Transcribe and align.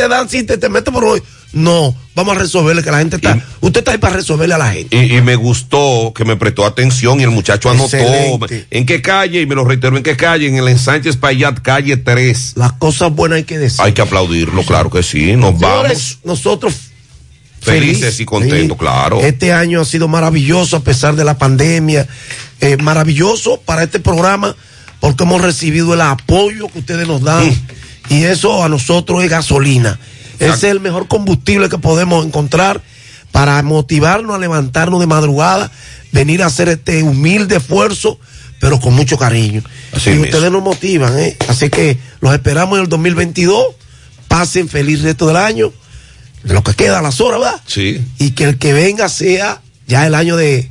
te 0.00 0.08
dan, 0.08 0.28
si 0.28 0.42
te, 0.44 0.56
te 0.56 0.68
metes 0.68 0.92
por 0.92 1.04
hoy. 1.04 1.22
No, 1.52 1.94
vamos 2.14 2.36
a 2.36 2.38
resolverle 2.40 2.82
que 2.82 2.90
la 2.92 2.98
gente 2.98 3.16
está. 3.16 3.36
usted 3.60 3.80
está 3.80 3.90
ahí 3.90 3.98
para 3.98 4.14
resolverle 4.16 4.54
a 4.54 4.58
la 4.58 4.72
gente. 4.72 4.96
Y, 4.96 5.16
y 5.16 5.20
me 5.20 5.34
gustó 5.36 6.12
que 6.14 6.24
me 6.24 6.36
prestó 6.36 6.64
atención 6.64 7.20
y 7.20 7.24
el 7.24 7.30
muchacho 7.30 7.68
anotó 7.70 7.96
Excelente. 7.96 8.66
en 8.70 8.86
qué 8.86 9.02
calle, 9.02 9.40
y 9.40 9.46
me 9.46 9.54
lo 9.56 9.64
reitero, 9.64 9.96
en 9.96 10.02
qué 10.04 10.16
calle, 10.16 10.46
en 10.48 10.56
el 10.56 10.68
Ensánchez 10.68 11.16
Payat, 11.16 11.58
calle 11.60 11.96
3. 11.96 12.52
Las 12.56 12.72
cosas 12.74 13.12
buenas 13.12 13.36
hay 13.38 13.44
que 13.44 13.58
decir. 13.58 13.80
Hay 13.82 13.92
que 13.92 14.00
aplaudirlo, 14.00 14.62
claro 14.64 14.90
que 14.90 15.02
sí. 15.02 15.34
Nos 15.36 15.58
vamos 15.58 16.18
nosotros 16.24 16.74
felices 17.60 18.20
y 18.20 18.24
contentos, 18.24 18.76
Sí. 18.76 18.80
claro. 18.80 19.20
Este 19.20 19.52
año 19.52 19.80
ha 19.80 19.84
sido 19.84 20.08
maravilloso 20.08 20.76
a 20.76 20.80
pesar 20.80 21.14
de 21.16 21.24
la 21.24 21.36
pandemia. 21.36 22.06
Eh, 22.60 22.76
maravilloso 22.76 23.60
para 23.64 23.82
este 23.82 24.00
programa 24.00 24.54
porque 25.00 25.24
hemos 25.24 25.40
recibido 25.42 25.94
el 25.94 26.00
apoyo 26.00 26.68
que 26.68 26.78
ustedes 26.78 27.06
nos 27.08 27.22
dan 27.22 27.46
Mm. 27.48 27.56
Y 28.10 28.24
eso 28.24 28.62
a 28.62 28.68
nosotros 28.68 29.24
es 29.24 29.30
gasolina. 29.30 29.98
Ese 30.38 30.52
es 30.52 30.64
el 30.64 30.80
mejor 30.80 31.08
combustible 31.08 31.68
que 31.70 31.78
podemos 31.78 32.24
encontrar 32.26 32.82
para 33.32 33.62
motivarnos 33.62 34.34
a 34.36 34.38
levantarnos 34.38 35.00
de 35.00 35.06
madrugada, 35.06 35.70
venir 36.12 36.42
a 36.42 36.46
hacer 36.46 36.68
este 36.68 37.02
humilde 37.02 37.56
esfuerzo, 37.56 38.18
pero 38.60 38.78
con 38.80 38.92
mucho 38.94 39.16
cariño. 39.16 39.62
Así 39.92 40.10
y 40.10 40.12
mismo. 40.14 40.24
ustedes 40.26 40.50
nos 40.52 40.62
motivan, 40.62 41.18
¿eh? 41.18 41.36
Así 41.48 41.70
que 41.70 41.98
los 42.20 42.32
esperamos 42.34 42.76
en 42.78 42.84
el 42.84 42.88
2022. 42.90 43.64
Pasen 44.28 44.68
feliz 44.68 45.02
resto 45.02 45.26
del 45.26 45.36
año, 45.36 45.72
de 46.44 46.54
lo 46.54 46.62
que 46.62 46.74
queda, 46.74 47.00
las 47.02 47.20
horas, 47.20 47.40
¿verdad? 47.40 47.60
Sí. 47.66 48.00
y 48.18 48.30
que 48.32 48.44
el 48.44 48.58
que 48.58 48.72
venga 48.72 49.08
sea 49.08 49.60
ya 49.86 50.06
el 50.06 50.14
año 50.14 50.36
de 50.36 50.70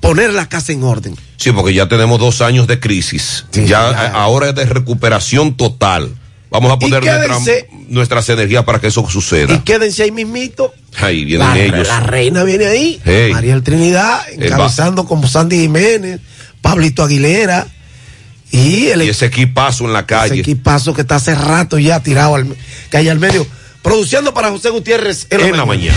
poner 0.00 0.32
la 0.32 0.48
casa 0.48 0.72
en 0.72 0.82
orden. 0.84 1.16
Sí, 1.36 1.52
porque 1.52 1.74
ya 1.74 1.88
tenemos 1.88 2.18
dos 2.18 2.40
años 2.42 2.66
de 2.66 2.80
crisis. 2.80 3.44
Sí, 3.50 3.62
ya, 3.66 3.90
ya. 3.90 4.00
a- 4.00 4.22
ahora 4.22 4.50
es 4.50 4.54
de 4.54 4.64
recuperación 4.66 5.56
total. 5.56 6.16
Vamos 6.50 6.72
a 6.72 6.78
poner 6.78 7.02
nuestra- 7.04 7.54
nuestras 7.88 8.28
energías 8.28 8.64
para 8.64 8.80
que 8.80 8.88
eso 8.88 9.04
Y 9.08 9.12
suceda. 9.12 9.62
quédense 9.64 10.02
ahí 10.02 10.10
mismito. 10.10 10.74
Ahí 11.00 11.24
vienen 11.24 11.46
La, 11.48 11.58
ellos. 11.58 11.86
la 11.88 12.00
reina 12.00 12.42
viene 12.44 12.66
ahí. 12.66 13.00
Hey. 13.04 13.32
Mariel 13.32 13.62
Trinidad, 13.62 14.20
encabezando 14.32 15.04
como 15.06 15.28
Sandy 15.28 15.58
Jiménez, 15.60 16.20
Pablito 16.60 17.02
Aguilera. 17.04 17.66
Y 18.50 18.86
el 18.88 19.02
Y 19.02 19.08
ese 19.10 19.26
equipazo 19.26 19.84
en 19.84 19.92
la 19.92 20.00
ese 20.00 20.06
calle. 20.06 20.40
equipazo 20.40 20.92
que 20.92 21.02
está 21.02 21.14
hace 21.16 21.36
rato 21.36 21.78
ya 21.78 22.00
tirado 22.00 22.34
al, 22.34 22.56
que 22.90 22.96
hay 22.96 23.08
al 23.08 23.20
medio. 23.20 23.46
Produciendo 23.80 24.34
para 24.34 24.50
José 24.50 24.70
Gutiérrez 24.70 25.28
en 25.30 25.56
la 25.56 25.64
mañana. 25.64 25.96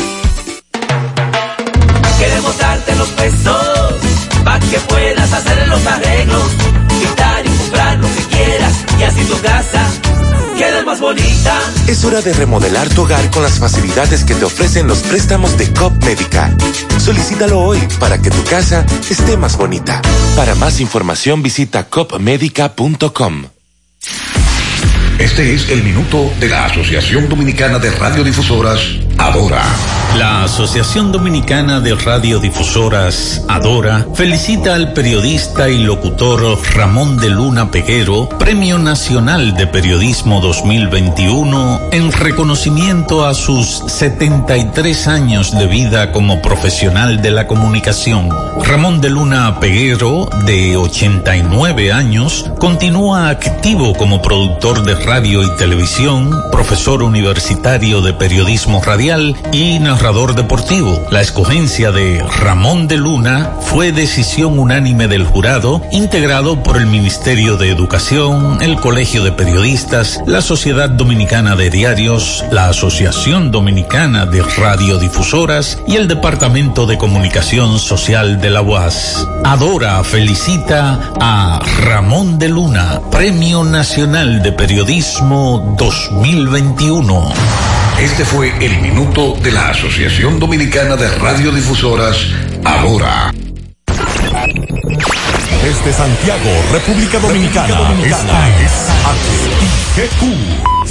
Queremos 2.21 2.57
darte 2.59 2.95
los 2.95 3.09
pesos 3.09 3.95
para 4.43 4.59
que 4.59 4.79
puedas 4.81 5.33
hacer 5.33 5.67
los 5.67 5.85
arreglos, 5.87 6.51
quitar 6.99 7.45
y 7.45 7.49
comprar 7.49 7.97
lo 7.97 8.07
que 8.15 8.23
quieras 8.35 8.73
y 8.99 9.03
así 9.03 9.23
tu 9.25 9.41
casa 9.41 9.87
quede 10.61 10.83
más 10.83 10.99
bonita. 10.99 11.59
Es 11.87 12.05
hora 12.05 12.21
de 12.21 12.33
remodelar 12.33 12.87
tu 12.89 13.01
hogar 13.01 13.31
con 13.31 13.41
las 13.41 13.57
facilidades 13.57 14.23
que 14.23 14.35
te 14.35 14.45
ofrecen 14.45 14.87
los 14.87 14.99
préstamos 14.99 15.57
de 15.57 15.73
COP 15.73 16.03
Médica. 16.03 16.55
Solicítalo 16.99 17.59
hoy 17.59 17.79
para 17.99 18.21
que 18.21 18.29
tu 18.29 18.43
casa 18.43 18.85
esté 19.09 19.37
más 19.37 19.57
bonita. 19.57 20.03
Para 20.35 20.53
más 20.53 20.79
información 20.79 21.41
visita 21.41 21.89
copmedica.com. 21.89 23.45
Este 25.21 25.53
es 25.53 25.69
el 25.69 25.83
minuto 25.83 26.33
de 26.39 26.49
la 26.49 26.65
Asociación 26.65 27.29
Dominicana 27.29 27.77
de 27.77 27.91
Radiodifusoras, 27.91 28.81
Adora. 29.19 29.61
La 30.17 30.43
Asociación 30.43 31.11
Dominicana 31.11 31.79
de 31.79 31.93
Radiodifusoras, 31.93 33.45
Adora, 33.47 34.07
felicita 34.15 34.73
al 34.73 34.93
periodista 34.93 35.69
y 35.69 35.83
locutor 35.83 36.57
Ramón 36.73 37.17
de 37.17 37.29
Luna 37.29 37.69
Peguero, 37.69 38.29
Premio 38.39 38.79
Nacional 38.79 39.55
de 39.55 39.67
Periodismo 39.67 40.41
2021, 40.41 41.81
en 41.91 42.11
reconocimiento 42.11 43.27
a 43.27 43.35
sus 43.35 43.83
73 43.87 45.07
años 45.07 45.55
de 45.55 45.67
vida 45.67 46.11
como 46.11 46.41
profesional 46.41 47.21
de 47.21 47.29
la 47.29 47.45
comunicación. 47.45 48.27
Ramón 48.63 49.01
de 49.01 49.11
Luna 49.11 49.59
Peguero, 49.59 50.27
de 50.45 50.77
89 50.77 51.93
años, 51.93 52.49
continúa 52.57 53.29
activo 53.29 53.93
como 53.93 54.21
productor 54.21 54.83
de 54.83 54.95
radio 54.95 55.10
y 55.19 55.57
televisión, 55.57 56.41
profesor 56.53 57.03
universitario 57.03 58.01
de 58.01 58.13
periodismo 58.13 58.81
radial 58.81 59.35
y 59.51 59.77
narrador 59.79 60.35
deportivo. 60.35 61.05
La 61.11 61.19
escogencia 61.19 61.91
de 61.91 62.23
Ramón 62.39 62.87
de 62.87 62.95
Luna 62.95 63.51
fue 63.59 63.91
decisión 63.91 64.57
unánime 64.57 65.09
del 65.09 65.25
jurado, 65.25 65.81
integrado 65.91 66.63
por 66.63 66.77
el 66.77 66.85
Ministerio 66.85 67.57
de 67.57 67.71
Educación, 67.71 68.59
el 68.61 68.77
Colegio 68.77 69.25
de 69.25 69.33
Periodistas, 69.33 70.21
la 70.27 70.41
Sociedad 70.41 70.89
Dominicana 70.89 71.57
de 71.57 71.69
Diarios, 71.69 72.45
la 72.49 72.69
Asociación 72.69 73.51
Dominicana 73.51 74.25
de 74.25 74.41
Radiodifusoras 74.41 75.77
y 75.87 75.97
el 75.97 76.07
Departamento 76.07 76.85
de 76.85 76.97
Comunicación 76.97 77.79
Social 77.79 78.39
de 78.39 78.49
la 78.49 78.61
UAS. 78.61 79.27
Adora 79.43 80.01
felicita 80.05 81.11
a 81.19 81.59
Ramón 81.83 82.39
de 82.39 82.47
Luna, 82.47 83.01
Premio 83.11 83.65
Nacional 83.65 84.41
de 84.41 84.53
Periodismo 84.53 85.00
2021. 85.01 87.33
Este 87.99 88.23
fue 88.23 88.53
el 88.63 88.79
minuto 88.81 89.35
de 89.41 89.51
la 89.51 89.69
Asociación 89.69 90.39
Dominicana 90.39 90.95
de 90.95 91.09
Radiodifusoras, 91.17 92.27
Adora. 92.63 93.33
Desde 95.63 95.93
Santiago, 95.93 96.51
República 96.71 97.17
Dominicana. 97.19 97.95
Esta 98.05 98.47
es 98.59 98.89
HIGQ 99.97 100.80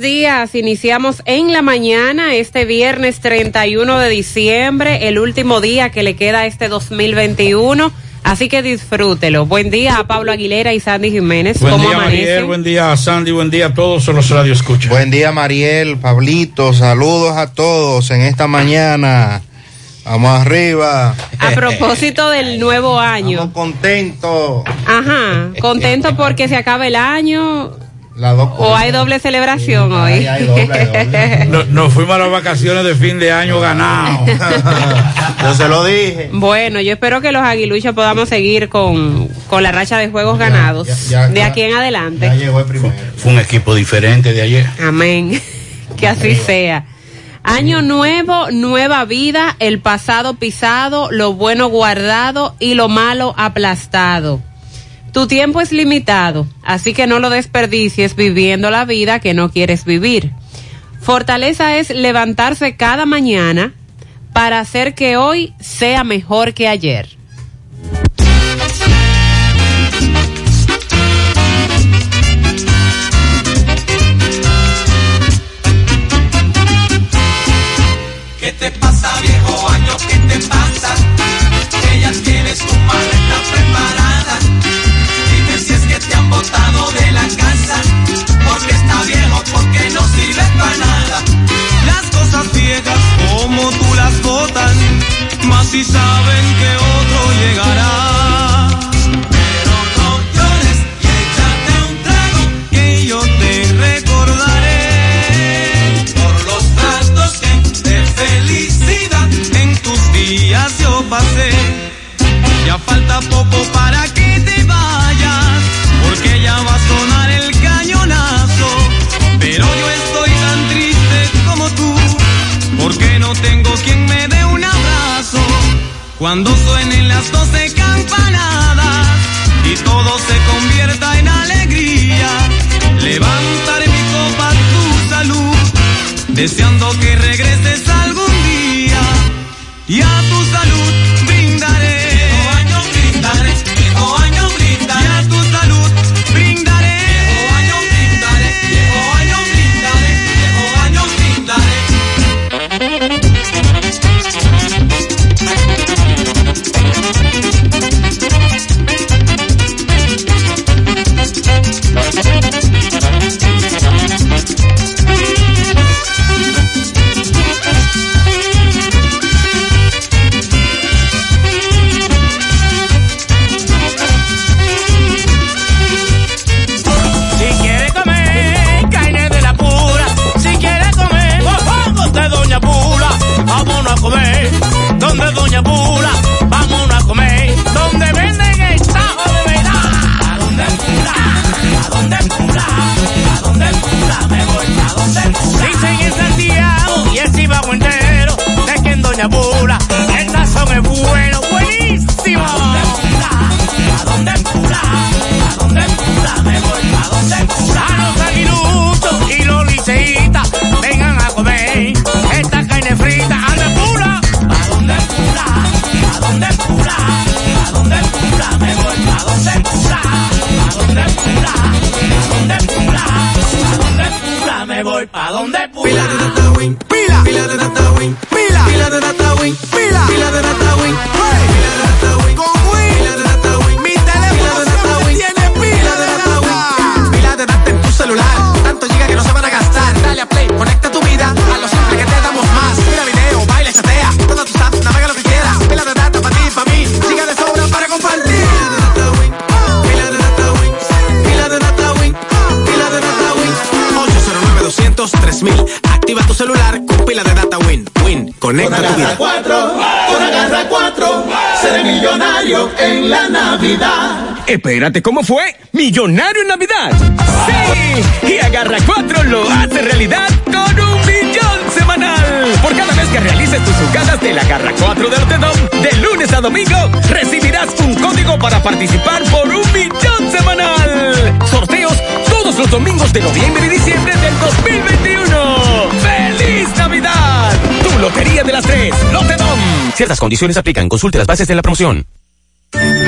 Días. 0.00 0.54
Iniciamos 0.54 1.22
en 1.26 1.52
la 1.52 1.62
mañana 1.62 2.34
este 2.34 2.64
viernes 2.64 3.20
31 3.20 3.98
de 3.98 4.08
diciembre, 4.08 5.08
el 5.08 5.18
último 5.18 5.60
día 5.60 5.90
que 5.90 6.02
le 6.02 6.16
queda 6.16 6.40
a 6.40 6.46
este 6.46 6.68
2021. 6.68 7.92
Así 8.22 8.48
que 8.48 8.62
disfrútelo. 8.62 9.46
Buen 9.46 9.70
día 9.70 9.98
a 9.98 10.06
Pablo 10.06 10.32
Aguilera 10.32 10.72
y 10.72 10.80
Sandy 10.80 11.10
Jiménez. 11.10 11.60
Buen 11.60 11.72
¿Cómo 11.72 11.88
día, 11.88 11.96
Mariel. 11.96 12.22
amanecen? 12.22 12.46
Buen 12.46 12.62
día, 12.62 12.96
Sandy. 12.96 13.30
Buen 13.30 13.50
día 13.50 13.66
a 13.66 13.74
todos 13.74 14.06
los 14.08 14.28
radio 14.30 14.52
escuchan. 14.52 14.90
Buen 14.90 15.10
día, 15.10 15.32
Mariel, 15.32 15.98
Pablito. 15.98 16.72
Saludos 16.74 17.36
a 17.36 17.52
todos 17.52 18.10
en 18.10 18.22
esta 18.22 18.46
mañana. 18.46 19.42
Vamos 20.04 20.40
arriba. 20.40 21.14
A 21.38 21.50
propósito 21.50 22.28
del 22.30 22.58
nuevo 22.58 22.98
año. 22.98 23.44
Estamos 23.44 23.54
contentos. 23.54 24.64
Ajá. 24.86 25.50
Contento 25.60 26.16
porque 26.16 26.48
se 26.48 26.56
acaba 26.56 26.86
el 26.86 26.96
año. 26.96 27.72
Dos 28.20 28.50
¿O 28.58 28.76
hay 28.76 28.90
doble 28.92 29.18
celebración 29.18 29.90
hoy? 29.92 30.12
Ay, 30.12 30.26
hay 30.26 30.44
doble, 30.46 30.68
hay 30.72 30.86
doble. 31.06 31.46
No- 31.46 31.64
Nos 31.64 31.92
fuimos 31.94 32.16
a 32.16 32.18
las 32.18 32.30
vacaciones 32.30 32.84
de 32.84 32.94
fin 32.94 33.18
de 33.18 33.32
año 33.32 33.58
ganado. 33.60 34.26
Yo 35.42 35.54
se 35.54 35.68
lo 35.68 35.84
dije. 35.84 36.28
Bueno, 36.32 36.80
yo 36.80 36.92
espero 36.92 37.22
que 37.22 37.32
los 37.32 37.42
aguiluchos 37.42 37.94
podamos 37.94 38.28
seguir 38.28 38.68
con, 38.68 39.28
con 39.48 39.62
la 39.62 39.72
racha 39.72 39.96
de 39.96 40.08
juegos 40.10 40.38
ganados 40.38 40.86
ya, 40.86 40.96
ya, 41.08 41.28
de 41.28 41.42
aquí 41.42 41.62
en 41.62 41.72
adelante. 41.74 42.26
Ya 42.26 42.34
llegó 42.34 42.60
el 42.60 42.66
primero. 42.66 42.92
Fue 43.16 43.32
un 43.32 43.38
equipo 43.38 43.74
diferente 43.74 44.32
de 44.34 44.42
ayer. 44.42 44.66
Amén. 44.82 45.40
que 45.96 46.06
así 46.06 46.34
sea. 46.34 46.84
Año 47.42 47.80
nuevo, 47.80 48.50
nueva 48.50 49.06
vida, 49.06 49.56
el 49.60 49.80
pasado 49.80 50.34
pisado, 50.34 51.10
lo 51.10 51.32
bueno 51.32 51.68
guardado 51.68 52.54
y 52.58 52.74
lo 52.74 52.88
malo 52.90 53.34
aplastado. 53.38 54.40
Tu 55.12 55.26
tiempo 55.26 55.60
es 55.60 55.72
limitado, 55.72 56.46
así 56.62 56.94
que 56.94 57.06
no 57.06 57.18
lo 57.18 57.30
desperdicies 57.30 58.14
viviendo 58.14 58.70
la 58.70 58.84
vida 58.84 59.18
que 59.18 59.34
no 59.34 59.50
quieres 59.50 59.84
vivir. 59.84 60.32
Fortaleza 61.00 61.76
es 61.78 61.90
levantarse 61.90 62.76
cada 62.76 63.06
mañana 63.06 63.74
para 64.32 64.60
hacer 64.60 64.94
que 64.94 65.16
hoy 65.16 65.54
sea 65.58 66.04
mejor 66.04 66.54
que 66.54 66.68
ayer. 66.68 67.16
De 86.50 87.12
la 87.12 87.22
casa. 87.22 87.76
Porque 88.48 88.72
está 88.72 89.02
viejo, 89.04 89.42
porque 89.52 89.90
no 89.90 90.02
sirve 90.08 90.42
para 90.58 90.76
nada. 90.76 91.22
Las 91.86 92.10
cosas 92.10 92.52
viejas 92.52 92.98
como 93.18 93.70
tú 93.70 93.94
las 93.94 94.22
botan, 94.22 94.76
más 95.48 95.66
si 95.68 95.84
saben 95.84 96.44
que 96.60 96.76
otro 96.76 97.32
llegará. 97.40 97.99
¿Cómo 265.00 265.22
fue? 265.22 265.54
Millonario 265.72 266.42
en 266.42 266.48
Navidad. 266.48 266.90
Sí, 267.46 268.28
y 268.32 268.38
Agarra 268.38 268.78
4 268.84 269.22
lo 269.24 269.48
hace 269.48 269.82
realidad 269.82 270.28
con 270.44 270.80
un 270.80 271.06
millón 271.06 271.58
semanal. 271.72 272.52
Por 272.60 272.76
cada 272.76 272.92
vez 272.94 273.08
que 273.08 273.20
realices 273.20 273.64
tus 273.64 273.74
jugadas 273.74 274.20
de 274.20 274.32
la 274.32 274.42
Agarra 274.42 274.72
4 274.76 275.08
de 275.08 275.18
Lotedom, 275.18 275.82
de 275.82 275.92
lunes 275.98 276.32
a 276.32 276.40
domingo, 276.40 276.90
recibirás 277.08 277.68
un 277.80 277.94
código 277.94 278.36
para 278.40 278.60
participar 278.62 279.22
por 279.30 279.46
un 279.48 279.72
millón 279.72 280.32
semanal. 280.32 281.38
Sorteos 281.48 281.96
todos 282.28 282.58
los 282.58 282.68
domingos 282.68 283.12
de 283.12 283.20
noviembre 283.20 283.66
y 283.66 283.68
diciembre 283.68 284.12
del 284.16 284.38
2021. 284.40 285.90
¡Feliz 286.02 286.68
Navidad! 286.76 287.52
Tu 287.84 287.98
Lotería 288.00 288.42
de 288.42 288.52
las 288.52 288.64
Tres, 288.64 288.92
Lotedom. 289.12 289.58
Ciertas 289.94 290.18
condiciones 290.18 290.56
aplican. 290.56 290.88
Consulte 290.88 291.18
las 291.18 291.28
bases 291.28 291.46
de 291.46 291.54
la 291.54 291.62
promoción. 291.62 292.06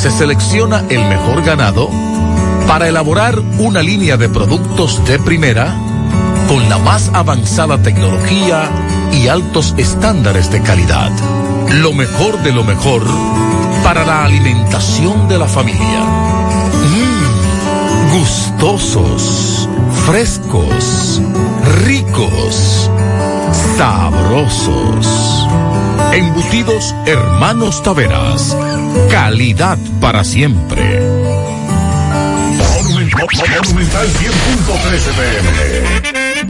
se 0.00 0.10
selecciona 0.10 0.82
el 0.88 1.06
mejor 1.10 1.42
ganado 1.44 1.90
para 2.66 2.88
elaborar 2.88 3.38
una 3.58 3.82
línea 3.82 4.16
de 4.16 4.30
productos 4.30 5.04
de 5.04 5.18
primera 5.18 5.76
con 6.48 6.66
la 6.70 6.78
más 6.78 7.10
avanzada 7.12 7.82
tecnología 7.82 8.70
y 9.12 9.28
altos 9.28 9.74
estándares 9.76 10.50
de 10.50 10.62
calidad. 10.62 11.10
Lo 11.82 11.92
mejor 11.92 12.42
de 12.42 12.50
lo 12.50 12.64
mejor 12.64 13.02
para 13.84 14.06
la 14.06 14.24
alimentación 14.24 15.28
de 15.28 15.38
la 15.38 15.46
familia. 15.46 16.00
Mmm, 16.94 18.18
gustosos, 18.18 19.68
Frescos, 20.06 21.20
ricos, 21.84 22.90
sabrosos. 23.76 25.46
Embutidos 26.12 26.94
Hermanos 27.06 27.82
Taveras. 27.82 28.56
Calidad 29.10 29.78
para 30.00 30.24
siempre. 30.24 30.80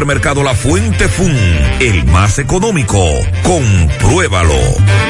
Supermercado 0.00 0.42
La 0.42 0.54
Fuente 0.54 1.10
Fun, 1.10 1.36
el 1.78 2.06
más 2.06 2.38
económico. 2.38 3.06
Compruébalo. 3.42 5.09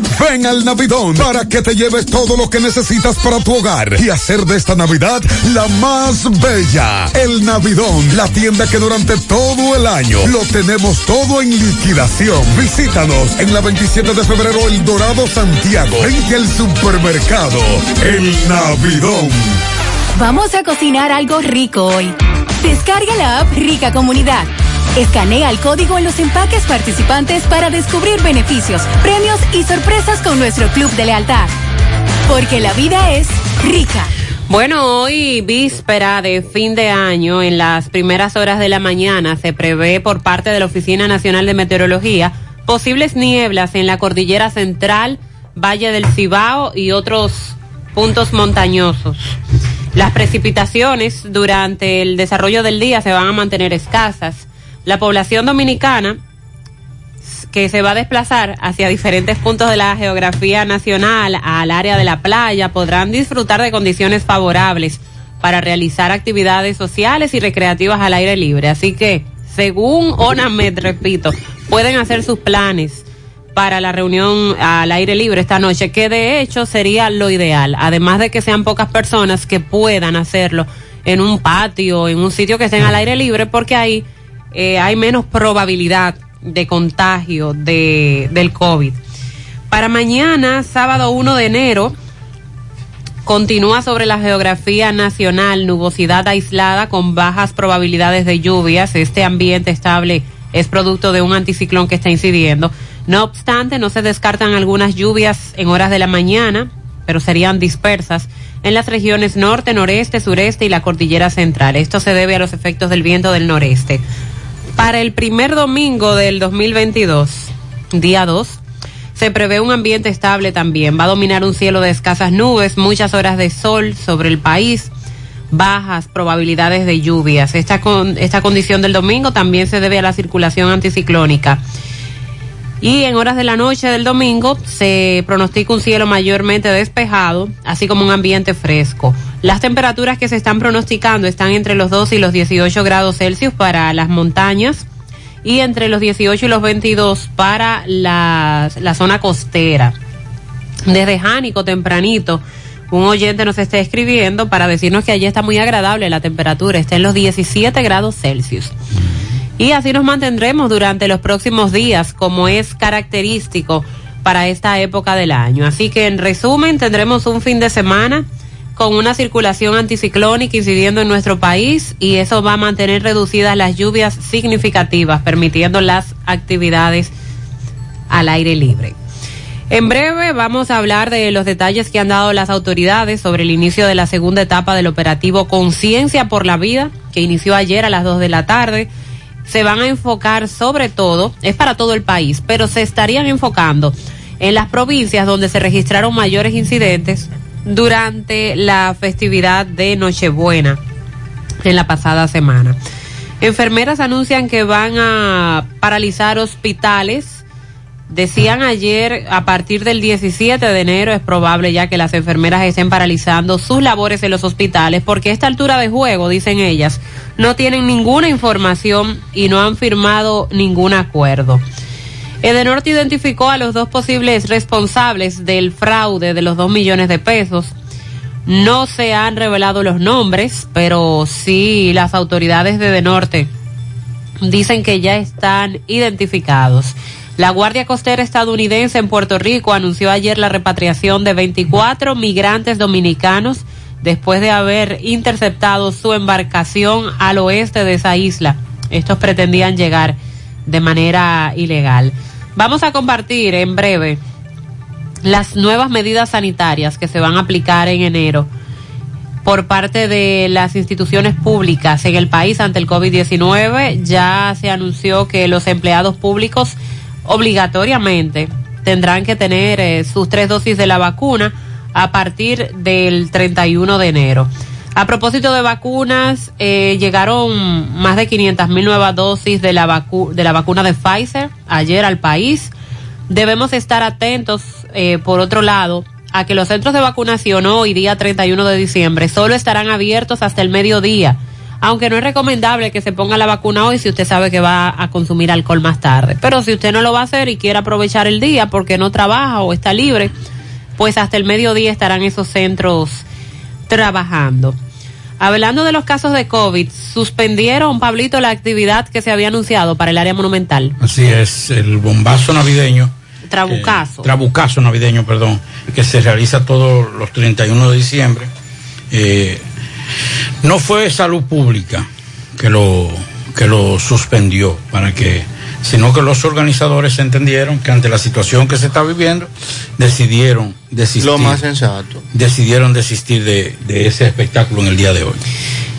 Ven 0.21 0.45
al 0.45 0.63
Navidón 0.63 1.15
para 1.15 1.45
que 1.45 1.61
te 1.61 1.75
lleves 1.75 2.05
todo 2.05 2.37
lo 2.37 2.49
que 2.49 2.59
necesitas 2.59 3.17
para 3.17 3.39
tu 3.39 3.55
hogar 3.55 3.99
y 3.99 4.09
hacer 4.09 4.45
de 4.45 4.55
esta 4.55 4.75
Navidad 4.75 5.21
la 5.53 5.67
más 5.79 6.29
bella. 6.39 7.07
El 7.13 7.43
Navidón, 7.43 8.15
la 8.15 8.27
tienda 8.27 8.67
que 8.67 8.77
durante 8.77 9.17
todo 9.17 9.75
el 9.75 9.87
año 9.87 10.25
lo 10.27 10.39
tenemos 10.39 11.05
todo 11.05 11.41
en 11.41 11.49
liquidación. 11.49 12.41
Visítanos 12.57 13.39
en 13.39 13.53
la 13.53 13.61
27 13.61 14.13
de 14.13 14.23
febrero 14.23 14.59
El 14.67 14.85
Dorado 14.85 15.27
Santiago. 15.27 15.97
Vente 16.01 16.35
al 16.35 16.47
supermercado 16.47 17.59
El 18.03 18.31
Navidón. 18.47 19.29
Vamos 20.19 20.53
a 20.53 20.63
cocinar 20.63 21.11
algo 21.11 21.39
rico 21.41 21.85
hoy. 21.85 22.13
Descarga 22.61 23.15
la 23.15 23.39
app 23.39 23.53
Rica 23.53 23.91
Comunidad. 23.91 24.45
Escanea 24.97 25.49
el 25.49 25.59
código 25.59 25.97
en 25.97 26.03
los 26.03 26.19
empaques 26.19 26.65
participantes 26.65 27.43
para 27.43 27.69
descubrir 27.69 28.21
beneficios, 28.21 28.81
premios 29.01 29.39
y 29.53 29.63
sorpresas 29.63 30.19
con 30.21 30.37
nuestro 30.37 30.67
club 30.67 30.91
de 30.91 31.05
lealtad. 31.05 31.47
Porque 32.27 32.59
la 32.59 32.73
vida 32.73 33.13
es 33.13 33.29
rica. 33.63 34.05
Bueno, 34.49 34.83
hoy 34.83 35.39
víspera 35.39 36.21
de 36.21 36.41
fin 36.41 36.75
de 36.75 36.89
año, 36.89 37.41
en 37.41 37.57
las 37.57 37.89
primeras 37.89 38.35
horas 38.35 38.59
de 38.59 38.67
la 38.67 38.79
mañana, 38.79 39.37
se 39.37 39.53
prevé 39.53 40.01
por 40.01 40.23
parte 40.23 40.49
de 40.49 40.59
la 40.59 40.65
Oficina 40.65 41.07
Nacional 41.07 41.45
de 41.45 41.53
Meteorología 41.53 42.33
posibles 42.65 43.15
nieblas 43.15 43.75
en 43.75 43.87
la 43.87 43.97
cordillera 43.97 44.49
central, 44.49 45.19
Valle 45.55 45.93
del 45.93 46.05
Cibao 46.05 46.73
y 46.75 46.91
otros 46.91 47.55
puntos 47.93 48.33
montañosos. 48.33 49.17
Las 49.95 50.11
precipitaciones 50.11 51.31
durante 51.31 52.01
el 52.01 52.17
desarrollo 52.17 52.61
del 52.61 52.81
día 52.81 53.01
se 53.01 53.13
van 53.13 53.27
a 53.27 53.31
mantener 53.31 53.71
escasas. 53.71 54.47
La 54.85 54.99
población 54.99 55.45
dominicana 55.45 56.17
que 57.51 57.69
se 57.69 57.81
va 57.81 57.91
a 57.91 57.95
desplazar 57.95 58.55
hacia 58.61 58.87
diferentes 58.87 59.37
puntos 59.37 59.69
de 59.69 59.77
la 59.77 59.95
geografía 59.97 60.65
nacional 60.65 61.37
al 61.43 61.71
área 61.71 61.97
de 61.97 62.03
la 62.03 62.21
playa 62.21 62.71
podrán 62.71 63.11
disfrutar 63.11 63.61
de 63.61 63.71
condiciones 63.71 64.23
favorables 64.23 64.99
para 65.41 65.59
realizar 65.59 66.11
actividades 66.11 66.77
sociales 66.77 67.33
y 67.33 67.39
recreativas 67.39 67.99
al 67.99 68.13
aire 68.13 68.37
libre. 68.37 68.69
Así 68.69 68.93
que, 68.93 69.25
según 69.53 70.13
ONAMED, 70.17 70.79
repito, 70.79 71.31
pueden 71.69 71.97
hacer 71.97 72.23
sus 72.23 72.39
planes 72.39 73.05
para 73.53 73.81
la 73.81 73.91
reunión 73.91 74.55
al 74.59 74.91
aire 74.91 75.15
libre 75.15 75.41
esta 75.41 75.59
noche, 75.59 75.91
que 75.91 76.07
de 76.07 76.39
hecho 76.39 76.65
sería 76.65 77.09
lo 77.09 77.29
ideal, 77.29 77.75
además 77.77 78.19
de 78.19 78.31
que 78.31 78.41
sean 78.41 78.63
pocas 78.63 78.89
personas 78.89 79.45
que 79.45 79.59
puedan 79.59 80.15
hacerlo 80.15 80.65
en 81.03 81.19
un 81.19 81.39
patio, 81.39 82.07
en 82.07 82.19
un 82.19 82.31
sitio 82.31 82.57
que 82.57 82.65
estén 82.65 82.83
al 82.83 82.95
aire 82.95 83.15
libre, 83.17 83.47
porque 83.47 83.75
ahí 83.75 84.05
eh, 84.53 84.79
hay 84.79 84.95
menos 84.95 85.25
probabilidad 85.25 86.15
de 86.41 86.67
contagio 86.67 87.53
de, 87.53 88.29
del 88.31 88.51
COVID. 88.51 88.93
Para 89.69 89.87
mañana, 89.87 90.63
sábado 90.63 91.11
1 91.11 91.35
de 91.35 91.45
enero, 91.45 91.93
continúa 93.23 93.81
sobre 93.81 94.05
la 94.05 94.19
geografía 94.19 94.91
nacional 94.91 95.65
nubosidad 95.65 96.27
aislada 96.27 96.89
con 96.89 97.15
bajas 97.15 97.53
probabilidades 97.53 98.25
de 98.25 98.39
lluvias. 98.39 98.95
Este 98.95 99.23
ambiente 99.23 99.71
estable 99.71 100.23
es 100.51 100.67
producto 100.67 101.13
de 101.13 101.21
un 101.21 101.33
anticiclón 101.33 101.87
que 101.87 101.95
está 101.95 102.09
incidiendo. 102.09 102.71
No 103.07 103.23
obstante, 103.23 103.79
no 103.79 103.89
se 103.89 104.01
descartan 104.01 104.53
algunas 104.53 104.95
lluvias 104.95 105.53
en 105.55 105.69
horas 105.69 105.89
de 105.89 105.99
la 105.99 106.07
mañana, 106.07 106.69
pero 107.05 107.19
serían 107.19 107.59
dispersas 107.59 108.27
en 108.63 108.73
las 108.73 108.85
regiones 108.85 109.37
norte, 109.37 109.73
noreste, 109.73 110.19
sureste 110.19 110.65
y 110.65 110.69
la 110.69 110.81
cordillera 110.81 111.29
central. 111.29 111.75
Esto 111.75 111.99
se 111.99 112.13
debe 112.13 112.35
a 112.35 112.39
los 112.39 112.53
efectos 112.53 112.89
del 112.89 113.03
viento 113.03 113.31
del 113.31 113.47
noreste. 113.47 113.99
Para 114.75 115.01
el 115.01 115.13
primer 115.13 115.55
domingo 115.55 116.15
del 116.15 116.39
2022, 116.39 117.29
día 117.93 118.25
2, 118.25 118.47
se 119.13 119.31
prevé 119.31 119.59
un 119.59 119.71
ambiente 119.71 120.09
estable 120.09 120.51
también. 120.51 120.99
Va 120.99 121.03
a 121.03 121.07
dominar 121.07 121.43
un 121.43 121.53
cielo 121.53 121.81
de 121.81 121.91
escasas 121.91 122.31
nubes, 122.31 122.77
muchas 122.77 123.13
horas 123.13 123.37
de 123.37 123.49
sol 123.49 123.95
sobre 123.95 124.29
el 124.29 124.39
país, 124.39 124.91
bajas 125.51 126.07
probabilidades 126.07 126.85
de 126.85 127.01
lluvias. 127.01 127.53
Esta, 127.53 127.81
con, 127.81 128.17
esta 128.17 128.41
condición 128.41 128.81
del 128.81 128.93
domingo 128.93 129.31
también 129.31 129.67
se 129.67 129.79
debe 129.79 129.99
a 129.99 130.01
la 130.01 130.13
circulación 130.13 130.71
anticiclónica. 130.71 131.59
Y 132.81 133.03
en 133.03 133.15
horas 133.15 133.35
de 133.35 133.43
la 133.43 133.57
noche 133.57 133.87
del 133.87 134.03
domingo 134.03 134.57
se 134.65 135.23
pronostica 135.27 135.71
un 135.73 135.81
cielo 135.81 136.07
mayormente 136.07 136.67
despejado, 136.67 137.47
así 137.63 137.87
como 137.87 138.03
un 138.03 138.11
ambiente 138.11 138.55
fresco. 138.55 139.13
Las 139.43 139.61
temperaturas 139.61 140.17
que 140.17 140.27
se 140.27 140.35
están 140.35 140.57
pronosticando 140.57 141.27
están 141.27 141.51
entre 141.51 141.75
los 141.75 141.91
2 141.91 142.13
y 142.13 142.17
los 142.17 142.33
18 142.33 142.83
grados 142.83 143.17
Celsius 143.17 143.53
para 143.53 143.93
las 143.93 144.09
montañas 144.09 144.87
y 145.43 145.59
entre 145.59 145.89
los 145.89 145.99
18 145.99 146.45
y 146.45 146.49
los 146.49 146.61
22 146.61 147.29
para 147.35 147.83
la, 147.85 148.71
la 148.79 148.93
zona 148.95 149.19
costera. 149.19 149.93
Desde 150.87 151.19
Jánico, 151.19 151.63
tempranito, 151.63 152.41
un 152.89 153.03
oyente 153.03 153.45
nos 153.45 153.59
está 153.59 153.77
escribiendo 153.77 154.49
para 154.49 154.67
decirnos 154.67 155.05
que 155.05 155.11
allí 155.11 155.25
está 155.25 155.43
muy 155.43 155.57
agradable 155.59 156.09
la 156.09 156.19
temperatura, 156.19 156.79
está 156.79 156.95
en 156.95 157.03
los 157.03 157.13
17 157.13 157.81
grados 157.83 158.15
Celsius. 158.15 158.71
Y 159.61 159.73
así 159.73 159.93
nos 159.93 160.03
mantendremos 160.03 160.71
durante 160.71 161.07
los 161.07 161.19
próximos 161.19 161.71
días, 161.71 162.13
como 162.13 162.47
es 162.47 162.73
característico 162.73 163.85
para 164.23 164.47
esta 164.47 164.79
época 164.79 165.13
del 165.13 165.31
año. 165.31 165.67
Así 165.67 165.91
que 165.91 166.07
en 166.07 166.17
resumen, 166.17 166.79
tendremos 166.79 167.27
un 167.27 167.41
fin 167.41 167.59
de 167.59 167.69
semana 167.69 168.25
con 168.73 168.95
una 168.95 169.13
circulación 169.13 169.75
anticiclónica 169.75 170.57
incidiendo 170.57 171.01
en 171.01 171.07
nuestro 171.07 171.39
país 171.39 171.95
y 171.99 172.15
eso 172.15 172.41
va 172.41 172.53
a 172.53 172.57
mantener 172.57 173.03
reducidas 173.03 173.55
las 173.55 173.75
lluvias 173.75 174.15
significativas, 174.15 175.21
permitiendo 175.21 175.79
las 175.79 176.15
actividades 176.25 177.11
al 178.09 178.29
aire 178.29 178.55
libre. 178.55 178.95
En 179.69 179.89
breve 179.89 180.33
vamos 180.33 180.71
a 180.71 180.77
hablar 180.77 181.11
de 181.11 181.29
los 181.29 181.45
detalles 181.45 181.91
que 181.91 181.99
han 181.99 182.07
dado 182.07 182.33
las 182.33 182.49
autoridades 182.49 183.21
sobre 183.21 183.43
el 183.43 183.51
inicio 183.51 183.85
de 183.85 183.93
la 183.93 184.07
segunda 184.07 184.41
etapa 184.41 184.73
del 184.73 184.87
operativo 184.87 185.47
Conciencia 185.47 186.29
por 186.29 186.47
la 186.47 186.57
Vida, 186.57 186.89
que 187.13 187.21
inició 187.21 187.53
ayer 187.53 187.85
a 187.85 187.91
las 187.91 188.03
2 188.03 188.19
de 188.19 188.29
la 188.29 188.47
tarde 188.47 188.89
se 189.45 189.63
van 189.63 189.79
a 189.79 189.87
enfocar 189.87 190.47
sobre 190.47 190.89
todo, 190.89 191.33
es 191.41 191.55
para 191.55 191.75
todo 191.75 191.93
el 191.93 192.03
país, 192.03 192.41
pero 192.45 192.67
se 192.67 192.81
estarían 192.81 193.25
enfocando 193.25 193.93
en 194.39 194.55
las 194.55 194.69
provincias 194.69 195.25
donde 195.25 195.49
se 195.49 195.59
registraron 195.59 196.15
mayores 196.15 196.53
incidentes 196.53 197.29
durante 197.65 198.55
la 198.55 198.95
festividad 198.99 199.65
de 199.65 199.95
Nochebuena 199.95 200.79
en 201.63 201.75
la 201.75 201.85
pasada 201.87 202.27
semana. 202.27 202.75
Enfermeras 203.39 203.99
anuncian 203.99 204.47
que 204.47 204.63
van 204.63 204.93
a 204.97 205.65
paralizar 205.79 206.37
hospitales. 206.37 207.43
Decían 208.11 208.61
ayer, 208.61 209.25
a 209.29 209.45
partir 209.45 209.85
del 209.85 210.01
17 210.01 210.65
de 210.65 210.81
enero 210.81 211.13
es 211.13 211.21
probable 211.21 211.71
ya 211.71 211.87
que 211.87 211.97
las 211.97 212.13
enfermeras 212.13 212.61
estén 212.63 212.89
paralizando 212.89 213.57
sus 213.57 213.81
labores 213.81 214.21
en 214.23 214.31
los 214.31 214.43
hospitales 214.43 215.01
porque 215.01 215.29
a 215.29 215.33
esta 215.33 215.47
altura 215.47 215.77
de 215.77 215.87
juego, 215.87 216.27
dicen 216.27 216.59
ellas, 216.59 216.99
no 217.37 217.55
tienen 217.55 217.87
ninguna 217.87 218.27
información 218.27 219.21
y 219.33 219.47
no 219.47 219.61
han 219.61 219.77
firmado 219.77 220.49
ningún 220.51 220.91
acuerdo. 220.91 221.61
Edenorte 222.41 222.89
identificó 222.89 223.49
a 223.49 223.57
los 223.57 223.73
dos 223.73 223.87
posibles 223.87 224.49
responsables 224.49 225.45
del 225.45 225.71
fraude 225.71 226.33
de 226.33 226.41
los 226.41 226.57
dos 226.57 226.69
millones 226.69 227.07
de 227.07 227.17
pesos. 227.17 227.67
No 228.45 228.87
se 228.87 229.13
han 229.13 229.37
revelado 229.37 229.83
los 229.83 230.01
nombres, 230.01 230.67
pero 230.73 231.25
sí 231.27 231.93
las 231.93 232.13
autoridades 232.13 232.77
de 232.77 232.87
Edenorte 232.87 233.47
dicen 234.41 234.83
que 234.83 234.99
ya 234.99 235.15
están 235.15 235.79
identificados. 235.87 236.95
La 237.41 237.49
Guardia 237.49 237.87
Costera 237.87 238.21
estadounidense 238.21 238.99
en 238.99 239.07
Puerto 239.07 239.39
Rico 239.39 239.73
anunció 239.73 240.11
ayer 240.11 240.37
la 240.37 240.47
repatriación 240.47 241.23
de 241.23 241.33
24 241.33 242.13
migrantes 242.13 242.77
dominicanos 242.77 243.65
después 244.03 244.41
de 244.41 244.51
haber 244.51 244.99
interceptado 245.01 245.91
su 245.91 246.13
embarcación 246.13 247.05
al 247.17 247.39
oeste 247.39 247.83
de 247.83 247.95
esa 247.95 248.15
isla. 248.15 248.57
Estos 248.91 249.17
pretendían 249.17 249.75
llegar 249.75 250.17
de 250.67 250.81
manera 250.81 251.53
ilegal. 251.55 252.13
Vamos 252.55 252.83
a 252.83 252.91
compartir 252.91 253.55
en 253.55 253.75
breve 253.75 254.19
las 255.23 255.55
nuevas 255.55 255.89
medidas 255.89 256.29
sanitarias 256.29 256.99
que 256.99 257.07
se 257.07 257.19
van 257.19 257.37
a 257.37 257.39
aplicar 257.39 257.87
en 257.87 258.01
enero 258.01 258.45
por 259.43 259.65
parte 259.65 260.07
de 260.07 260.45
las 260.47 260.75
instituciones 260.75 261.33
públicas 261.33 262.05
en 262.05 262.15
el 262.17 262.27
país 262.27 262.59
ante 262.59 262.77
el 262.77 262.85
COVID-19. 262.85 264.03
Ya 264.03 264.55
se 264.61 264.69
anunció 264.69 265.27
que 265.27 265.47
los 265.47 265.65
empleados 265.65 266.15
públicos 266.17 266.77
obligatoriamente 267.25 268.49
tendrán 268.83 269.23
que 269.23 269.35
tener 269.35 269.79
eh, 269.79 270.03
sus 270.03 270.29
tres 270.29 270.49
dosis 270.49 270.77
de 270.77 270.87
la 270.87 270.97
vacuna 270.97 271.53
a 271.93 272.11
partir 272.11 272.71
del 272.75 273.31
31 273.31 273.97
de 273.97 274.07
enero. 274.07 274.47
A 274.93 275.05
propósito 275.05 275.53
de 275.53 275.61
vacunas, 275.61 276.51
eh, 276.59 276.97
llegaron 276.99 277.93
más 277.95 278.17
de 278.17 278.27
500 278.27 278.67
mil 278.69 278.83
nuevas 278.83 279.15
dosis 279.15 279.61
de 279.61 279.71
la, 279.71 279.85
vacu 279.85 280.33
de 280.33 280.43
la 280.43 280.51
vacuna 280.51 280.83
de 280.83 280.93
Pfizer 280.93 281.49
ayer 281.67 282.03
al 282.03 282.17
país. 282.17 282.71
Debemos 283.29 283.71
estar 283.71 284.03
atentos, 284.03 284.61
eh, 284.93 285.17
por 285.23 285.39
otro 285.39 285.61
lado, 285.61 286.03
a 286.33 286.45
que 286.45 286.55
los 286.55 286.67
centros 286.67 286.93
de 286.93 286.99
vacunación 286.99 287.65
hoy, 287.65 287.93
día 287.93 288.17
31 288.17 288.65
de 288.65 288.77
diciembre, 288.77 289.29
solo 289.29 289.55
estarán 289.55 289.89
abiertos 289.89 290.41
hasta 290.41 290.61
el 290.61 290.67
mediodía, 290.67 291.37
aunque 291.81 292.09
no 292.09 292.15
es 292.15 292.23
recomendable 292.23 292.91
que 292.91 293.01
se 293.01 293.11
ponga 293.11 293.37
la 293.37 293.47
vacuna 293.47 293.85
hoy 293.85 293.97
si 293.97 294.07
usted 294.07 294.25
sabe 294.25 294.51
que 294.51 294.59
va 294.59 294.93
a 294.95 295.09
consumir 295.09 295.51
alcohol 295.51 295.81
más 295.81 295.99
tarde. 295.99 296.37
Pero 296.39 296.61
si 296.61 296.73
usted 296.73 296.91
no 296.93 297.01
lo 297.01 297.11
va 297.11 297.21
a 297.21 297.23
hacer 297.23 297.49
y 297.49 297.57
quiere 297.57 297.79
aprovechar 297.79 298.27
el 298.27 298.39
día 298.39 298.67
porque 298.67 298.99
no 298.99 299.11
trabaja 299.11 299.61
o 299.61 299.73
está 299.73 299.91
libre, 299.91 300.29
pues 300.95 301.17
hasta 301.17 301.37
el 301.37 301.43
mediodía 301.43 301.91
estarán 301.91 302.21
esos 302.21 302.47
centros 302.47 303.09
trabajando. 303.87 304.75
Hablando 305.39 305.83
de 305.83 305.91
los 305.91 306.05
casos 306.05 306.33
de 306.33 306.47
COVID, 306.47 306.87
suspendieron, 306.91 307.99
Pablito, 307.99 308.39
la 308.39 308.51
actividad 308.51 309.09
que 309.09 309.23
se 309.23 309.31
había 309.31 309.47
anunciado 309.47 309.95
para 309.95 310.11
el 310.11 310.19
área 310.19 310.35
monumental. 310.35 310.95
Así 311.01 311.25
es, 311.25 311.71
el 311.71 311.97
bombazo 311.97 312.53
navideño. 312.53 313.09
Trabucazo. 313.49 314.21
Trabucazo 314.21 314.81
navideño, 314.81 315.25
perdón, 315.25 315.59
que 315.95 316.03
se 316.03 316.21
realiza 316.21 316.63
todos 316.63 317.11
los 317.15 317.33
31 317.33 317.89
de 317.89 317.97
diciembre. 317.97 318.45
Eh, 319.11 319.59
no 320.63 320.79
fue 320.79 321.09
salud 321.09 321.43
pública 321.43 322.07
que 322.59 322.69
lo, 322.69 323.09
que 323.55 323.67
lo 323.67 323.99
suspendió 323.99 324.77
para 324.91 325.13
que, 325.13 325.43
sino 325.81 326.13
que 326.13 326.21
los 326.21 326.45
organizadores 326.45 327.19
entendieron 327.19 327.79
que 327.79 327.91
ante 327.91 328.09
la 328.09 328.17
situación 328.17 328.67
que 328.67 328.77
se 328.77 328.87
está 328.87 329.03
viviendo, 329.03 329.47
decidieron 329.97 330.75
desistir. 330.89 331.25
Lo 331.31 331.37
más 331.37 331.59
sensato. 331.59 332.21
Decidieron 332.33 332.93
desistir 332.93 333.43
de, 333.43 333.75
de 333.87 334.07
ese 334.07 334.25
espectáculo 334.27 334.81
en 334.81 334.87
el 334.87 334.97
día 334.97 335.13
de 335.13 335.23
hoy. 335.23 335.35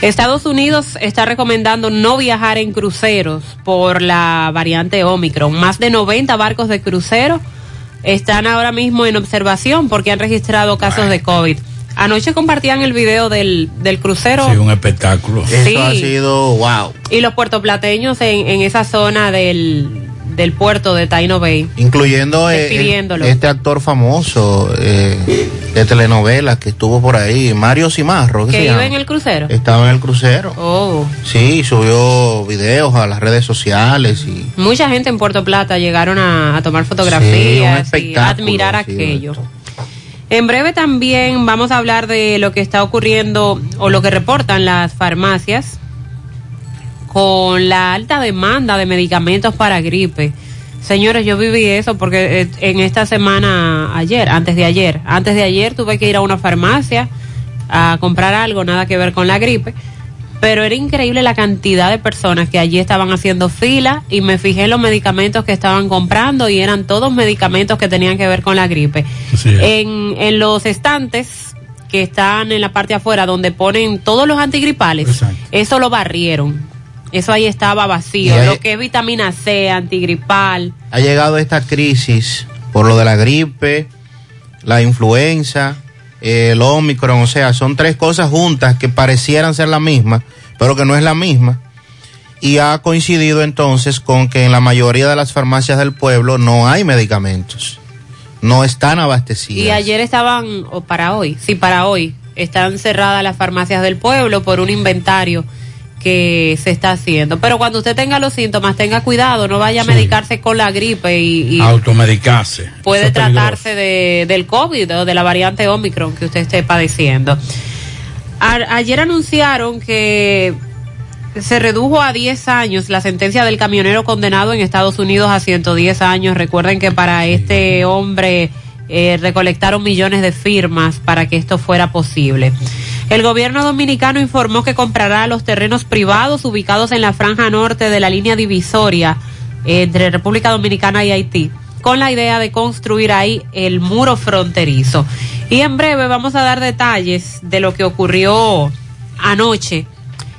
Estados 0.03 0.47
Unidos 0.47 0.99
está 1.01 1.27
recomendando 1.27 1.89
no 1.89 2.17
viajar 2.17 2.59
en 2.59 2.73
cruceros 2.73 3.45
por 3.65 4.03
la 4.03 4.51
variante 4.53 5.05
Omicron. 5.05 5.53
Más 5.53 5.79
de 5.79 5.91
90 5.91 6.37
barcos 6.37 6.69
de 6.69 6.81
crucero 6.83 7.41
están 8.03 8.49
ahora 8.49 8.73
mismo 8.73 9.07
en 9.07 9.17
observación 9.17 9.89
porque 9.89 10.11
han 10.11 10.19
registrado 10.19 10.77
casos 10.77 11.09
de 11.09 11.23
COVID. 11.23 11.57
Anoche 11.97 12.33
compartían 12.33 12.83
el 12.83 12.93
video 12.93 13.29
del, 13.29 13.69
del 13.81 13.99
crucero 13.99 14.47
Sí, 14.51 14.57
un 14.57 14.71
espectáculo. 14.71 15.45
Sí. 15.47 15.55
Eso 15.75 15.83
ha 15.83 15.91
sido 15.93 16.57
wow. 16.57 16.93
y 17.11 17.21
los 17.21 17.35
puertoplateños 17.35 18.21
en, 18.21 18.47
en 18.49 18.63
esa 18.63 18.85
zona 18.85 19.31
del, 19.31 19.89
del 20.37 20.53
puerto 20.53 20.95
de 20.95 21.07
Taino 21.07 21.39
Bay. 21.41 21.69
Incluyendo 21.77 22.51
eh, 22.51 22.57
Despidiéndolo. 22.69 23.25
este 23.27 23.47
actor 23.47 23.81
famoso 23.81 24.73
eh, 24.79 25.51
de 25.75 25.85
telenovelas 25.85 26.59
que 26.59 26.71
estuvo 26.71 27.01
por 27.03 27.17
ahí, 27.17 27.53
Mario 27.55 27.91
Cimarro. 27.91 28.47
¿qué 28.47 28.53
Que 28.53 28.65
iba 28.65 28.85
en 28.87 28.95
el 28.95 29.05
crucero. 29.07 29.47
Estaba 29.51 29.89
en 29.89 29.95
el 29.95 30.01
crucero. 30.01 30.55
Oh. 30.57 31.07
Sí, 31.25 31.63
subió 31.65 32.45
videos 32.47 32.95
a 32.95 33.07
las 33.07 33.21
redes 33.21 33.45
sociales 33.45 34.25
y 34.27 34.47
Mucha 34.57 34.89
gente 34.89 35.09
en 35.11 35.19
Puerto 35.19 35.45
Plata 35.45 35.79
llegaron 35.79 36.19
a, 36.19 36.57
a 36.57 36.63
tomar 36.63 36.85
Sí, 36.85 36.91
un 36.91 36.97
fotografías 36.97 37.93
y 37.95 38.15
admirar 38.17 38.85
sí, 38.87 38.93
aquello. 38.93 39.35
En 40.33 40.47
breve 40.47 40.73
también 40.73 41.45
vamos 41.45 41.73
a 41.73 41.77
hablar 41.77 42.07
de 42.07 42.39
lo 42.39 42.53
que 42.53 42.63
está 42.63 42.83
ocurriendo 42.83 43.61
o 43.77 43.91
lo 43.91 44.01
que 44.01 44.09
reportan 44.09 44.65
las 44.65 44.95
farmacias 44.95 45.79
con 47.07 47.69
la 47.69 47.93
alta 47.93 48.19
demanda 48.19 48.79
de 48.79 48.87
medicamentos 48.87 49.55
para 49.55 49.83
gripe. 49.83 50.33
Señores, 50.81 51.27
yo 51.27 51.37
viví 51.37 51.67
eso 51.67 51.99
porque 51.99 52.41
eh, 52.41 52.51
en 52.61 52.81
esta 52.81 53.05
semana, 53.05 53.95
ayer, 53.95 54.31
antes 54.31 54.57
de 54.57 54.65
ayer, 54.65 55.03
antes 55.05 55.35
de 55.35 55.43
ayer 55.43 55.75
tuve 55.75 55.99
que 55.99 56.09
ir 56.09 56.17
a 56.17 56.23
una 56.23 56.39
farmacia 56.39 57.11
a 57.69 57.99
comprar 58.01 58.33
algo, 58.33 58.65
nada 58.65 58.87
que 58.87 58.97
ver 58.97 59.13
con 59.13 59.27
la 59.27 59.39
gripe, 59.39 59.75
pero 60.43 60.65
era 60.65 60.75
increíble 60.75 61.23
la 61.23 61.37
cantidad 61.37 61.89
de 61.89 61.99
personas 62.01 62.49
que 62.49 62.59
allí 62.59 62.81
estaban 62.81 63.13
haciendo 63.13 63.49
fila 63.49 64.03
y 64.11 64.23
me 64.23 64.39
fijé 64.39 64.65
en 64.65 64.71
los 64.71 64.81
medicamentos 64.81 65.45
que 65.45 65.53
estaban 65.53 65.89
comprando 65.89 66.49
y 66.49 66.59
eran 66.59 66.83
todos 66.85 67.13
medicamentos 67.13 67.79
que 67.79 67.87
tenían 67.87 68.19
que 68.19 68.27
ver 68.27 68.43
con 68.43 68.57
la 68.57 68.67
gripe. 68.67 69.05
En, 69.45 70.15
en 70.19 70.41
los 70.41 70.67
estantes 70.67 71.55
que 71.89 72.03
están 72.03 72.51
en 72.51 72.61
la 72.61 72.73
parte 72.73 72.93
afuera 72.93 73.25
donde 73.25 73.53
ponen 73.53 74.01
todos 74.01 74.27
los 74.27 74.37
antigripales, 74.41 75.23
eso 75.53 75.79
lo 75.79 75.91
barrieron. 75.91 76.61
Eso 77.13 77.31
ahí 77.33 77.47
estaba 77.47 77.87
vacío. 77.87 78.35
Ahí- 78.35 78.47
Lo 78.47 78.59
que 78.59 78.73
es 78.73 78.79
vitamina 78.81 79.31
C, 79.31 79.71
antigripal. 79.71 80.73
ha 80.91 80.99
llegado 80.99 81.39
esta 81.39 81.61
crisis 81.61 82.49
por 82.73 82.85
lo 82.89 82.97
de 82.99 83.05
la 83.05 83.15
gripe, 83.15 83.87
la 84.65 84.83
influenza, 84.83 85.77
el 86.23 86.63
Omicron, 86.63 87.21
o 87.21 87.27
sea, 87.27 87.53
son 87.53 87.77
tres 87.77 87.97
cosas 87.97 88.31
juntas 88.31 88.77
que 88.79 88.89
parecieran 88.89 89.55
ser 89.55 89.69
la 89.69 89.81
misma, 89.81 90.23
pero 90.59 90.77
que 90.77 90.85
no 90.85 90.97
es 90.97 91.03
la 91.03 91.15
misma. 91.15 91.61
Y 92.41 92.59
ha 92.59 92.79
coincidido 92.79 93.43
entonces 93.43 94.01
con 94.01 94.29
que 94.29 94.45
en 94.45 94.53
la 94.53 94.61
mayoría 94.61 95.09
de 95.09 95.17
las 95.17 95.33
farmacias 95.33 95.79
del 95.79 95.93
pueblo 95.93 96.39
no 96.39 96.69
hay 96.69 96.85
medicamentos, 96.85 97.79
no 98.41 98.65
están 98.65 98.99
abastecidas. 98.99 99.67
Y 99.67 99.71
ayer 99.71 100.01
estaban, 100.01 100.65
o 100.71 100.81
para 100.81 101.15
hoy, 101.15 101.37
sí, 101.41 101.55
para 101.57 101.87
hoy, 101.87 102.15
están 102.37 102.79
cerradas 102.79 103.23
las 103.23 103.37
farmacias 103.37 103.83
del 103.83 103.97
pueblo 103.97 104.43
por 104.43 104.61
un 104.61 104.71
inventario 104.71 105.45
que 106.03 106.59
se 106.63 106.71
está 106.71 106.91
haciendo. 106.93 107.39
Pero 107.39 107.57
cuando 107.59 107.79
usted 107.79 107.95
tenga 107.97 108.19
los 108.19 108.33
síntomas, 108.33 108.77
tenga 108.77 109.01
cuidado, 109.03 109.47
no 109.49 109.59
vaya 109.59 109.83
a 109.83 109.85
medicarse 109.85 110.41
con 110.41 110.57
la 110.59 110.71
gripe 110.71 111.21
y, 111.21 111.57
y 111.57 111.61
Automedicarse. 111.61 112.69
puede 112.83 113.05
Eso 113.05 113.13
tratarse 113.13 113.75
de, 113.75 114.25
del 114.27 114.47
COVID 114.47 114.97
o 114.99 115.05
de 115.05 115.15
la 115.15 115.23
variante 115.23 115.69
Omicron 115.69 116.15
que 116.15 116.27
usted 116.27 116.41
esté 116.41 116.63
padeciendo. 116.63 117.39
A- 118.41 118.75
ayer 118.77 119.01
anunciaron 119.01 119.81
que 119.81 120.55
se 121.41 121.59
redujo 121.59 122.03
a 122.03 122.13
10 122.13 122.49
años 122.49 122.89
la 122.91 123.01
sentencia 123.01 123.45
del 123.45 123.57
camionero 123.57 124.05
condenado 124.05 124.53
en 124.53 124.61
Estados 124.61 124.99
Unidos 124.99 125.31
a 125.31 125.41
110 125.41 126.03
años. 126.03 126.37
Recuerden 126.37 126.79
que 126.79 126.93
para 126.93 127.25
este 127.27 127.85
hombre 127.87 128.51
eh, 128.89 129.17
recolectaron 129.21 129.83
millones 129.83 130.21
de 130.21 130.33
firmas 130.33 130.97
para 131.03 131.29
que 131.29 131.37
esto 131.37 131.57
fuera 131.57 131.91
posible. 131.93 132.53
El 133.13 133.23
gobierno 133.23 133.63
dominicano 133.63 134.21
informó 134.21 134.65
que 134.65 134.75
comprará 134.75 135.27
los 135.27 135.45
terrenos 135.45 135.85
privados 135.85 136.47
ubicados 136.47 136.93
en 136.93 137.03
la 137.03 137.13
franja 137.13 137.51
norte 137.51 137.91
de 137.91 138.01
la 138.01 138.09
línea 138.09 138.37
divisoria 138.37 139.19
entre 139.67 140.09
República 140.09 140.49
Dominicana 140.49 141.05
y 141.05 141.13
Haití, 141.13 141.51
con 141.83 141.99
la 141.99 142.11
idea 142.11 142.39
de 142.39 142.51
construir 142.51 143.13
ahí 143.13 143.43
el 143.53 143.81
muro 143.81 144.17
fronterizo. 144.17 145.05
Y 145.51 145.61
en 145.61 145.77
breve 145.77 146.07
vamos 146.07 146.35
a 146.35 146.41
dar 146.41 146.61
detalles 146.61 147.41
de 147.43 147.61
lo 147.61 147.75
que 147.75 147.85
ocurrió 147.85 148.73
anoche 149.19 149.87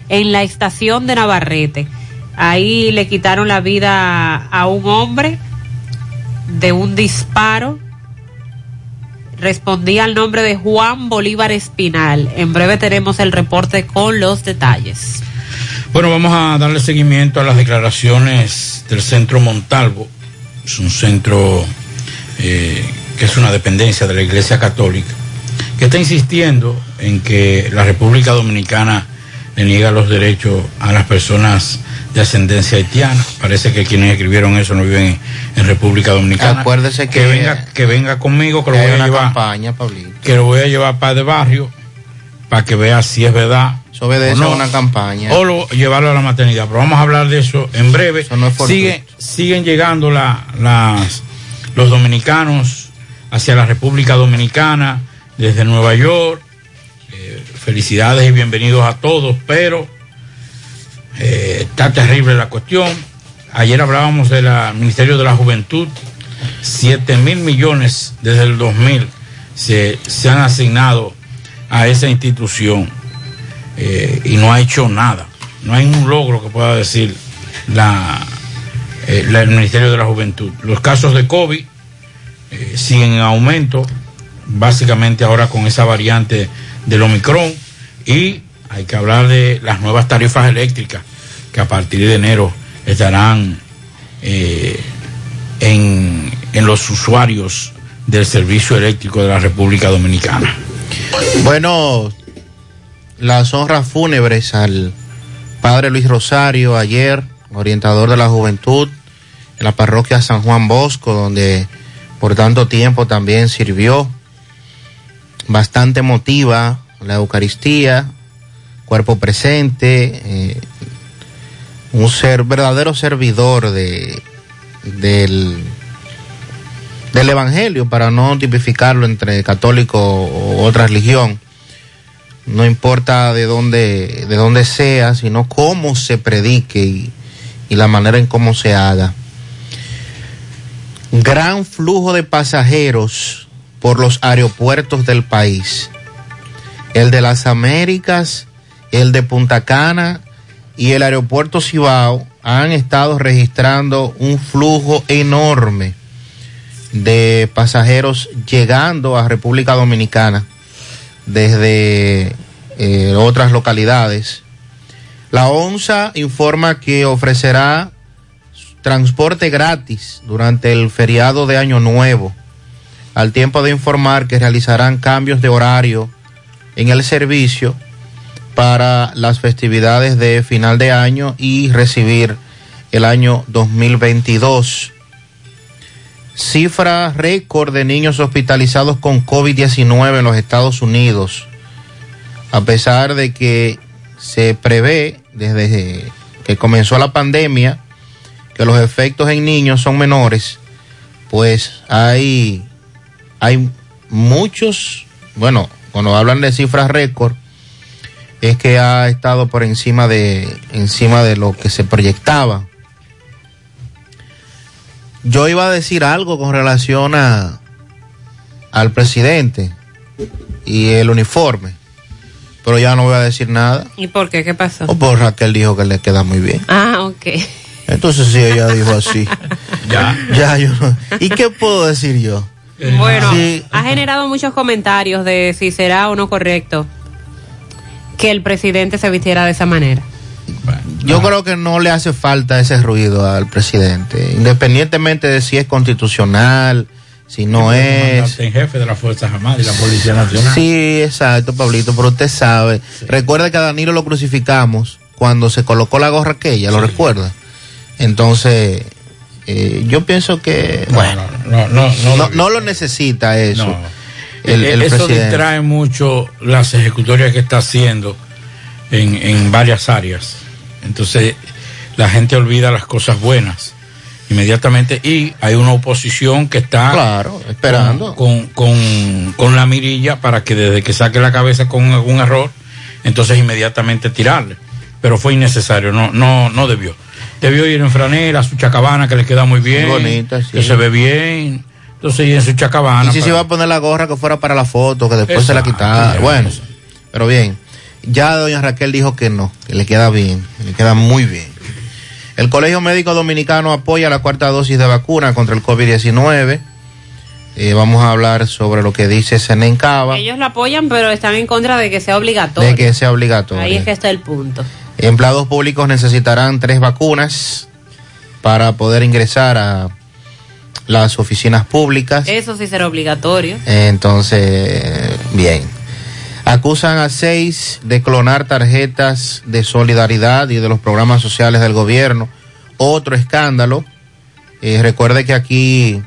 en 0.09 0.31
la 0.31 0.41
estación 0.41 1.05
de 1.05 1.13
Navarrete. 1.13 1.87
Ahí 2.35 2.91
le 2.91 3.07
quitaron 3.07 3.47
la 3.47 3.61
vida 3.61 4.47
a 4.47 4.65
un 4.65 4.83
hombre 4.87 5.37
de 6.47 6.71
un 6.71 6.95
disparo. 6.95 7.77
Respondía 9.39 10.05
al 10.05 10.15
nombre 10.15 10.41
de 10.41 10.55
Juan 10.55 11.09
Bolívar 11.09 11.51
Espinal. 11.51 12.31
En 12.35 12.53
breve 12.53 12.77
tenemos 12.77 13.19
el 13.19 13.31
reporte 13.31 13.85
con 13.85 14.19
los 14.19 14.43
detalles. 14.43 15.21
Bueno, 15.91 16.09
vamos 16.09 16.31
a 16.33 16.57
darle 16.57 16.79
seguimiento 16.79 17.39
a 17.39 17.43
las 17.43 17.57
declaraciones 17.57 18.85
del 18.89 19.01
Centro 19.01 19.39
Montalvo. 19.39 20.07
Es 20.65 20.79
un 20.79 20.89
centro 20.89 21.65
eh, 22.39 22.83
que 23.17 23.25
es 23.25 23.37
una 23.37 23.51
dependencia 23.51 24.07
de 24.07 24.13
la 24.13 24.21
Iglesia 24.21 24.59
Católica, 24.59 25.13
que 25.77 25.85
está 25.85 25.97
insistiendo 25.97 26.79
en 26.99 27.19
que 27.19 27.69
la 27.71 27.83
República 27.83 28.31
Dominicana 28.31 29.05
le 29.55 29.65
niega 29.65 29.91
los 29.91 30.09
derechos 30.09 30.63
a 30.79 30.91
las 30.93 31.05
personas 31.05 31.79
de 32.13 32.21
ascendencia 32.21 32.77
haitiana. 32.77 33.23
Parece 33.41 33.73
que 33.73 33.83
quienes 33.85 34.11
escribieron 34.11 34.57
eso 34.57 34.75
no 34.75 34.83
viven 34.83 35.05
en, 35.05 35.19
en 35.55 35.65
República 35.67 36.11
Dominicana. 36.11 36.61
Acuérdese 36.61 37.09
que- 37.09 37.25
venga, 37.25 37.65
que 37.73 37.85
venga 37.85 38.19
conmigo, 38.19 38.63
que 38.63 38.71
lo 38.71 38.77
voy 38.77 38.85
a 38.91 38.97
llevar, 39.05 39.21
campaña, 39.23 39.73
que 40.23 40.35
lo 40.35 40.45
voy 40.45 40.59
a 40.61 40.67
llevar 40.67 40.99
para 40.99 41.15
de 41.15 41.23
barrio, 41.23 41.71
para 42.49 42.63
que 42.65 42.75
vea 42.75 43.01
si 43.01 43.25
es 43.25 43.33
verdad. 43.33 43.77
Eso 43.91 44.07
obedece 44.07 44.39
no, 44.39 44.47
a 44.47 44.55
una 44.55 44.69
campaña. 44.71 45.33
O 45.33 45.43
lo- 45.43 45.67
llevarlo 45.69 46.11
a 46.11 46.13
la 46.13 46.21
maternidad. 46.21 46.65
Pero 46.67 46.79
vamos 46.79 46.97
a 46.99 47.01
hablar 47.01 47.27
de 47.29 47.39
eso 47.39 47.69
en 47.73 47.91
breve. 47.91 48.23
fortuito. 48.23 48.65
Sigue- 48.67 49.03
siguen 49.17 49.63
llegando 49.63 50.11
la- 50.11 50.45
las, 50.59 51.23
los 51.75 51.89
dominicanos 51.89 52.89
hacia 53.31 53.55
la 53.55 53.65
República 53.65 54.15
Dominicana 54.15 55.01
desde 55.37 55.65
Nueva 55.65 55.95
York. 55.95 56.41
Eh, 57.11 57.43
felicidades 57.63 58.27
y 58.27 58.31
bienvenidos 58.31 58.83
a 58.85 58.97
todos, 58.97 59.35
pero 59.47 59.87
eh, 61.19 61.67
está 61.69 61.93
terrible 61.93 62.33
la 62.33 62.49
cuestión. 62.49 62.89
Ayer 63.53 63.79
hablábamos 63.81 64.29
del 64.29 64.47
Ministerio 64.75 65.17
de 65.17 65.23
la 65.23 65.35
Juventud. 65.35 65.87
7 66.61 67.17
mil 67.17 67.37
millones 67.37 68.15
desde 68.21 68.43
el 68.43 68.57
2000 68.57 69.07
se, 69.55 69.99
se 70.05 70.29
han 70.29 70.39
asignado 70.39 71.13
a 71.69 71.87
esa 71.87 72.07
institución 72.07 72.89
eh, 73.77 74.21
y 74.25 74.37
no 74.37 74.51
ha 74.51 74.59
hecho 74.59 74.89
nada. 74.89 75.27
No 75.63 75.73
hay 75.73 75.85
un 75.85 76.09
logro 76.09 76.43
que 76.43 76.49
pueda 76.49 76.75
decir 76.75 77.15
la, 77.67 78.19
eh, 79.07 79.25
el 79.27 79.47
Ministerio 79.47 79.91
de 79.91 79.97
la 79.97 80.05
Juventud. 80.05 80.51
Los 80.63 80.79
casos 80.79 81.13
de 81.13 81.27
COVID 81.27 81.65
siguen 82.75 83.13
en 83.13 83.19
aumento, 83.19 83.83
básicamente 84.45 85.23
ahora 85.23 85.47
con 85.47 85.65
esa 85.65 85.85
variante 85.85 86.47
del 86.85 87.01
Omicron, 87.01 87.51
y 88.05 88.42
hay 88.69 88.85
que 88.85 88.95
hablar 88.95 89.27
de 89.27 89.59
las 89.63 89.81
nuevas 89.81 90.07
tarifas 90.07 90.49
eléctricas 90.49 91.01
que 91.51 91.61
a 91.61 91.67
partir 91.67 92.07
de 92.07 92.15
enero 92.15 92.51
estarán 92.85 93.59
eh, 94.21 94.79
en, 95.59 96.31
en 96.53 96.65
los 96.65 96.89
usuarios 96.89 97.73
del 98.07 98.25
servicio 98.25 98.77
eléctrico 98.77 99.21
de 99.21 99.29
la 99.29 99.39
República 99.39 99.89
Dominicana. 99.89 100.55
Bueno, 101.43 102.11
las 103.19 103.53
honras 103.53 103.87
fúnebres 103.87 104.53
al 104.53 104.91
padre 105.61 105.89
Luis 105.89 106.07
Rosario 106.07 106.77
ayer, 106.77 107.23
orientador 107.53 108.09
de 108.09 108.17
la 108.17 108.27
juventud 108.27 108.89
en 109.59 109.63
la 109.63 109.71
parroquia 109.71 110.21
San 110.21 110.41
Juan 110.41 110.67
Bosco, 110.67 111.13
donde 111.13 111.67
por 112.19 112.35
tanto 112.35 112.67
tiempo 112.67 113.07
también 113.07 113.49
sirvió. 113.49 114.09
Bastante 115.47 115.99
emotiva 115.99 116.79
la 117.01 117.15
Eucaristía, 117.15 118.11
cuerpo 118.93 119.15
presente, 119.15 120.21
eh, 120.23 120.61
un 121.93 122.11
ser 122.11 122.43
verdadero 122.43 122.93
servidor 122.93 123.71
de 123.71 124.21
del 124.83 125.63
del 127.11 127.27
evangelio 127.27 127.89
para 127.89 128.11
no 128.11 128.37
tipificarlo 128.37 129.07
entre 129.07 129.43
católico 129.43 129.97
o 129.97 130.63
otra 130.63 130.85
religión. 130.85 131.39
No 132.45 132.65
importa 132.67 133.33
de 133.33 133.45
dónde 133.45 134.27
de 134.29 134.35
dónde 134.35 134.63
sea 134.63 135.15
sino 135.15 135.49
cómo 135.49 135.95
se 135.95 136.19
predique 136.19 137.09
y 137.69 137.75
la 137.75 137.87
manera 137.87 138.19
en 138.19 138.27
cómo 138.27 138.53
se 138.53 138.75
haga. 138.75 139.15
Gran 141.11 141.65
flujo 141.65 142.13
de 142.13 142.21
pasajeros 142.21 143.47
por 143.79 143.99
los 143.99 144.19
aeropuertos 144.21 145.07
del 145.07 145.23
país. 145.23 145.89
El 146.93 147.09
de 147.09 147.21
las 147.21 147.47
Américas 147.47 148.45
el 148.93 149.11
de 149.11 149.23
Punta 149.23 149.65
Cana 149.65 150.21
y 150.77 150.91
el 150.91 151.01
aeropuerto 151.01 151.59
Cibao 151.59 152.25
han 152.43 152.71
estado 152.71 153.17
registrando 153.17 154.15
un 154.19 154.37
flujo 154.37 155.03
enorme 155.07 155.95
de 156.91 157.49
pasajeros 157.53 158.29
llegando 158.49 159.17
a 159.17 159.27
República 159.27 159.73
Dominicana 159.73 160.45
desde 161.25 162.35
eh, 162.77 163.15
otras 163.17 163.51
localidades. 163.51 164.43
La 165.31 165.47
ONSA 165.47 166.11
informa 166.13 166.79
que 166.79 167.05
ofrecerá 167.05 167.91
transporte 168.83 169.49
gratis 169.49 170.21
durante 170.27 170.71
el 170.71 170.91
feriado 170.91 171.47
de 171.47 171.57
Año 171.57 171.79
Nuevo, 171.79 172.31
al 173.15 173.31
tiempo 173.31 173.63
de 173.63 173.71
informar 173.71 174.27
que 174.27 174.37
realizarán 174.37 174.97
cambios 174.97 175.41
de 175.41 175.49
horario 175.49 176.09
en 176.75 176.89
el 176.89 177.03
servicio 177.03 177.75
para 178.55 179.11
las 179.15 179.39
festividades 179.39 180.17
de 180.17 180.43
final 180.43 180.77
de 180.77 180.91
año 180.91 181.35
y 181.37 181.71
recibir 181.71 182.35
el 182.91 183.05
año 183.05 183.43
2022 183.47 184.93
cifra 186.35 187.09
récord 187.11 187.73
de 187.73 187.85
niños 187.85 188.19
hospitalizados 188.19 188.97
con 188.97 189.25
COVID-19 189.25 190.19
en 190.19 190.23
los 190.23 190.35
Estados 190.35 190.81
Unidos, 190.81 191.47
a 192.51 192.61
pesar 192.61 193.15
de 193.15 193.33
que 193.33 193.79
se 194.17 194.55
prevé 194.55 195.19
desde 195.33 196.11
que 196.45 196.57
comenzó 196.57 196.97
la 196.97 197.13
pandemia 197.13 197.79
que 198.55 198.65
los 198.65 198.79
efectos 198.79 199.29
en 199.29 199.45
niños 199.45 199.81
son 199.81 199.97
menores, 199.97 200.59
pues 201.29 201.81
hay, 201.89 202.63
hay 203.39 203.69
muchos, 204.09 205.05
bueno, 205.35 205.69
cuando 205.91 206.15
hablan 206.15 206.41
de 206.41 206.51
cifras 206.51 206.89
récord, 206.89 207.33
es 208.43 208.57
que 208.57 208.77
ha 208.77 209.07
estado 209.07 209.47
por 209.47 209.63
encima 209.63 210.09
de, 210.09 210.53
encima 210.73 211.23
de 211.23 211.37
lo 211.37 211.53
que 211.53 211.69
se 211.69 211.85
proyectaba. 211.85 212.65
Yo 215.23 215.47
iba 215.47 215.65
a 215.65 215.71
decir 215.71 216.03
algo 216.03 216.37
con 216.37 216.51
relación 216.51 217.15
a 217.15 217.61
al 218.73 218.91
presidente 218.91 219.71
y 220.65 220.89
el 220.89 221.09
uniforme, 221.09 221.73
pero 222.65 222.79
ya 222.79 222.97
no 222.97 223.03
voy 223.03 223.13
a 223.13 223.19
decir 223.19 223.47
nada. 223.47 223.85
¿Y 223.95 224.07
por 224.07 224.29
qué? 224.29 224.43
¿Qué 224.43 224.53
pasó? 224.53 224.85
O 224.87 224.95
por 224.99 225.19
Raquel 225.19 225.53
dijo 225.53 225.77
que 225.77 225.85
le 225.85 225.99
queda 225.99 226.23
muy 226.23 226.39
bien. 226.39 226.59
Ah, 226.67 226.97
ok. 227.01 227.41
Entonces 227.87 228.27
sí, 228.27 228.39
ella 228.39 228.67
dijo 228.67 228.91
así. 228.91 229.25
ya. 229.89 230.17
Ya 230.35 230.57
yo 230.57 230.67
no. 230.81 230.97
¿Y 231.21 231.29
qué 231.29 231.49
puedo 231.49 231.85
decir 231.87 232.19
yo? 232.19 232.45
Bueno, 232.97 233.31
Sí. 233.31 233.63
ha 233.71 233.83
generado 233.83 234.27
muchos 234.27 234.53
comentarios 234.53 235.23
de 235.23 235.55
si 235.57 235.71
será 235.71 236.09
o 236.09 236.17
no 236.17 236.27
correcto 236.27 236.85
que 238.23 238.31
el 238.31 238.41
presidente 238.41 238.97
se 238.97 239.09
vistiera 239.09 239.43
de 239.43 239.51
esa 239.51 239.65
manera. 239.65 240.01
Yo 241.03 241.21
creo 241.21 241.43
que 241.43 241.57
no 241.57 241.81
le 241.81 241.89
hace 241.89 242.13
falta 242.13 242.57
ese 242.57 242.81
ruido 242.81 243.29
al 243.29 243.49
presidente, 243.49 244.31
independientemente 244.37 245.27
de 245.27 245.41
si 245.41 245.57
es 245.57 245.65
constitucional, 245.65 246.87
si 247.27 247.45
no 247.45 247.73
es. 247.73 248.39
en 248.39 248.53
jefe 248.53 248.79
de 248.79 248.85
las 248.85 248.97
Fuerzas 248.97 249.33
Armadas 249.33 249.59
y 249.59 249.63
la 249.63 249.73
Policía 249.73 250.13
Nacional. 250.13 250.53
Sí, 250.55 251.01
exacto, 251.01 251.51
Pablito, 251.51 251.93
pero 251.93 252.07
usted 252.07 252.29
sabe. 252.29 252.79
Recuerda 253.07 253.51
que 253.51 253.57
a 253.57 253.61
Danilo 253.61 253.91
lo 253.91 254.05
crucificamos 254.05 254.99
cuando 255.15 255.49
se 255.49 255.65
colocó 255.65 255.99
la 255.99 256.07
gorra 256.07 256.31
aquella, 256.31 256.71
¿lo 256.71 256.79
recuerda? 256.79 257.29
Entonces, 257.99 258.83
eh, 259.47 259.83
yo 259.85 260.05
pienso 260.05 260.41
que, 260.41 260.87
bueno, 260.91 261.23
no, 261.45 261.67
no, 261.67 261.93
no, 262.05 262.15
no, 262.15 262.29
no 262.29 262.49
lo 262.49 262.61
necesita 262.61 263.37
eso. 263.37 263.75
No. 264.45 264.53
El, 264.53 264.63
el 264.65 264.81
Eh, 264.81 264.85
Eso 264.85 264.95
presidente. 264.97 265.27
distrae 265.27 265.61
mucho 265.61 266.27
las 266.41 266.73
ejecutorias 266.73 267.31
que 267.33 267.39
está 267.39 267.57
haciendo 267.57 268.15
en, 268.91 269.15
en 269.15 269.51
varias 269.51 269.89
áreas. 269.89 270.37
Entonces, 270.83 271.35
la 271.95 272.09
gente 272.09 272.35
olvida 272.35 272.71
las 272.71 272.85
cosas 272.85 273.19
buenas 273.19 273.73
inmediatamente 274.29 274.99
y 275.03 275.33
hay 275.41 275.53
una 275.55 275.73
oposición 275.73 276.47
que 276.49 276.57
está 276.57 276.91
Claro, 276.91 277.41
esperando. 277.49 278.15
con, 278.15 278.47
con, 278.47 279.33
con 279.37 279.55
la 279.55 279.65
mirilla 279.65 280.19
para 280.21 280.43
que 280.43 280.55
desde 280.55 280.81
que 280.81 280.91
saque 280.93 281.19
la 281.19 281.31
cabeza 281.31 281.67
con 281.67 281.91
algún 281.91 282.19
error, 282.19 282.49
entonces 283.03 283.37
inmediatamente 283.37 284.09
tirarle. 284.09 284.55
Pero 285.01 285.17
fue 285.17 285.33
innecesario, 285.33 285.91
no, 285.91 286.11
no, 286.11 286.49
no 286.49 286.67
debió. 286.67 286.95
Debió 287.41 287.65
ir 287.67 287.81
en 287.81 287.91
franela, 287.91 288.41
su 288.41 288.55
chacabana 288.55 289.07
que 289.07 289.17
le 289.17 289.25
queda 289.25 289.43
muy 289.45 289.59
bien, 289.59 289.89
bonita, 289.89 290.41
sí. 290.41 290.47
que 290.53 290.63
se 290.63 290.75
ve 290.77 290.89
bien. 290.89 291.63
Entonces, 292.03 292.27
y 292.27 292.33
en 292.33 292.41
su 292.41 292.51
chacabana. 292.51 293.09
Y 293.09 293.13
si 293.13 293.21
se 293.21 293.29
iba 293.29 293.39
a 293.39 293.47
poner 293.47 293.69
la 293.69 293.77
gorra 293.77 294.09
que 294.09 294.17
fuera 294.17 294.37
para 294.37 294.53
la 294.53 294.65
foto, 294.65 295.07
que 295.07 295.15
después 295.15 295.45
se 295.45 295.53
la 295.53 295.63
quitara. 295.63 296.19
Bueno, 296.19 296.49
pero 297.13 297.27
bien. 297.27 297.57
Ya 298.01 298.35
doña 298.35 298.59
Raquel 298.59 298.91
dijo 298.91 299.15
que 299.15 299.29
no, 299.29 299.49
que 299.65 299.73
le 299.73 299.85
queda 299.85 300.09
bien, 300.09 300.45
que 300.57 300.65
le 300.65 300.73
queda 300.73 300.95
muy 300.95 301.23
bien. 301.25 301.47
El 302.35 302.49
Colegio 302.49 302.81
Médico 302.81 303.13
Dominicano 303.13 303.71
apoya 303.71 304.09
la 304.09 304.19
cuarta 304.19 304.49
dosis 304.49 304.77
de 304.77 304.85
vacuna 304.85 305.33
contra 305.33 305.55
el 305.55 305.63
COVID-19. 305.63 306.59
Eh, 307.55 307.73
vamos 307.73 308.03
a 308.03 308.11
hablar 308.11 308.47
sobre 308.47 308.83
lo 308.83 308.91
que 308.91 309.07
dice 309.07 309.39
Senencaba, 309.39 310.17
Ellos 310.17 310.37
la 310.37 310.47
apoyan, 310.47 310.89
pero 310.89 311.09
están 311.09 311.35
en 311.35 311.47
contra 311.47 311.77
de 311.77 311.89
que 311.89 312.01
sea 312.01 312.17
obligatorio. 312.17 312.69
de 312.69 312.75
que 312.75 312.93
sea 312.93 313.13
obligatorio. 313.13 313.63
Ahí 313.63 313.77
es 313.77 313.85
que 313.85 313.91
está 313.91 314.09
el 314.09 314.19
punto. 314.19 314.65
Empleados 314.97 315.47
públicos 315.47 315.87
necesitarán 315.87 316.59
tres 316.59 316.81
vacunas 316.81 317.69
para 318.41 318.73
poder 318.73 319.03
ingresar 319.03 319.57
a 319.57 319.89
las 320.87 321.19
oficinas 321.19 321.65
públicas. 321.65 322.27
Eso 322.27 322.57
sí 322.57 322.67
será 322.67 322.87
obligatorio. 322.87 323.57
Entonces, 323.65 325.17
bien. 325.33 325.63
Acusan 326.45 326.97
a 326.97 327.09
seis 327.09 327.79
de 327.83 328.01
clonar 328.01 328.45
tarjetas 328.45 329.43
de 329.45 329.63
solidaridad 329.63 330.49
y 330.49 330.55
de 330.55 330.67
los 330.67 330.79
programas 330.79 331.21
sociales 331.21 331.61
del 331.61 331.73
gobierno. 331.73 332.27
Otro 332.77 333.15
escándalo. 333.15 333.85
Eh, 334.61 334.81
recuerde 334.81 335.25
que 335.25 335.33
aquí 335.33 336.01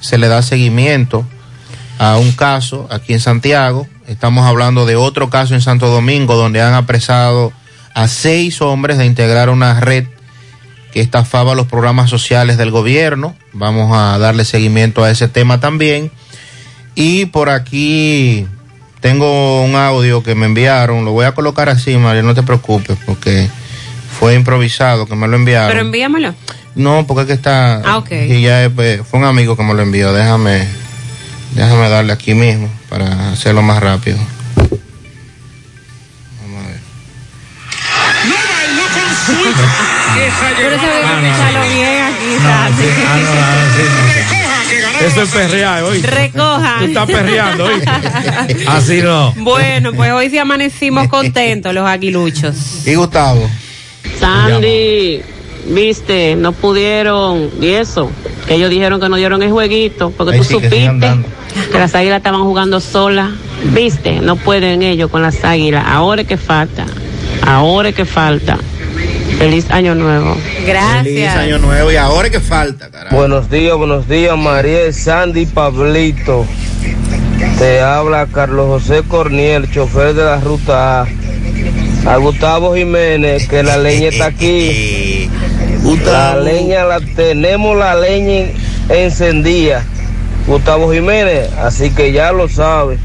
se 0.00 0.18
le 0.18 0.28
da 0.28 0.42
seguimiento 0.42 1.26
a 1.98 2.18
un 2.18 2.32
caso 2.32 2.86
aquí 2.90 3.12
en 3.12 3.20
Santiago. 3.20 3.86
Estamos 4.06 4.46
hablando 4.46 4.86
de 4.86 4.96
otro 4.96 5.28
caso 5.28 5.54
en 5.54 5.60
Santo 5.60 5.88
Domingo 5.88 6.36
donde 6.36 6.62
han 6.62 6.74
apresado 6.74 7.52
a 7.94 8.08
seis 8.08 8.62
hombres 8.62 8.96
de 8.96 9.06
integrar 9.06 9.50
una 9.50 9.80
red 9.80 10.06
que 10.92 11.00
estafaba 11.00 11.54
los 11.54 11.66
programas 11.66 12.10
sociales 12.10 12.56
del 12.58 12.70
gobierno. 12.70 13.36
Vamos 13.52 13.96
a 13.96 14.18
darle 14.18 14.44
seguimiento 14.44 15.04
a 15.04 15.10
ese 15.10 15.28
tema 15.28 15.60
también. 15.60 16.10
Y 16.94 17.26
por 17.26 17.48
aquí 17.50 18.46
tengo 19.00 19.62
un 19.64 19.76
audio 19.76 20.22
que 20.22 20.34
me 20.34 20.46
enviaron, 20.46 21.04
lo 21.04 21.12
voy 21.12 21.24
a 21.26 21.32
colocar 21.32 21.68
así, 21.68 21.96
María, 21.96 22.22
no 22.22 22.34
te 22.34 22.42
preocupes, 22.42 22.98
porque 23.06 23.48
fue 24.18 24.34
improvisado 24.34 25.06
que 25.06 25.16
me 25.16 25.26
lo 25.26 25.36
enviaron. 25.36 25.70
Pero 25.70 25.80
envíamelo. 25.80 26.34
No, 26.74 27.06
porque 27.06 27.22
es 27.22 27.26
que 27.28 27.32
está. 27.32 27.80
Ah, 27.84 27.98
ok. 27.98 28.10
Y 28.28 28.42
ya 28.42 28.64
es, 28.64 28.70
pues, 28.70 29.00
fue 29.06 29.18
un 29.18 29.26
amigo 29.26 29.56
que 29.56 29.62
me 29.62 29.74
lo 29.74 29.82
envió. 29.82 30.12
Déjame, 30.12 30.66
déjame 31.54 31.88
darle 31.88 32.12
aquí 32.12 32.34
mismo 32.34 32.68
para 32.88 33.30
hacerlo 33.30 33.62
más 33.62 33.80
rápido. 33.80 34.18
Pero 40.56 40.74
eso 40.74 40.86
que 40.86 41.28
escucharlo 41.28 41.62
bien 41.62 42.02
aquí, 42.02 42.30
Sandy. 42.42 42.84
Eso 45.00 45.22
es 45.22 45.30
perrear, 45.30 45.82
hoy. 45.82 46.02
Recojan. 46.02 46.78
Tú 46.78 46.84
estás 46.84 47.06
perreando, 47.06 47.64
hoy. 47.64 47.82
Así 48.66 49.00
no. 49.02 49.32
Bueno, 49.38 49.92
pues 49.92 50.12
hoy 50.12 50.30
sí 50.30 50.38
amanecimos 50.38 51.08
contentos 51.08 51.72
los 51.74 51.88
aguiluchos. 51.88 52.86
¿Y 52.86 52.94
Gustavo? 52.94 53.48
Sandy, 54.18 55.22
viste, 55.66 56.36
no 56.36 56.52
pudieron, 56.52 57.50
y 57.60 57.68
eso, 57.68 58.10
que 58.46 58.54
ellos 58.54 58.70
dijeron 58.70 59.00
que 59.00 59.08
no 59.08 59.16
dieron 59.16 59.42
el 59.42 59.50
jueguito, 59.50 60.12
porque 60.16 60.38
tú 60.38 60.44
supiste 60.44 61.00
que 61.72 61.78
las 61.78 61.94
águilas 61.94 62.18
estaban 62.18 62.42
jugando 62.42 62.80
solas, 62.80 63.30
viste, 63.64 64.20
no 64.20 64.36
pueden 64.36 64.82
ellos 64.82 65.10
con 65.10 65.22
las 65.22 65.42
águilas, 65.44 65.84
ahora 65.86 66.22
es 66.22 66.28
que 66.28 66.36
falta, 66.36 66.84
ahora 67.46 67.88
es 67.90 67.94
que 67.94 68.04
falta. 68.04 68.58
Feliz 69.40 69.70
año 69.70 69.94
nuevo. 69.94 70.36
Feliz 71.02 71.28
año 71.30 71.58
nuevo 71.60 71.90
y 71.90 71.96
ahora 71.96 72.28
que 72.28 72.40
falta, 72.40 72.90
carajo. 72.90 73.16
Buenos 73.16 73.50
días, 73.50 73.74
buenos 73.74 74.06
días, 74.06 74.36
María, 74.36 74.92
Sandy, 74.92 75.46
Pablito. 75.46 76.44
Te 77.58 77.80
habla 77.80 78.26
Carlos 78.26 78.66
José 78.66 79.02
Corniel, 79.02 79.70
chofer 79.70 80.12
de 80.12 80.24
la 80.24 80.40
ruta 80.40 81.00
A. 81.00 81.08
A 82.06 82.16
Gustavo 82.18 82.74
Jiménez, 82.74 83.48
que 83.48 83.62
la 83.62 83.78
leña 83.78 84.08
está 84.08 84.26
aquí. 84.26 85.30
La 86.04 86.36
leña 86.36 86.84
la 86.84 87.00
tenemos, 87.00 87.74
la 87.78 87.96
leña 87.96 88.50
encendida. 88.90 89.82
Gustavo 90.46 90.92
Jiménez, 90.92 91.50
así 91.56 91.88
que 91.88 92.12
ya 92.12 92.30
lo 92.32 92.46
sabe. 92.46 92.98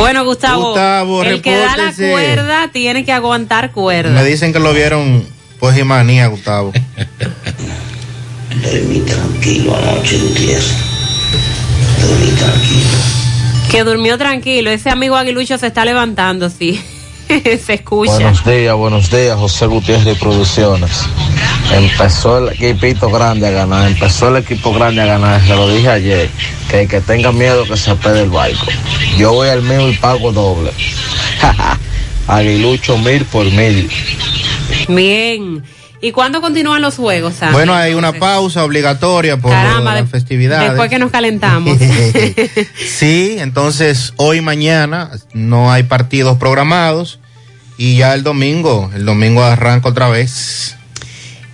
Bueno, 0.00 0.24
Gustavo, 0.24 0.68
Gustavo, 0.68 1.22
el 1.24 1.42
que 1.42 1.54
da 1.54 1.76
la 1.76 1.92
cuerda 1.92 2.70
tiene 2.72 3.04
que 3.04 3.12
aguantar 3.12 3.70
cuerda. 3.70 4.10
Me 4.10 4.24
dicen 4.24 4.52
que 4.52 4.58
lo 4.58 4.72
vieron, 4.72 5.26
pues, 5.58 5.76
y 5.78 5.84
manía, 5.84 6.26
Gustavo. 6.26 6.72
Dormí 8.62 9.00
tranquilo 9.00 9.76
anoche, 9.76 10.18
Gutiérrez. 10.18 10.72
Dormí 12.00 12.30
tranquilo. 12.30 12.98
Que 13.70 13.84
durmió 13.84 14.16
tranquilo. 14.16 14.70
Ese 14.70 14.88
amigo 14.88 15.16
aguilucho 15.16 15.58
se 15.58 15.66
está 15.66 15.84
levantando, 15.84 16.48
sí. 16.48 16.80
se 17.64 17.74
escucha. 17.74 18.12
Buenos 18.12 18.44
días, 18.44 18.74
buenos 18.74 19.10
días, 19.10 19.38
José 19.38 19.66
Gutiérrez 19.66 20.04
de 20.04 20.14
Producciones. 20.16 20.90
Empezó 21.72 22.38
el 22.38 22.54
equipito 22.54 23.08
grande 23.08 23.46
a 23.46 23.50
ganar, 23.50 23.88
empezó 23.88 24.28
el 24.28 24.42
equipo 24.42 24.72
grande 24.72 25.02
a 25.02 25.06
ganar, 25.06 25.40
se 25.46 25.54
lo 25.54 25.68
dije 25.68 25.88
ayer, 25.88 26.30
que 26.68 26.82
el 26.82 26.88
que 26.88 27.00
tenga 27.00 27.30
miedo 27.30 27.64
que 27.64 27.76
se 27.76 27.94
pegue 27.94 28.22
el 28.22 28.30
barco. 28.30 28.66
Yo 29.16 29.32
voy 29.32 29.48
al 29.48 29.62
mío 29.62 29.88
y 29.88 29.96
pago 29.96 30.32
doble. 30.32 30.72
Aguilucho 32.26 32.98
mil 32.98 33.24
por 33.26 33.44
mil. 33.44 33.88
Bien. 34.88 35.62
¿Y 36.02 36.12
cuándo 36.12 36.40
continúan 36.40 36.80
los 36.80 36.96
juegos, 36.96 37.34
Sandy? 37.34 37.52
Bueno, 37.52 37.74
hay 37.74 37.92
una 37.94 38.12
pausa 38.12 38.64
obligatoria 38.64 39.36
por 39.36 39.50
Caramba, 39.50 39.94
las 39.94 40.04
de- 40.04 40.10
festividades. 40.10 40.70
Después 40.70 40.88
que 40.88 40.98
nos 40.98 41.10
calentamos. 41.10 41.76
Sí, 42.86 43.36
entonces 43.38 44.12
hoy 44.16 44.38
y 44.38 44.40
mañana 44.40 45.10
no 45.32 45.70
hay 45.72 45.82
partidos 45.84 46.38
programados 46.38 47.18
y 47.76 47.96
ya 47.96 48.14
el 48.14 48.22
domingo, 48.22 48.90
el 48.94 49.04
domingo 49.04 49.42
arranca 49.42 49.88
otra 49.90 50.08
vez. 50.08 50.76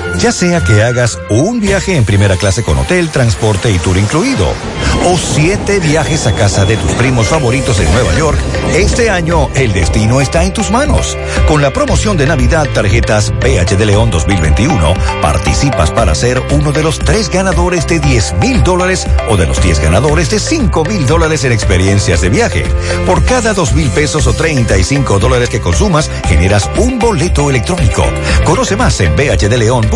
Ya 0.17 0.31
sea 0.31 0.63
que 0.63 0.83
hagas 0.83 1.19
un 1.29 1.59
viaje 1.59 1.95
en 1.95 2.05
primera 2.05 2.37
clase 2.37 2.63
con 2.63 2.77
hotel, 2.77 3.09
transporte 3.09 3.71
y 3.71 3.79
tour 3.79 3.97
incluido, 3.97 4.53
o 5.05 5.17
siete 5.17 5.79
viajes 5.79 6.27
a 6.27 6.33
casa 6.33 6.65
de 6.65 6.77
tus 6.77 6.91
primos 6.91 7.27
favoritos 7.27 7.79
en 7.79 7.91
Nueva 7.91 8.13
York, 8.15 8.37
este 8.75 9.09
año 9.09 9.49
el 9.55 9.73
destino 9.73 10.21
está 10.21 10.43
en 10.43 10.53
tus 10.53 10.69
manos. 10.69 11.17
Con 11.47 11.61
la 11.61 11.73
promoción 11.73 12.17
de 12.17 12.27
Navidad 12.27 12.67
Tarjetas 12.73 13.33
BH 13.39 13.77
de 13.77 13.85
León 13.85 14.11
2021, 14.11 14.93
participas 15.21 15.89
para 15.91 16.13
ser 16.13 16.41
uno 16.51 16.71
de 16.71 16.83
los 16.83 16.99
tres 16.99 17.29
ganadores 17.29 17.87
de 17.87 17.99
10 17.99 18.35
mil 18.41 18.63
dólares 18.63 19.07
o 19.29 19.37
de 19.37 19.47
los 19.47 19.61
10 19.61 19.79
ganadores 19.79 20.29
de 20.29 20.39
5 20.39 20.85
mil 20.85 21.07
dólares 21.07 21.43
en 21.45 21.51
experiencias 21.51 22.21
de 22.21 22.29
viaje. 22.29 22.63
Por 23.05 23.23
cada 23.25 23.53
2 23.53 23.73
mil 23.73 23.89
pesos 23.89 24.27
o 24.27 24.33
35 24.33 25.19
dólares 25.19 25.49
que 25.49 25.61
consumas, 25.61 26.11
generas 26.27 26.69
un 26.77 26.99
boleto 26.99 27.49
electrónico. 27.49 28.05
Conoce 28.45 28.75
más 28.75 28.99
en 29.01 29.15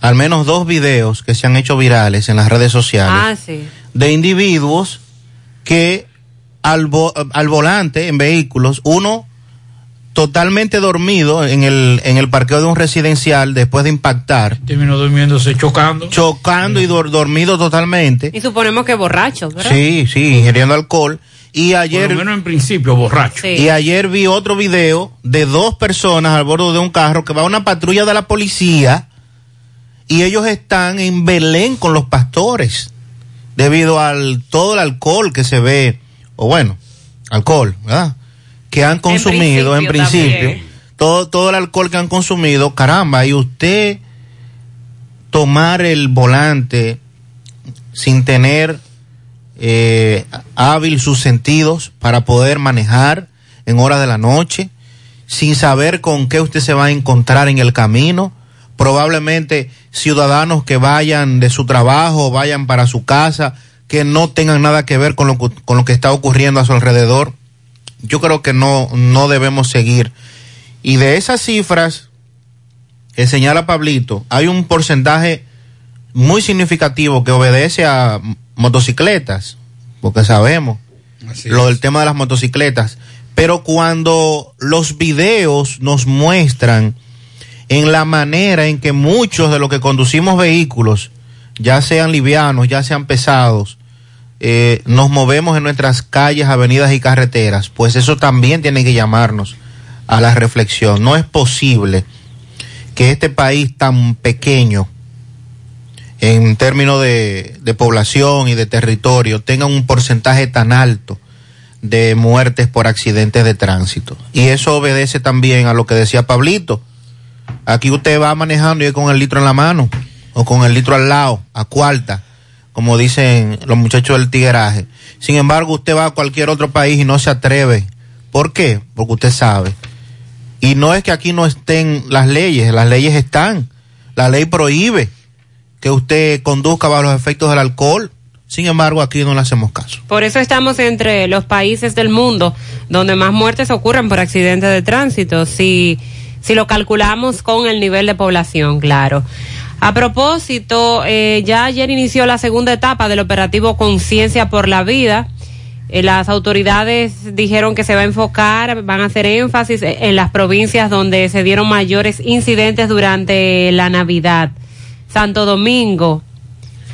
al 0.00 0.14
menos 0.14 0.46
dos 0.46 0.66
videos 0.66 1.22
que 1.22 1.34
se 1.34 1.46
han 1.46 1.56
hecho 1.56 1.76
virales 1.76 2.28
en 2.28 2.36
las 2.36 2.48
redes 2.48 2.72
sociales 2.72 3.12
Ah, 3.14 3.34
sí. 3.36 3.64
de 3.92 4.12
individuos 4.12 5.00
que 5.64 6.06
al, 6.62 6.88
vo- 6.88 7.12
al 7.32 7.48
volante 7.48 8.08
en 8.08 8.16
vehículos, 8.18 8.80
uno 8.84 9.26
totalmente 10.12 10.80
dormido 10.80 11.44
en 11.46 11.62
el, 11.62 12.00
en 12.04 12.16
el 12.16 12.28
parqueo 12.28 12.58
de 12.60 12.66
un 12.66 12.76
residencial 12.76 13.54
después 13.54 13.84
de 13.84 13.90
impactar, 13.90 14.58
Terminó 14.66 14.98
durmiéndose, 14.98 15.54
chocando. 15.56 16.08
chocando 16.08 16.80
y 16.80 16.86
dor- 16.86 17.10
dormido 17.10 17.56
totalmente. 17.58 18.30
Y 18.34 18.40
suponemos 18.40 18.84
que 18.84 18.94
borracho, 18.94 19.48
¿verdad? 19.50 19.70
Sí, 19.70 20.06
sí, 20.12 20.38
ingiriendo 20.38 20.74
alcohol. 20.74 21.20
Y 21.52 21.74
ayer, 21.74 22.02
Por 22.08 22.12
lo 22.12 22.18
menos 22.20 22.34
en 22.34 22.42
principio, 22.44 22.94
borracho. 22.96 23.42
Sí. 23.42 23.48
y 23.48 23.68
ayer 23.70 24.08
vi 24.08 24.26
otro 24.28 24.54
video 24.56 25.12
de 25.22 25.46
dos 25.46 25.76
personas 25.76 26.32
al 26.36 26.44
borde 26.44 26.72
de 26.72 26.78
un 26.78 26.90
carro 26.90 27.24
que 27.24 27.32
va 27.32 27.42
a 27.42 27.44
una 27.44 27.64
patrulla 27.64 28.04
de 28.04 28.14
la 28.14 28.22
policía 28.28 29.08
y 30.06 30.22
ellos 30.22 30.46
están 30.46 30.98
en 30.98 31.24
Belén 31.24 31.76
con 31.76 31.92
los 31.92 32.04
pastores 32.04 32.92
debido 33.56 34.00
al 34.00 34.42
todo 34.48 34.74
el 34.74 34.80
alcohol 34.80 35.32
que 35.32 35.44
se 35.44 35.60
ve, 35.60 36.00
o 36.36 36.46
bueno, 36.46 36.76
alcohol, 37.30 37.74
¿verdad? 37.84 38.16
Que 38.70 38.84
han 38.84 39.00
consumido 39.00 39.76
en 39.76 39.86
principio 39.86 40.70
todo, 41.00 41.28
todo 41.28 41.48
el 41.48 41.54
alcohol 41.54 41.90
que 41.90 41.96
han 41.96 42.08
consumido, 42.08 42.74
caramba, 42.74 43.24
y 43.24 43.32
usted 43.32 44.00
tomar 45.30 45.80
el 45.80 46.08
volante 46.08 47.00
sin 47.94 48.26
tener 48.26 48.78
eh, 49.58 50.26
hábil 50.56 51.00
sus 51.00 51.20
sentidos 51.20 51.90
para 51.98 52.26
poder 52.26 52.58
manejar 52.58 53.28
en 53.64 53.78
horas 53.78 53.98
de 53.98 54.08
la 54.08 54.18
noche, 54.18 54.68
sin 55.26 55.54
saber 55.54 56.02
con 56.02 56.28
qué 56.28 56.42
usted 56.42 56.60
se 56.60 56.74
va 56.74 56.86
a 56.86 56.90
encontrar 56.90 57.48
en 57.48 57.56
el 57.56 57.72
camino. 57.72 58.32
Probablemente 58.76 59.70
ciudadanos 59.90 60.64
que 60.64 60.76
vayan 60.76 61.40
de 61.40 61.48
su 61.48 61.64
trabajo, 61.64 62.30
vayan 62.30 62.66
para 62.66 62.86
su 62.86 63.06
casa, 63.06 63.54
que 63.88 64.04
no 64.04 64.28
tengan 64.28 64.60
nada 64.60 64.84
que 64.84 64.98
ver 64.98 65.14
con 65.14 65.28
lo, 65.28 65.38
con 65.38 65.78
lo 65.78 65.84
que 65.86 65.94
está 65.94 66.12
ocurriendo 66.12 66.60
a 66.60 66.66
su 66.66 66.74
alrededor. 66.74 67.32
Yo 68.02 68.20
creo 68.20 68.42
que 68.42 68.52
no, 68.52 68.88
no 68.94 69.28
debemos 69.28 69.68
seguir. 69.68 70.12
Y 70.82 70.96
de 70.96 71.16
esas 71.16 71.40
cifras 71.40 72.08
que 73.14 73.26
señala 73.26 73.66
Pablito, 73.66 74.24
hay 74.28 74.46
un 74.46 74.64
porcentaje 74.64 75.44
muy 76.12 76.42
significativo 76.42 77.24
que 77.24 77.32
obedece 77.32 77.84
a 77.84 78.20
motocicletas, 78.56 79.58
porque 80.00 80.24
sabemos 80.24 80.78
lo 81.44 81.66
del 81.66 81.80
tema 81.80 82.00
de 82.00 82.06
las 82.06 82.14
motocicletas. 82.14 82.98
Pero 83.34 83.62
cuando 83.62 84.54
los 84.58 84.98
videos 84.98 85.80
nos 85.80 86.06
muestran 86.06 86.94
en 87.68 87.92
la 87.92 88.04
manera 88.04 88.66
en 88.66 88.80
que 88.80 88.92
muchos 88.92 89.50
de 89.50 89.58
los 89.58 89.68
que 89.68 89.80
conducimos 89.80 90.36
vehículos, 90.36 91.10
ya 91.58 91.80
sean 91.82 92.12
livianos, 92.12 92.68
ya 92.68 92.82
sean 92.82 93.06
pesados, 93.06 93.78
eh, 94.42 94.80
nos 94.86 95.10
movemos 95.10 95.56
en 95.58 95.62
nuestras 95.62 96.02
calles, 96.02 96.48
avenidas 96.48 96.92
y 96.92 97.00
carreteras, 97.00 97.68
pues 97.68 97.94
eso 97.94 98.16
también 98.16 98.62
tiene 98.62 98.84
que 98.84 98.94
llamarnos 98.94 99.56
a 100.06 100.20
la 100.22 100.34
reflexión. 100.34 101.04
No 101.04 101.14
es 101.14 101.24
posible 101.24 102.04
que 102.94 103.10
este 103.10 103.28
país 103.28 103.76
tan 103.76 104.14
pequeño, 104.14 104.88
en 106.20 106.56
términos 106.56 107.02
de, 107.02 107.74
población 107.76 108.48
y 108.48 108.54
de 108.54 108.66
territorio, 108.66 109.40
tenga 109.40 109.66
un 109.66 109.86
porcentaje 109.86 110.46
tan 110.46 110.72
alto 110.72 111.18
de 111.82 112.14
muertes 112.14 112.66
por 112.66 112.86
accidentes 112.86 113.44
de 113.44 113.54
tránsito. 113.54 114.16
Y 114.32 114.48
eso 114.48 114.76
obedece 114.76 115.20
también 115.20 115.66
a 115.66 115.74
lo 115.74 115.86
que 115.86 115.94
decía 115.94 116.26
Pablito. 116.26 116.82
Aquí 117.66 117.90
usted 117.90 118.20
va 118.20 118.34
manejando 118.34 118.86
y 118.86 118.92
con 118.92 119.10
el 119.10 119.18
litro 119.18 119.38
en 119.38 119.44
la 119.44 119.52
mano 119.52 119.88
o 120.32 120.44
con 120.44 120.64
el 120.64 120.74
litro 120.74 120.94
al 120.94 121.08
lado, 121.08 121.42
a 121.52 121.64
cuarta, 121.64 122.22
como 122.72 122.96
dicen 122.96 123.58
los 123.66 123.76
muchachos 123.76 124.18
del 124.18 124.30
tigueraje. 124.30 124.86
Sin 125.18 125.36
embargo, 125.36 125.74
usted 125.74 125.96
va 125.96 126.06
a 126.06 126.10
cualquier 126.10 126.50
otro 126.50 126.70
país 126.70 126.98
y 126.98 127.04
no 127.04 127.18
se 127.18 127.30
atreve. 127.30 127.86
¿Por 128.30 128.52
qué? 128.52 128.80
Porque 128.94 129.14
usted 129.14 129.30
sabe. 129.30 129.72
Y 130.60 130.74
no 130.74 130.94
es 130.94 131.02
que 131.02 131.10
aquí 131.10 131.32
no 131.32 131.46
estén 131.46 132.04
las 132.08 132.28
leyes, 132.28 132.72
las 132.72 132.88
leyes 132.88 133.14
están. 133.14 133.68
La 134.14 134.28
ley 134.28 134.44
prohíbe 134.44 135.08
que 135.80 135.90
usted 135.90 136.42
conduzca 136.42 136.88
bajo 136.88 137.02
los 137.02 137.14
efectos 137.14 137.50
del 137.50 137.58
alcohol. 137.58 138.10
Sin 138.46 138.66
embargo, 138.66 139.00
aquí 139.00 139.24
no 139.24 139.34
le 139.34 139.40
hacemos 139.40 139.72
caso. 139.72 140.00
Por 140.08 140.24
eso 140.24 140.38
estamos 140.38 140.78
entre 140.78 141.28
los 141.28 141.44
países 141.44 141.94
del 141.94 142.08
mundo 142.08 142.54
donde 142.88 143.14
más 143.14 143.32
muertes 143.32 143.70
ocurren 143.70 144.08
por 144.08 144.18
accidentes 144.18 144.68
de 144.68 144.82
tránsito, 144.82 145.46
si, 145.46 145.98
si 146.40 146.54
lo 146.54 146.66
calculamos 146.66 147.42
con 147.42 147.68
el 147.68 147.78
nivel 147.78 148.06
de 148.06 148.14
población, 148.16 148.80
claro. 148.80 149.22
A 149.80 149.94
propósito, 149.94 151.02
eh, 151.06 151.42
ya 151.46 151.64
ayer 151.64 151.88
inició 151.88 152.26
la 152.26 152.36
segunda 152.36 152.72
etapa 152.72 153.08
del 153.08 153.18
operativo 153.18 153.78
Conciencia 153.78 154.50
por 154.50 154.68
la 154.68 154.84
Vida. 154.84 155.28
Eh, 155.88 156.02
las 156.02 156.28
autoridades 156.28 157.34
dijeron 157.34 157.74
que 157.74 157.82
se 157.82 157.94
va 157.94 158.02
a 158.02 158.04
enfocar, 158.04 158.82
van 158.82 159.00
a 159.00 159.06
hacer 159.06 159.24
énfasis 159.24 159.82
en 159.82 160.16
las 160.16 160.30
provincias 160.30 160.90
donde 160.90 161.30
se 161.30 161.42
dieron 161.42 161.66
mayores 161.66 162.20
incidentes 162.20 162.90
durante 162.90 163.72
la 163.72 163.88
Navidad. 163.88 164.50
Santo 165.08 165.46
Domingo, 165.46 166.22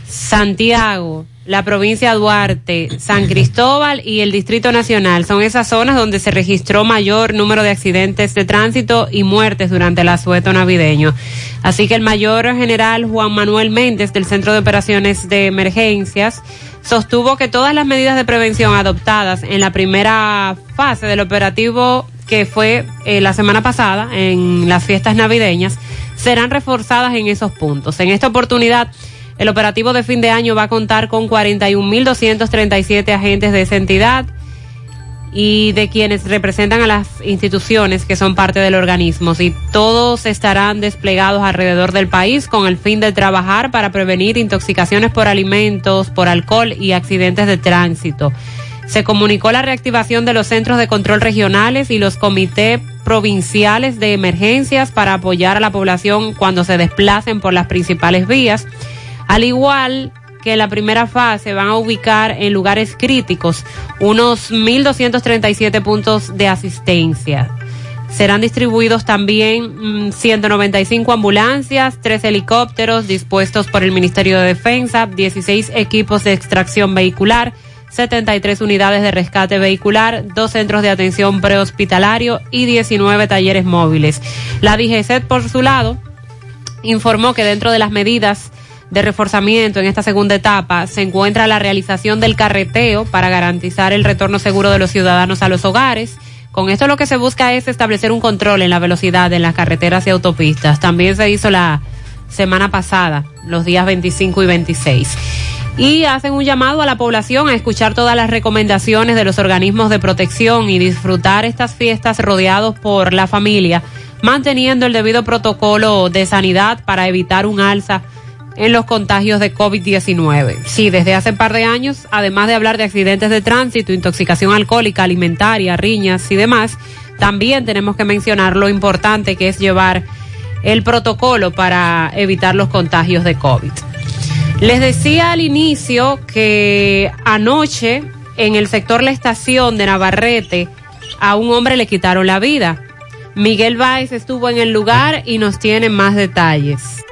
Santiago, 0.08 1.26
la 1.46 1.64
provincia 1.64 2.12
de 2.12 2.18
Duarte, 2.18 2.88
San 2.98 3.26
Cristóbal 3.26 4.02
y 4.04 4.20
el 4.20 4.32
Distrito 4.32 4.72
Nacional. 4.72 5.24
Son 5.24 5.42
esas 5.42 5.68
zonas 5.68 5.96
donde 5.96 6.18
se 6.18 6.30
registró 6.30 6.84
mayor 6.84 7.34
número 7.34 7.62
de 7.62 7.70
accidentes 7.70 8.34
de 8.34 8.44
tránsito 8.44 9.08
y 9.10 9.22
muertes 9.22 9.70
durante 9.70 10.00
el 10.02 10.08
asueto 10.08 10.52
navideño. 10.52 11.14
Así 11.62 11.88
que 11.88 11.94
el 11.94 12.02
mayor 12.02 12.46
general 12.56 13.04
Juan 13.04 13.32
Manuel 13.32 13.70
Méndez 13.70 14.12
del 14.12 14.24
Centro 14.24 14.52
de 14.52 14.58
Operaciones 14.58 15.28
de 15.28 15.46
Emergencias 15.46 16.42
sostuvo 16.82 17.36
que 17.36 17.48
todas 17.48 17.74
las 17.74 17.86
medidas 17.86 18.16
de 18.16 18.24
prevención 18.24 18.74
adoptadas 18.74 19.42
en 19.42 19.60
la 19.60 19.72
primera 19.72 20.56
fase 20.76 21.06
del 21.06 21.20
operativo 21.20 22.06
que 22.26 22.44
fue 22.44 22.84
eh, 23.04 23.20
la 23.20 23.32
semana 23.32 23.62
pasada 23.62 24.08
en 24.12 24.68
las 24.68 24.84
fiestas 24.84 25.14
navideñas 25.14 25.78
serán 26.16 26.50
reforzadas 26.50 27.14
en 27.14 27.28
esos 27.28 27.52
puntos. 27.52 28.00
En 28.00 28.08
esta 28.08 28.26
oportunidad, 28.26 28.90
el 29.38 29.48
operativo 29.48 29.92
de 29.92 30.02
fin 30.02 30.20
de 30.20 30.30
año 30.30 30.54
va 30.54 30.64
a 30.64 30.68
contar 30.68 31.08
con 31.08 31.28
41.237 31.28 33.12
agentes 33.12 33.52
de 33.52 33.62
esa 33.62 33.76
entidad 33.76 34.26
y 35.32 35.72
de 35.72 35.88
quienes 35.88 36.24
representan 36.24 36.80
a 36.80 36.86
las 36.86 37.08
instituciones 37.22 38.06
que 38.06 38.16
son 38.16 38.34
parte 38.34 38.58
del 38.60 38.74
organismo. 38.74 39.34
Y 39.38 39.54
todos 39.70 40.24
estarán 40.24 40.80
desplegados 40.80 41.42
alrededor 41.42 41.92
del 41.92 42.08
país 42.08 42.48
con 42.48 42.66
el 42.66 42.78
fin 42.78 43.00
de 43.00 43.12
trabajar 43.12 43.70
para 43.70 43.92
prevenir 43.92 44.38
intoxicaciones 44.38 45.10
por 45.10 45.28
alimentos, 45.28 46.08
por 46.08 46.28
alcohol 46.28 46.72
y 46.72 46.92
accidentes 46.92 47.46
de 47.46 47.58
tránsito. 47.58 48.32
Se 48.86 49.04
comunicó 49.04 49.52
la 49.52 49.62
reactivación 49.62 50.24
de 50.24 50.32
los 50.32 50.46
centros 50.46 50.78
de 50.78 50.88
control 50.88 51.20
regionales 51.20 51.90
y 51.90 51.98
los 51.98 52.16
comités 52.16 52.80
provinciales 53.04 53.98
de 54.00 54.14
emergencias 54.14 54.90
para 54.90 55.14
apoyar 55.14 55.56
a 55.56 55.60
la 55.60 55.70
población 55.70 56.32
cuando 56.32 56.64
se 56.64 56.78
desplacen 56.78 57.40
por 57.40 57.52
las 57.52 57.66
principales 57.66 58.26
vías. 58.26 58.66
Al 59.26 59.44
igual 59.44 60.12
que 60.42 60.56
la 60.56 60.68
primera 60.68 61.06
fase 61.08 61.54
van 61.54 61.68
a 61.68 61.76
ubicar 61.76 62.30
en 62.38 62.52
lugares 62.52 62.94
críticos 62.96 63.64
unos 63.98 64.52
1.237 64.52 65.82
puntos 65.82 66.36
de 66.36 66.46
asistencia. 66.46 67.50
Serán 68.10 68.40
distribuidos 68.40 69.04
también 69.04 70.06
mm, 70.06 70.12
195 70.12 71.12
ambulancias, 71.12 71.98
3 72.00 72.22
helicópteros 72.24 73.08
dispuestos 73.08 73.66
por 73.66 73.82
el 73.82 73.90
Ministerio 73.90 74.38
de 74.38 74.46
Defensa, 74.46 75.06
16 75.06 75.72
equipos 75.74 76.22
de 76.22 76.32
extracción 76.32 76.94
vehicular, 76.94 77.52
73 77.90 78.60
unidades 78.60 79.02
de 79.02 79.10
rescate 79.10 79.58
vehicular, 79.58 80.24
dos 80.34 80.52
centros 80.52 80.82
de 80.82 80.90
atención 80.90 81.40
prehospitalario 81.40 82.40
y 82.50 82.66
19 82.66 83.26
talleres 83.26 83.64
móviles. 83.64 84.22
La 84.60 84.76
DGCET, 84.76 85.24
por 85.24 85.48
su 85.48 85.62
lado, 85.62 85.98
informó 86.82 87.34
que 87.34 87.42
dentro 87.42 87.72
de 87.72 87.78
las 87.78 87.90
medidas 87.90 88.52
de 88.90 89.02
reforzamiento 89.02 89.80
en 89.80 89.86
esta 89.86 90.02
segunda 90.02 90.34
etapa 90.34 90.86
se 90.86 91.02
encuentra 91.02 91.46
la 91.46 91.58
realización 91.58 92.20
del 92.20 92.36
carreteo 92.36 93.04
para 93.04 93.28
garantizar 93.28 93.92
el 93.92 94.04
retorno 94.04 94.38
seguro 94.38 94.70
de 94.70 94.78
los 94.78 94.90
ciudadanos 94.90 95.42
a 95.42 95.48
los 95.48 95.64
hogares. 95.64 96.16
Con 96.52 96.70
esto 96.70 96.86
lo 96.86 96.96
que 96.96 97.06
se 97.06 97.16
busca 97.16 97.52
es 97.52 97.68
establecer 97.68 98.12
un 98.12 98.20
control 98.20 98.62
en 98.62 98.70
la 98.70 98.78
velocidad 98.78 99.32
en 99.32 99.42
las 99.42 99.54
carreteras 99.54 100.06
y 100.06 100.10
autopistas. 100.10 100.80
También 100.80 101.16
se 101.16 101.28
hizo 101.30 101.50
la 101.50 101.82
semana 102.28 102.70
pasada, 102.70 103.24
los 103.44 103.64
días 103.64 103.86
25 103.86 104.42
y 104.42 104.46
26. 104.46 105.18
Y 105.78 106.04
hacen 106.04 106.32
un 106.32 106.44
llamado 106.44 106.80
a 106.80 106.86
la 106.86 106.96
población 106.96 107.48
a 107.48 107.54
escuchar 107.54 107.92
todas 107.92 108.16
las 108.16 108.30
recomendaciones 108.30 109.16
de 109.16 109.24
los 109.24 109.38
organismos 109.38 109.90
de 109.90 109.98
protección 109.98 110.70
y 110.70 110.78
disfrutar 110.78 111.44
estas 111.44 111.74
fiestas 111.74 112.18
rodeados 112.20 112.78
por 112.78 113.12
la 113.12 113.26
familia, 113.26 113.82
manteniendo 114.22 114.86
el 114.86 114.94
debido 114.94 115.22
protocolo 115.24 116.08
de 116.08 116.24
sanidad 116.24 116.82
para 116.86 117.08
evitar 117.08 117.44
un 117.44 117.60
alza 117.60 118.02
en 118.56 118.72
los 118.72 118.84
contagios 118.84 119.40
de 119.40 119.54
COVID-19. 119.54 120.64
Sí, 120.64 120.90
desde 120.90 121.14
hace 121.14 121.30
un 121.30 121.36
par 121.36 121.52
de 121.52 121.64
años, 121.64 122.06
además 122.10 122.48
de 122.48 122.54
hablar 122.54 122.78
de 122.78 122.84
accidentes 122.84 123.30
de 123.30 123.42
tránsito, 123.42 123.92
intoxicación 123.92 124.52
alcohólica, 124.52 125.04
alimentaria, 125.04 125.76
riñas 125.76 126.30
y 126.30 126.36
demás, 126.36 126.78
también 127.18 127.64
tenemos 127.64 127.96
que 127.96 128.04
mencionar 128.04 128.56
lo 128.56 128.68
importante 128.68 129.36
que 129.36 129.48
es 129.48 129.58
llevar 129.58 130.04
el 130.62 130.82
protocolo 130.82 131.50
para 131.52 132.10
evitar 132.14 132.54
los 132.54 132.68
contagios 132.68 133.24
de 133.24 133.36
COVID. 133.36 133.72
Les 134.60 134.80
decía 134.80 135.32
al 135.32 135.40
inicio 135.40 136.18
que 136.26 137.12
anoche 137.24 138.02
en 138.36 138.54
el 138.54 138.68
sector 138.68 139.02
La 139.02 139.10
Estación 139.10 139.76
de 139.76 139.86
Navarrete 139.86 140.68
a 141.20 141.36
un 141.36 141.50
hombre 141.52 141.76
le 141.76 141.86
quitaron 141.86 142.26
la 142.26 142.38
vida. 142.38 142.82
Miguel 143.34 143.76
Báez 143.76 144.12
estuvo 144.12 144.48
en 144.48 144.58
el 144.58 144.72
lugar 144.72 145.22
y 145.26 145.38
nos 145.38 145.58
tiene 145.58 145.90
más 145.90 146.14
detalles. 146.14 147.04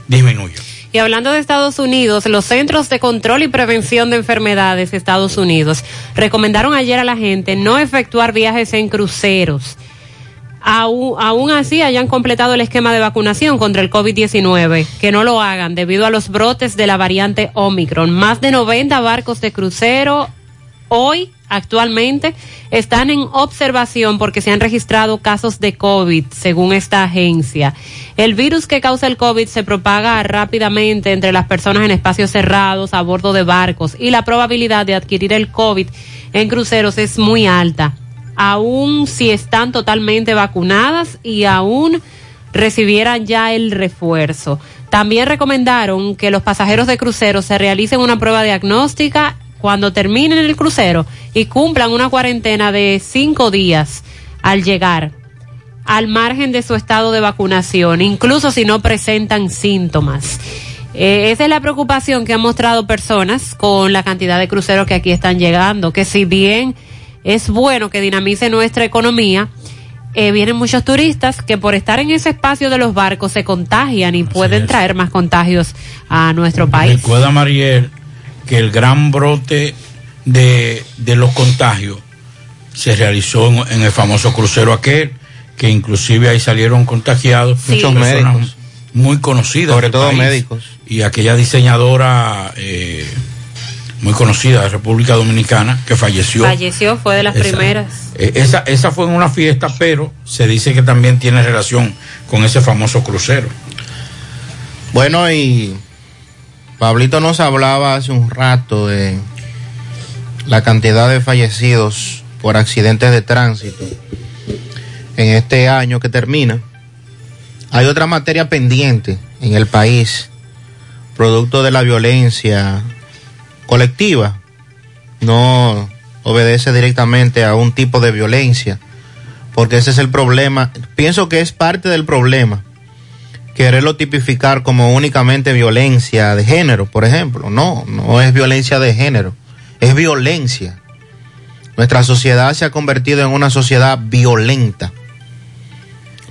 disminuyan. 0.08 0.62
Y 0.92 0.98
hablando 0.98 1.32
de 1.32 1.38
Estados 1.38 1.78
Unidos, 1.78 2.26
los 2.26 2.44
Centros 2.44 2.90
de 2.90 3.00
Control 3.00 3.42
y 3.42 3.48
Prevención 3.48 4.10
de 4.10 4.16
Enfermedades 4.16 4.90
de 4.90 4.98
Estados 4.98 5.38
Unidos 5.38 5.84
recomendaron 6.14 6.74
ayer 6.74 6.98
a 6.98 7.04
la 7.04 7.16
gente 7.16 7.56
no 7.56 7.78
efectuar 7.78 8.34
viajes 8.34 8.74
en 8.74 8.90
cruceros. 8.90 9.78
Aún, 10.62 11.16
aún 11.18 11.50
así 11.50 11.82
hayan 11.82 12.06
completado 12.06 12.54
el 12.54 12.60
esquema 12.60 12.92
de 12.92 13.00
vacunación 13.00 13.58
contra 13.58 13.82
el 13.82 13.90
COVID-19, 13.90 14.86
que 15.00 15.12
no 15.12 15.24
lo 15.24 15.40
hagan 15.40 15.74
debido 15.74 16.06
a 16.06 16.10
los 16.10 16.28
brotes 16.28 16.76
de 16.76 16.86
la 16.86 16.96
variante 16.96 17.50
Omicron. 17.54 18.10
Más 18.10 18.40
de 18.40 18.50
90 18.52 19.00
barcos 19.00 19.40
de 19.40 19.52
crucero 19.52 20.28
hoy 20.88 21.30
actualmente 21.48 22.34
están 22.70 23.10
en 23.10 23.20
observación 23.20 24.18
porque 24.18 24.40
se 24.40 24.50
han 24.50 24.60
registrado 24.60 25.18
casos 25.18 25.58
de 25.58 25.74
COVID, 25.74 26.26
según 26.30 26.72
esta 26.72 27.04
agencia. 27.04 27.74
El 28.16 28.34
virus 28.34 28.66
que 28.66 28.80
causa 28.80 29.06
el 29.06 29.16
COVID 29.16 29.46
se 29.46 29.64
propaga 29.64 30.22
rápidamente 30.22 31.12
entre 31.12 31.32
las 31.32 31.46
personas 31.46 31.84
en 31.84 31.90
espacios 31.90 32.30
cerrados, 32.30 32.94
a 32.94 33.02
bordo 33.02 33.32
de 33.32 33.42
barcos, 33.42 33.96
y 33.98 34.10
la 34.10 34.24
probabilidad 34.24 34.86
de 34.86 34.94
adquirir 34.94 35.32
el 35.32 35.50
COVID 35.50 35.88
en 36.32 36.48
cruceros 36.48 36.98
es 36.98 37.18
muy 37.18 37.46
alta, 37.46 37.94
aun 38.42 39.06
si 39.06 39.30
están 39.30 39.70
totalmente 39.70 40.34
vacunadas 40.34 41.18
y 41.22 41.44
aún 41.44 42.02
recibieran 42.52 43.24
ya 43.24 43.52
el 43.52 43.70
refuerzo. 43.70 44.58
También 44.90 45.28
recomendaron 45.28 46.16
que 46.16 46.32
los 46.32 46.42
pasajeros 46.42 46.88
de 46.88 46.98
cruceros 46.98 47.44
se 47.44 47.56
realicen 47.56 48.00
una 48.00 48.18
prueba 48.18 48.42
diagnóstica 48.42 49.36
cuando 49.60 49.92
terminen 49.92 50.38
el 50.38 50.56
crucero 50.56 51.06
y 51.34 51.44
cumplan 51.44 51.92
una 51.92 52.08
cuarentena 52.08 52.72
de 52.72 53.00
cinco 53.00 53.52
días 53.52 54.02
al 54.42 54.64
llegar, 54.64 55.12
al 55.84 56.08
margen 56.08 56.50
de 56.50 56.62
su 56.62 56.74
estado 56.74 57.12
de 57.12 57.20
vacunación, 57.20 58.02
incluso 58.02 58.50
si 58.50 58.64
no 58.64 58.82
presentan 58.82 59.50
síntomas. 59.50 60.40
Eh, 60.94 61.30
esa 61.30 61.44
es 61.44 61.48
la 61.48 61.60
preocupación 61.60 62.24
que 62.24 62.32
han 62.34 62.40
mostrado 62.40 62.88
personas 62.88 63.54
con 63.54 63.92
la 63.92 64.02
cantidad 64.02 64.40
de 64.40 64.48
cruceros 64.48 64.88
que 64.88 64.94
aquí 64.94 65.12
están 65.12 65.38
llegando, 65.38 65.92
que 65.92 66.04
si 66.04 66.24
bien 66.24 66.74
es 67.24 67.48
bueno 67.48 67.90
que 67.90 68.00
dinamice 68.00 68.50
nuestra 68.50 68.84
economía, 68.84 69.48
eh, 70.14 70.30
vienen 70.32 70.56
muchos 70.56 70.84
turistas 70.84 71.40
que 71.42 71.56
por 71.56 71.74
estar 71.74 71.98
en 72.00 72.10
ese 72.10 72.30
espacio 72.30 72.68
de 72.68 72.76
los 72.78 72.92
barcos 72.92 73.32
se 73.32 73.44
contagian 73.44 74.14
y 74.14 74.24
pueden 74.24 74.66
traer 74.66 74.94
más 74.94 75.08
contagios 75.10 75.74
a 76.08 76.32
nuestro 76.34 76.68
país. 76.68 76.96
Recuerda, 77.00 77.30
Mariel, 77.30 77.90
que 78.46 78.58
el 78.58 78.70
gran 78.70 79.10
brote 79.10 79.74
de, 80.26 80.84
de 80.98 81.16
los 81.16 81.30
contagios 81.32 81.98
se 82.74 82.94
realizó 82.96 83.48
en, 83.48 83.58
en 83.72 83.82
el 83.82 83.90
famoso 83.92 84.32
crucero 84.34 84.72
aquel, 84.72 85.12
que 85.56 85.70
inclusive 85.70 86.28
ahí 86.28 86.40
salieron 86.40 86.84
contagiados 86.84 87.58
Sí. 87.60 87.74
muchos 87.74 87.94
médicos 87.94 88.56
muy 88.94 89.18
conocidas. 89.20 89.74
Sobre 89.74 89.90
todo 89.90 90.06
país. 90.08 90.18
médicos. 90.18 90.64
Y 90.86 91.02
aquella 91.02 91.36
diseñadora, 91.36 92.52
eh, 92.56 93.06
muy 94.02 94.12
conocida 94.12 94.62
de 94.62 94.68
República 94.68 95.14
Dominicana, 95.14 95.80
que 95.86 95.96
falleció. 95.96 96.44
Falleció, 96.44 96.98
fue 96.98 97.16
de 97.16 97.22
las 97.22 97.36
Esa- 97.36 97.44
primeras. 97.56 97.86
Eh, 98.16 98.32
esa, 98.34 98.58
esa 98.66 98.90
fue 98.90 99.06
en 99.06 99.12
una 99.12 99.30
fiesta, 99.30 99.68
pero 99.78 100.12
se 100.24 100.46
dice 100.46 100.74
que 100.74 100.82
también 100.82 101.18
tiene 101.18 101.42
relación 101.42 101.94
con 102.28 102.44
ese 102.44 102.60
famoso 102.60 103.02
crucero. 103.04 103.48
Bueno, 104.92 105.30
y 105.30 105.76
Pablito 106.78 107.20
nos 107.20 107.40
hablaba 107.40 107.94
hace 107.94 108.12
un 108.12 108.28
rato 108.28 108.88
de 108.88 109.16
la 110.46 110.62
cantidad 110.62 111.08
de 111.08 111.20
fallecidos 111.20 112.24
por 112.42 112.56
accidentes 112.56 113.12
de 113.12 113.22
tránsito 113.22 113.84
en 115.16 115.28
este 115.36 115.68
año 115.68 116.00
que 116.00 116.08
termina. 116.08 116.58
Hay 117.70 117.86
otra 117.86 118.06
materia 118.06 118.48
pendiente 118.48 119.18
en 119.40 119.54
el 119.54 119.66
país, 119.66 120.28
producto 121.16 121.62
de 121.62 121.70
la 121.70 121.82
violencia 121.82 122.82
colectiva. 123.72 124.38
No 125.22 125.88
obedece 126.24 126.72
directamente 126.72 127.42
a 127.42 127.54
un 127.54 127.72
tipo 127.72 128.00
de 128.00 128.12
violencia, 128.12 128.78
porque 129.54 129.78
ese 129.78 129.92
es 129.92 129.98
el 129.98 130.10
problema. 130.10 130.72
Pienso 130.94 131.30
que 131.30 131.40
es 131.40 131.52
parte 131.52 131.88
del 131.88 132.04
problema 132.04 132.62
quererlo 133.54 133.96
tipificar 133.96 134.62
como 134.62 134.94
únicamente 134.94 135.54
violencia 135.54 136.34
de 136.34 136.44
género, 136.44 136.84
por 136.84 137.06
ejemplo. 137.06 137.48
No, 137.48 137.84
no 137.88 138.20
es 138.20 138.34
violencia 138.34 138.78
de 138.78 138.92
género, 138.94 139.34
es 139.80 139.94
violencia. 139.94 140.78
Nuestra 141.78 142.02
sociedad 142.02 142.52
se 142.52 142.66
ha 142.66 142.70
convertido 142.70 143.22
en 143.22 143.28
una 143.28 143.48
sociedad 143.48 143.98
violenta. 143.98 144.92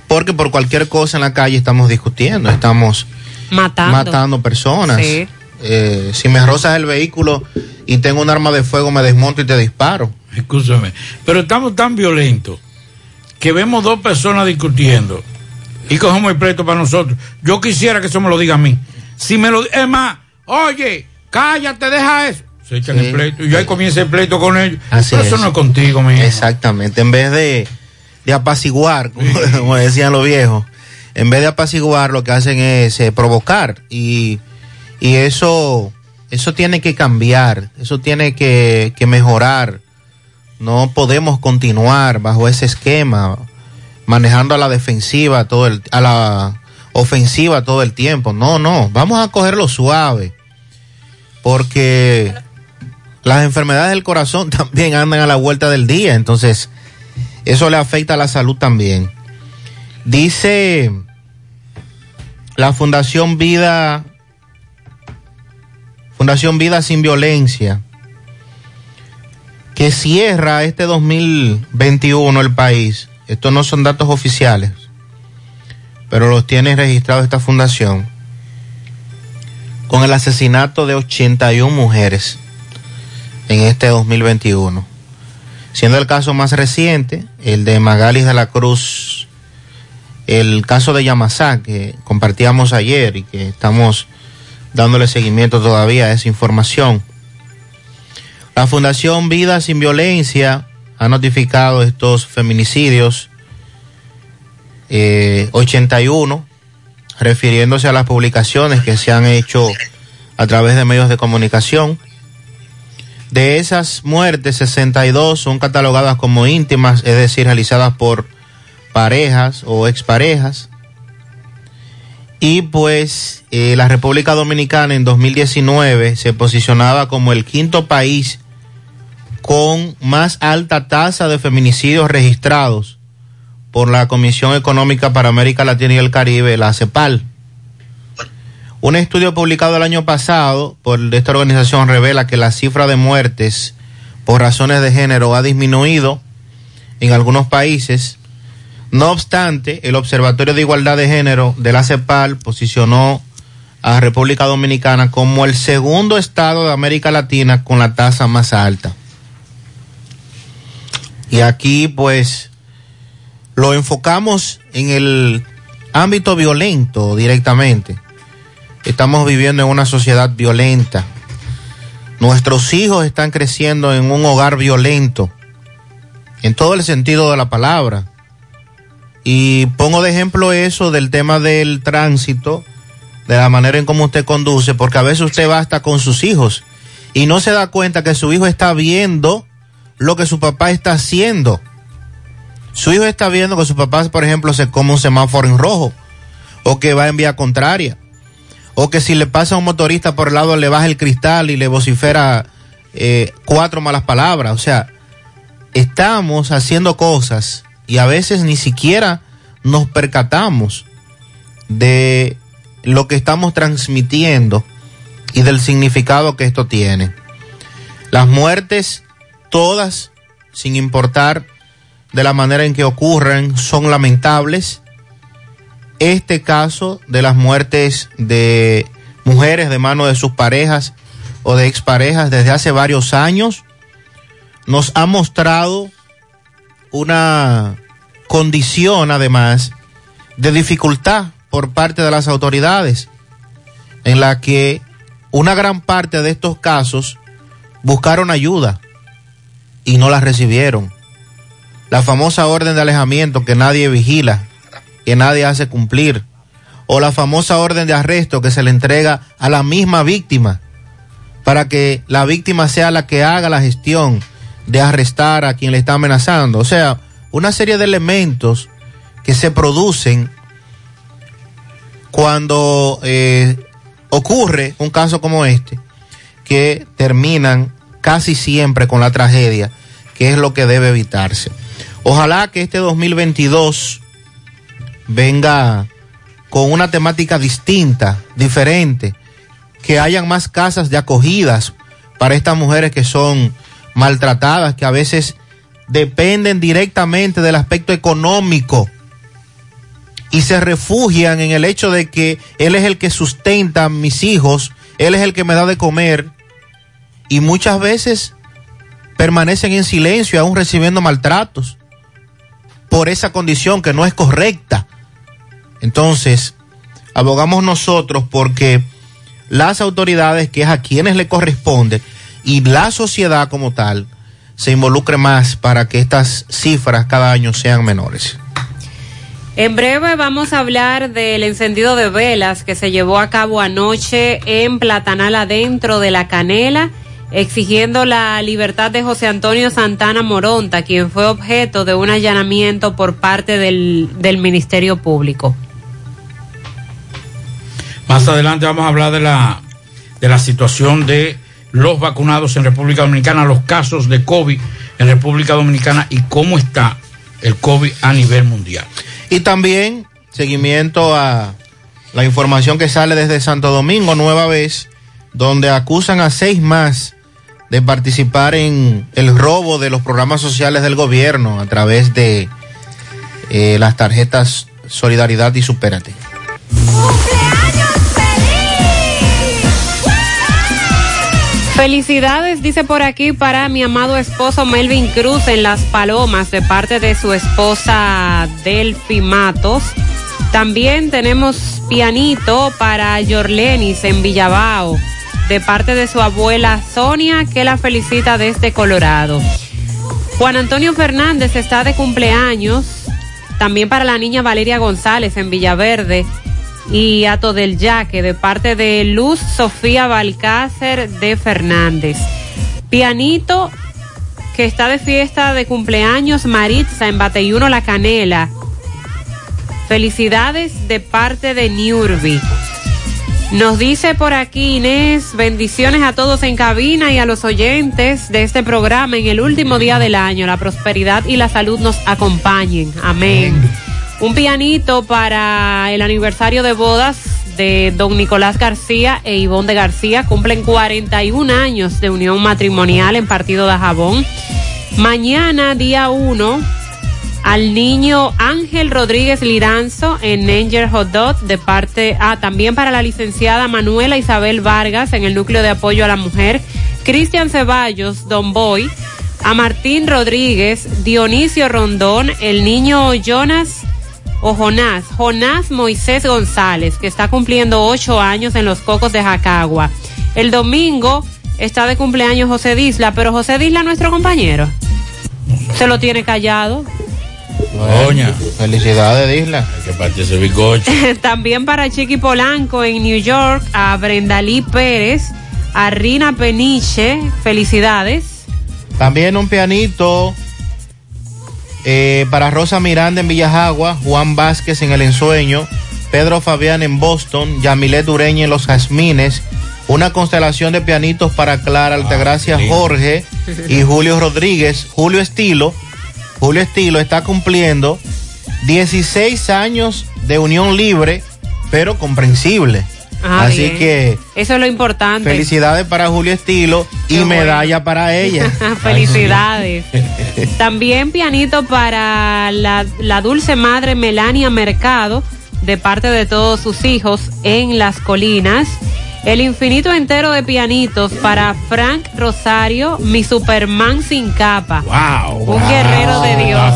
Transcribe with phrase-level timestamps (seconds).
[0.06, 3.06] Porque por cualquier cosa en la calle estamos discutiendo, estamos
[3.50, 3.92] Matando.
[3.96, 4.98] matando personas.
[4.98, 5.26] Sí.
[5.62, 7.42] Eh, si me rozas el vehículo
[7.86, 10.12] y tengo un arma de fuego, me desmonto y te disparo.
[10.36, 10.92] Escúchame,
[11.24, 12.58] pero estamos tan violentos
[13.38, 15.22] que vemos dos personas discutiendo
[15.90, 17.18] y cogemos el pleito para nosotros.
[17.42, 18.78] Yo quisiera que eso me lo diga a mí.
[19.16, 22.42] Si me lo es más, oye, cállate, deja eso.
[22.68, 23.06] Se echan Sí.
[23.06, 24.78] el pleito y yo ahí comienza el pleito con ellos.
[24.90, 25.40] Así pero eso es.
[25.40, 26.18] no es contigo, mi.
[26.20, 27.00] Exactamente.
[27.02, 27.68] En vez de,
[28.24, 30.64] de apaciguar, como, como decían los viejos,
[31.14, 33.82] en vez de apaciguar, lo que hacen es eh, provocar.
[33.90, 34.38] Y,
[35.02, 35.92] y eso,
[36.30, 39.80] eso tiene que cambiar, eso tiene que, mejorar.
[40.60, 43.36] No podemos continuar bajo ese esquema,
[44.06, 48.32] manejando a la defensiva todo el, a la ofensiva todo el tiempo.
[48.32, 50.36] No, no, vamos a cogerlo suave.
[51.42, 52.32] Porque
[53.24, 56.68] las enfermedades del corazón también andan a la vuelta del día, entonces
[57.44, 59.10] eso le afecta a la salud también.
[60.04, 60.92] Dice
[62.54, 64.04] la Fundación Vida,
[66.22, 67.80] Fundación Vida sin Violencia,
[69.74, 73.08] que cierra este 2021 el país.
[73.26, 74.70] Estos no son datos oficiales,
[76.08, 78.06] pero los tiene registrados esta fundación
[79.88, 82.38] con el asesinato de 81 mujeres
[83.48, 84.86] en este 2021.
[85.72, 89.26] Siendo el caso más reciente, el de Magalis de la Cruz,
[90.28, 94.06] el caso de Yamasá, que compartíamos ayer y que estamos
[94.74, 97.02] dándole seguimiento todavía a esa información.
[98.54, 100.68] La Fundación Vida Sin Violencia
[100.98, 103.30] ha notificado estos feminicidios
[104.88, 106.46] eh, 81,
[107.18, 109.68] refiriéndose a las publicaciones que se han hecho
[110.36, 111.98] a través de medios de comunicación.
[113.30, 118.26] De esas muertes, 62 son catalogadas como íntimas, es decir, realizadas por
[118.92, 120.68] parejas o exparejas.
[122.44, 128.40] Y pues eh, la República Dominicana en 2019 se posicionaba como el quinto país
[129.42, 132.98] con más alta tasa de feminicidios registrados
[133.70, 137.22] por la Comisión Económica para América Latina y el Caribe, la CEPAL.
[138.80, 143.76] Un estudio publicado el año pasado por esta organización revela que la cifra de muertes
[144.24, 146.20] por razones de género ha disminuido
[146.98, 148.18] en algunos países.
[148.92, 153.22] No obstante, el Observatorio de Igualdad de Género de la CEPAL posicionó
[153.80, 158.94] a República Dominicana como el segundo estado de América Latina con la tasa más alta.
[161.30, 162.50] Y aquí pues
[163.54, 165.42] lo enfocamos en el
[165.94, 167.98] ámbito violento directamente.
[168.84, 171.06] Estamos viviendo en una sociedad violenta.
[172.20, 175.30] Nuestros hijos están creciendo en un hogar violento,
[176.42, 178.11] en todo el sentido de la palabra.
[179.24, 182.64] Y pongo de ejemplo eso del tema del tránsito,
[183.28, 186.24] de la manera en cómo usted conduce, porque a veces usted va hasta con sus
[186.24, 186.64] hijos
[187.14, 189.46] y no se da cuenta que su hijo está viendo
[189.98, 191.60] lo que su papá está haciendo.
[192.72, 195.92] Su hijo está viendo que su papá, por ejemplo, se come un semáforo en rojo,
[196.64, 197.98] o que va en vía contraria,
[198.74, 201.50] o que si le pasa a un motorista por el lado le baja el cristal
[201.50, 202.46] y le vocifera
[202.94, 204.54] eh, cuatro malas palabras.
[204.54, 204.88] O sea,
[205.74, 209.20] estamos haciendo cosas y a veces ni siquiera
[209.64, 210.86] nos percatamos
[211.68, 212.38] de
[212.84, 214.64] lo que estamos transmitiendo
[215.34, 217.14] y del significado que esto tiene.
[218.10, 219.04] Las muertes,
[219.50, 220.10] todas,
[220.54, 221.44] sin importar
[222.14, 224.80] de la manera en que ocurren, son lamentables.
[225.98, 228.86] Este caso de las muertes de
[229.24, 230.94] mujeres de mano de sus parejas
[231.42, 233.66] o de exparejas desde hace varios años
[234.66, 235.90] nos ha mostrado
[236.90, 237.76] una
[238.32, 239.72] condición además
[240.38, 243.10] de dificultad por parte de las autoridades
[244.04, 244.80] en la que
[245.30, 247.18] una gran parte de estos casos
[247.82, 248.80] buscaron ayuda
[249.84, 250.90] y no la recibieron.
[251.90, 254.44] La famosa orden de alejamiento que nadie vigila,
[255.04, 256.24] que nadie hace cumplir.
[256.86, 260.62] O la famosa orden de arresto que se le entrega a la misma víctima
[261.44, 264.20] para que la víctima sea la que haga la gestión
[264.66, 266.60] de arrestar a quien le está amenazando.
[266.60, 266.98] O sea,
[267.32, 268.68] una serie de elementos
[269.24, 270.30] que se producen
[272.10, 273.56] cuando eh,
[274.10, 275.80] ocurre un caso como este,
[276.44, 279.72] que terminan casi siempre con la tragedia,
[280.14, 281.50] que es lo que debe evitarse.
[282.02, 284.02] Ojalá que este 2022
[285.08, 285.86] venga
[286.50, 289.14] con una temática distinta, diferente,
[289.82, 291.72] que hayan más casas de acogidas
[292.18, 293.54] para estas mujeres que son
[293.94, 295.36] maltratadas, que a veces
[295.92, 298.88] dependen directamente del aspecto económico
[300.30, 304.24] y se refugian en el hecho de que él es el que sustenta a mis
[304.24, 306.30] hijos, él es el que me da de comer
[307.28, 308.34] y muchas veces
[309.18, 311.76] permanecen en silencio aún recibiendo maltratos
[312.88, 314.86] por esa condición que no es correcta.
[315.82, 316.54] Entonces,
[317.14, 318.82] abogamos nosotros porque
[319.50, 322.00] las autoridades, que es a quienes le corresponde,
[322.44, 324.06] y la sociedad como tal,
[324.62, 328.38] se involucre más para que estas cifras cada año sean menores.
[329.56, 334.38] En breve vamos a hablar del encendido de velas que se llevó a cabo anoche
[334.46, 336.90] en Platanal adentro de la Canela,
[337.32, 343.16] exigiendo la libertad de José Antonio Santana Moronta, quien fue objeto de un allanamiento por
[343.16, 345.56] parte del, del Ministerio Público.
[348.06, 349.60] Más adelante vamos a hablar de la,
[350.20, 351.36] de la situación de
[351.72, 354.60] los vacunados en República Dominicana, los casos de COVID
[354.98, 356.98] en República Dominicana y cómo está
[357.40, 358.84] el COVID a nivel mundial.
[359.30, 361.54] Y también seguimiento a
[362.12, 364.88] la información que sale desde Santo Domingo, nueva vez,
[365.32, 367.14] donde acusan a seis más
[367.70, 372.48] de participar en el robo de los programas sociales del gobierno a través de
[373.48, 376.12] eh, las tarjetas Solidaridad y Supérate.
[381.82, 387.00] Felicidades, dice por aquí, para mi amado esposo Melvin Cruz en Las Palomas, de parte
[387.00, 389.82] de su esposa Delphi Matos.
[390.52, 394.96] También tenemos pianito para Yorlenis en Villabao,
[395.48, 399.42] de parte de su abuela Sonia, que la felicita desde Colorado.
[400.38, 403.06] Juan Antonio Fernández está de cumpleaños,
[403.58, 406.24] también para la niña Valeria González en Villaverde
[406.90, 412.16] y Ato del Yaque de parte de Luz Sofía Balcácer de Fernández.
[412.90, 413.70] Pianito
[414.54, 418.48] que está de fiesta de cumpleaños Maritza en Bateyuno La Canela.
[419.88, 422.40] Felicidades de parte de Niurbi.
[423.52, 428.44] Nos dice por aquí Inés, bendiciones a todos en cabina y a los oyentes de
[428.44, 430.46] este programa en el último día del año.
[430.46, 432.92] La prosperidad y la salud nos acompañen.
[433.02, 433.54] Amén.
[434.22, 437.18] Un pianito para el aniversario de bodas
[437.56, 440.24] de don Nicolás García e Ivonne de García.
[440.26, 444.24] Cumplen 41 años de unión matrimonial en Partido de Jabón.
[444.96, 446.60] Mañana, día 1,
[447.42, 453.02] al niño Ángel Rodríguez Liranzo en Nanger Hot Dog de parte, ah, también para la
[453.02, 456.60] licenciada Manuela Isabel Vargas en el núcleo de apoyo a la mujer,
[457.02, 458.88] Cristian Ceballos, Don Boy,
[459.42, 463.82] a Martín Rodríguez, Dionisio Rondón, el niño Jonas
[464.42, 469.88] o Jonás, Jonás Moisés González, que está cumpliendo ocho años en los Cocos de Jacagua.
[470.34, 471.24] El domingo
[471.58, 474.68] está de cumpleaños José Disla, pero José Disla, nuestro compañero,
[475.78, 476.84] se lo tiene callado.
[478.04, 478.32] Doña.
[478.58, 479.64] Felicidades, Disla.
[479.84, 480.90] Que parte ese bizcocho.
[481.20, 485.30] También para Chiqui Polanco en New York, a Brendalí Pérez,
[485.72, 488.44] a Rina Peniche, felicidades.
[488.98, 490.34] También un pianito
[491.84, 495.66] eh, para Rosa Miranda en Villajagua, Juan Vázquez en El Ensueño,
[496.10, 499.42] Pedro Fabián en Boston, Yamilet Dureña en Los Jazmines,
[499.88, 503.24] una constelación de pianitos para Clara Altagracia Jorge
[503.68, 504.86] y Julio Rodríguez.
[504.90, 505.74] Julio Estilo,
[506.38, 507.98] Julio Estilo está cumpliendo
[508.66, 511.22] 16 años de unión libre,
[511.70, 512.84] pero comprensible.
[513.22, 513.78] Ah, Así bien.
[513.78, 515.28] que Eso es lo importante.
[515.30, 518.50] felicidades para Julio Estilo y medalla para ella.
[518.82, 519.84] Felicidades.
[520.58, 525.22] También pianito para la, la dulce madre Melania Mercado,
[525.62, 528.68] de parte de todos sus hijos en las colinas.
[529.24, 534.82] El infinito entero de pianitos para Frank Rosario, mi Superman sin capa.
[534.84, 535.54] Wow.
[535.54, 536.72] Un guerrero de Dios.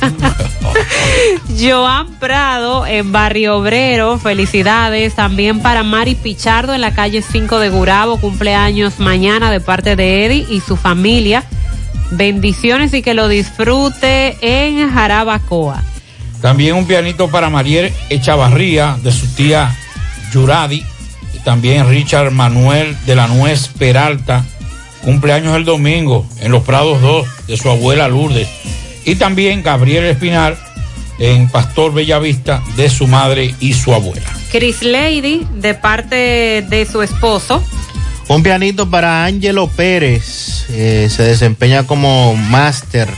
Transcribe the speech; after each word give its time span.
Joan 1.60 2.14
Prado 2.14 2.86
en 2.86 3.12
Barrio 3.12 3.58
Obrero, 3.58 4.18
felicidades. 4.18 5.14
También 5.14 5.60
para 5.60 5.82
Mari 5.82 6.14
Pichardo 6.14 6.74
en 6.74 6.80
la 6.80 6.94
calle 6.94 7.22
5 7.22 7.58
de 7.58 7.68
Gurabo, 7.68 8.18
cumpleaños 8.18 8.98
mañana 8.98 9.50
de 9.50 9.60
parte 9.60 9.96
de 9.96 10.26
Eddie 10.26 10.46
y 10.48 10.60
su 10.60 10.76
familia. 10.76 11.44
Bendiciones 12.10 12.94
y 12.94 13.02
que 13.02 13.14
lo 13.14 13.28
disfrute 13.28 14.36
en 14.40 14.92
Jarabacoa. 14.92 15.82
También 16.40 16.76
un 16.76 16.86
pianito 16.86 17.30
para 17.30 17.48
Mariel 17.48 17.92
Echavarría 18.10 18.98
de 19.02 19.12
su 19.12 19.26
tía 19.34 19.74
Yuradi. 20.32 20.84
También 21.44 21.88
Richard 21.88 22.30
Manuel 22.30 22.96
de 23.06 23.14
la 23.14 23.28
Nuez 23.28 23.68
Peralta. 23.68 24.44
Cumpleaños 25.02 25.56
el 25.56 25.64
domingo 25.64 26.26
en 26.40 26.52
Los 26.52 26.62
Prados 26.62 27.00
2 27.02 27.46
de 27.46 27.56
su 27.56 27.68
abuela 27.68 28.08
Lourdes. 28.08 28.48
Y 29.04 29.16
también 29.16 29.62
Gabriel 29.62 30.04
Espinar 30.04 30.56
en 31.18 31.48
Pastor 31.48 31.92
Bellavista 31.92 32.62
de 32.76 32.90
su 32.90 33.06
madre 33.06 33.54
y 33.60 33.74
su 33.74 33.94
abuela. 33.94 34.26
Chris 34.50 34.82
Lady 34.82 35.46
de 35.54 35.74
parte 35.74 36.64
de 36.68 36.86
su 36.90 37.02
esposo. 37.02 37.62
Un 38.28 38.42
pianito 38.42 38.88
para 38.88 39.24
Ángelo 39.24 39.68
Pérez. 39.68 40.66
eh, 40.70 41.08
se 41.10 41.22
desempeña 41.22 41.86
como 41.86 42.34
máster 42.36 43.08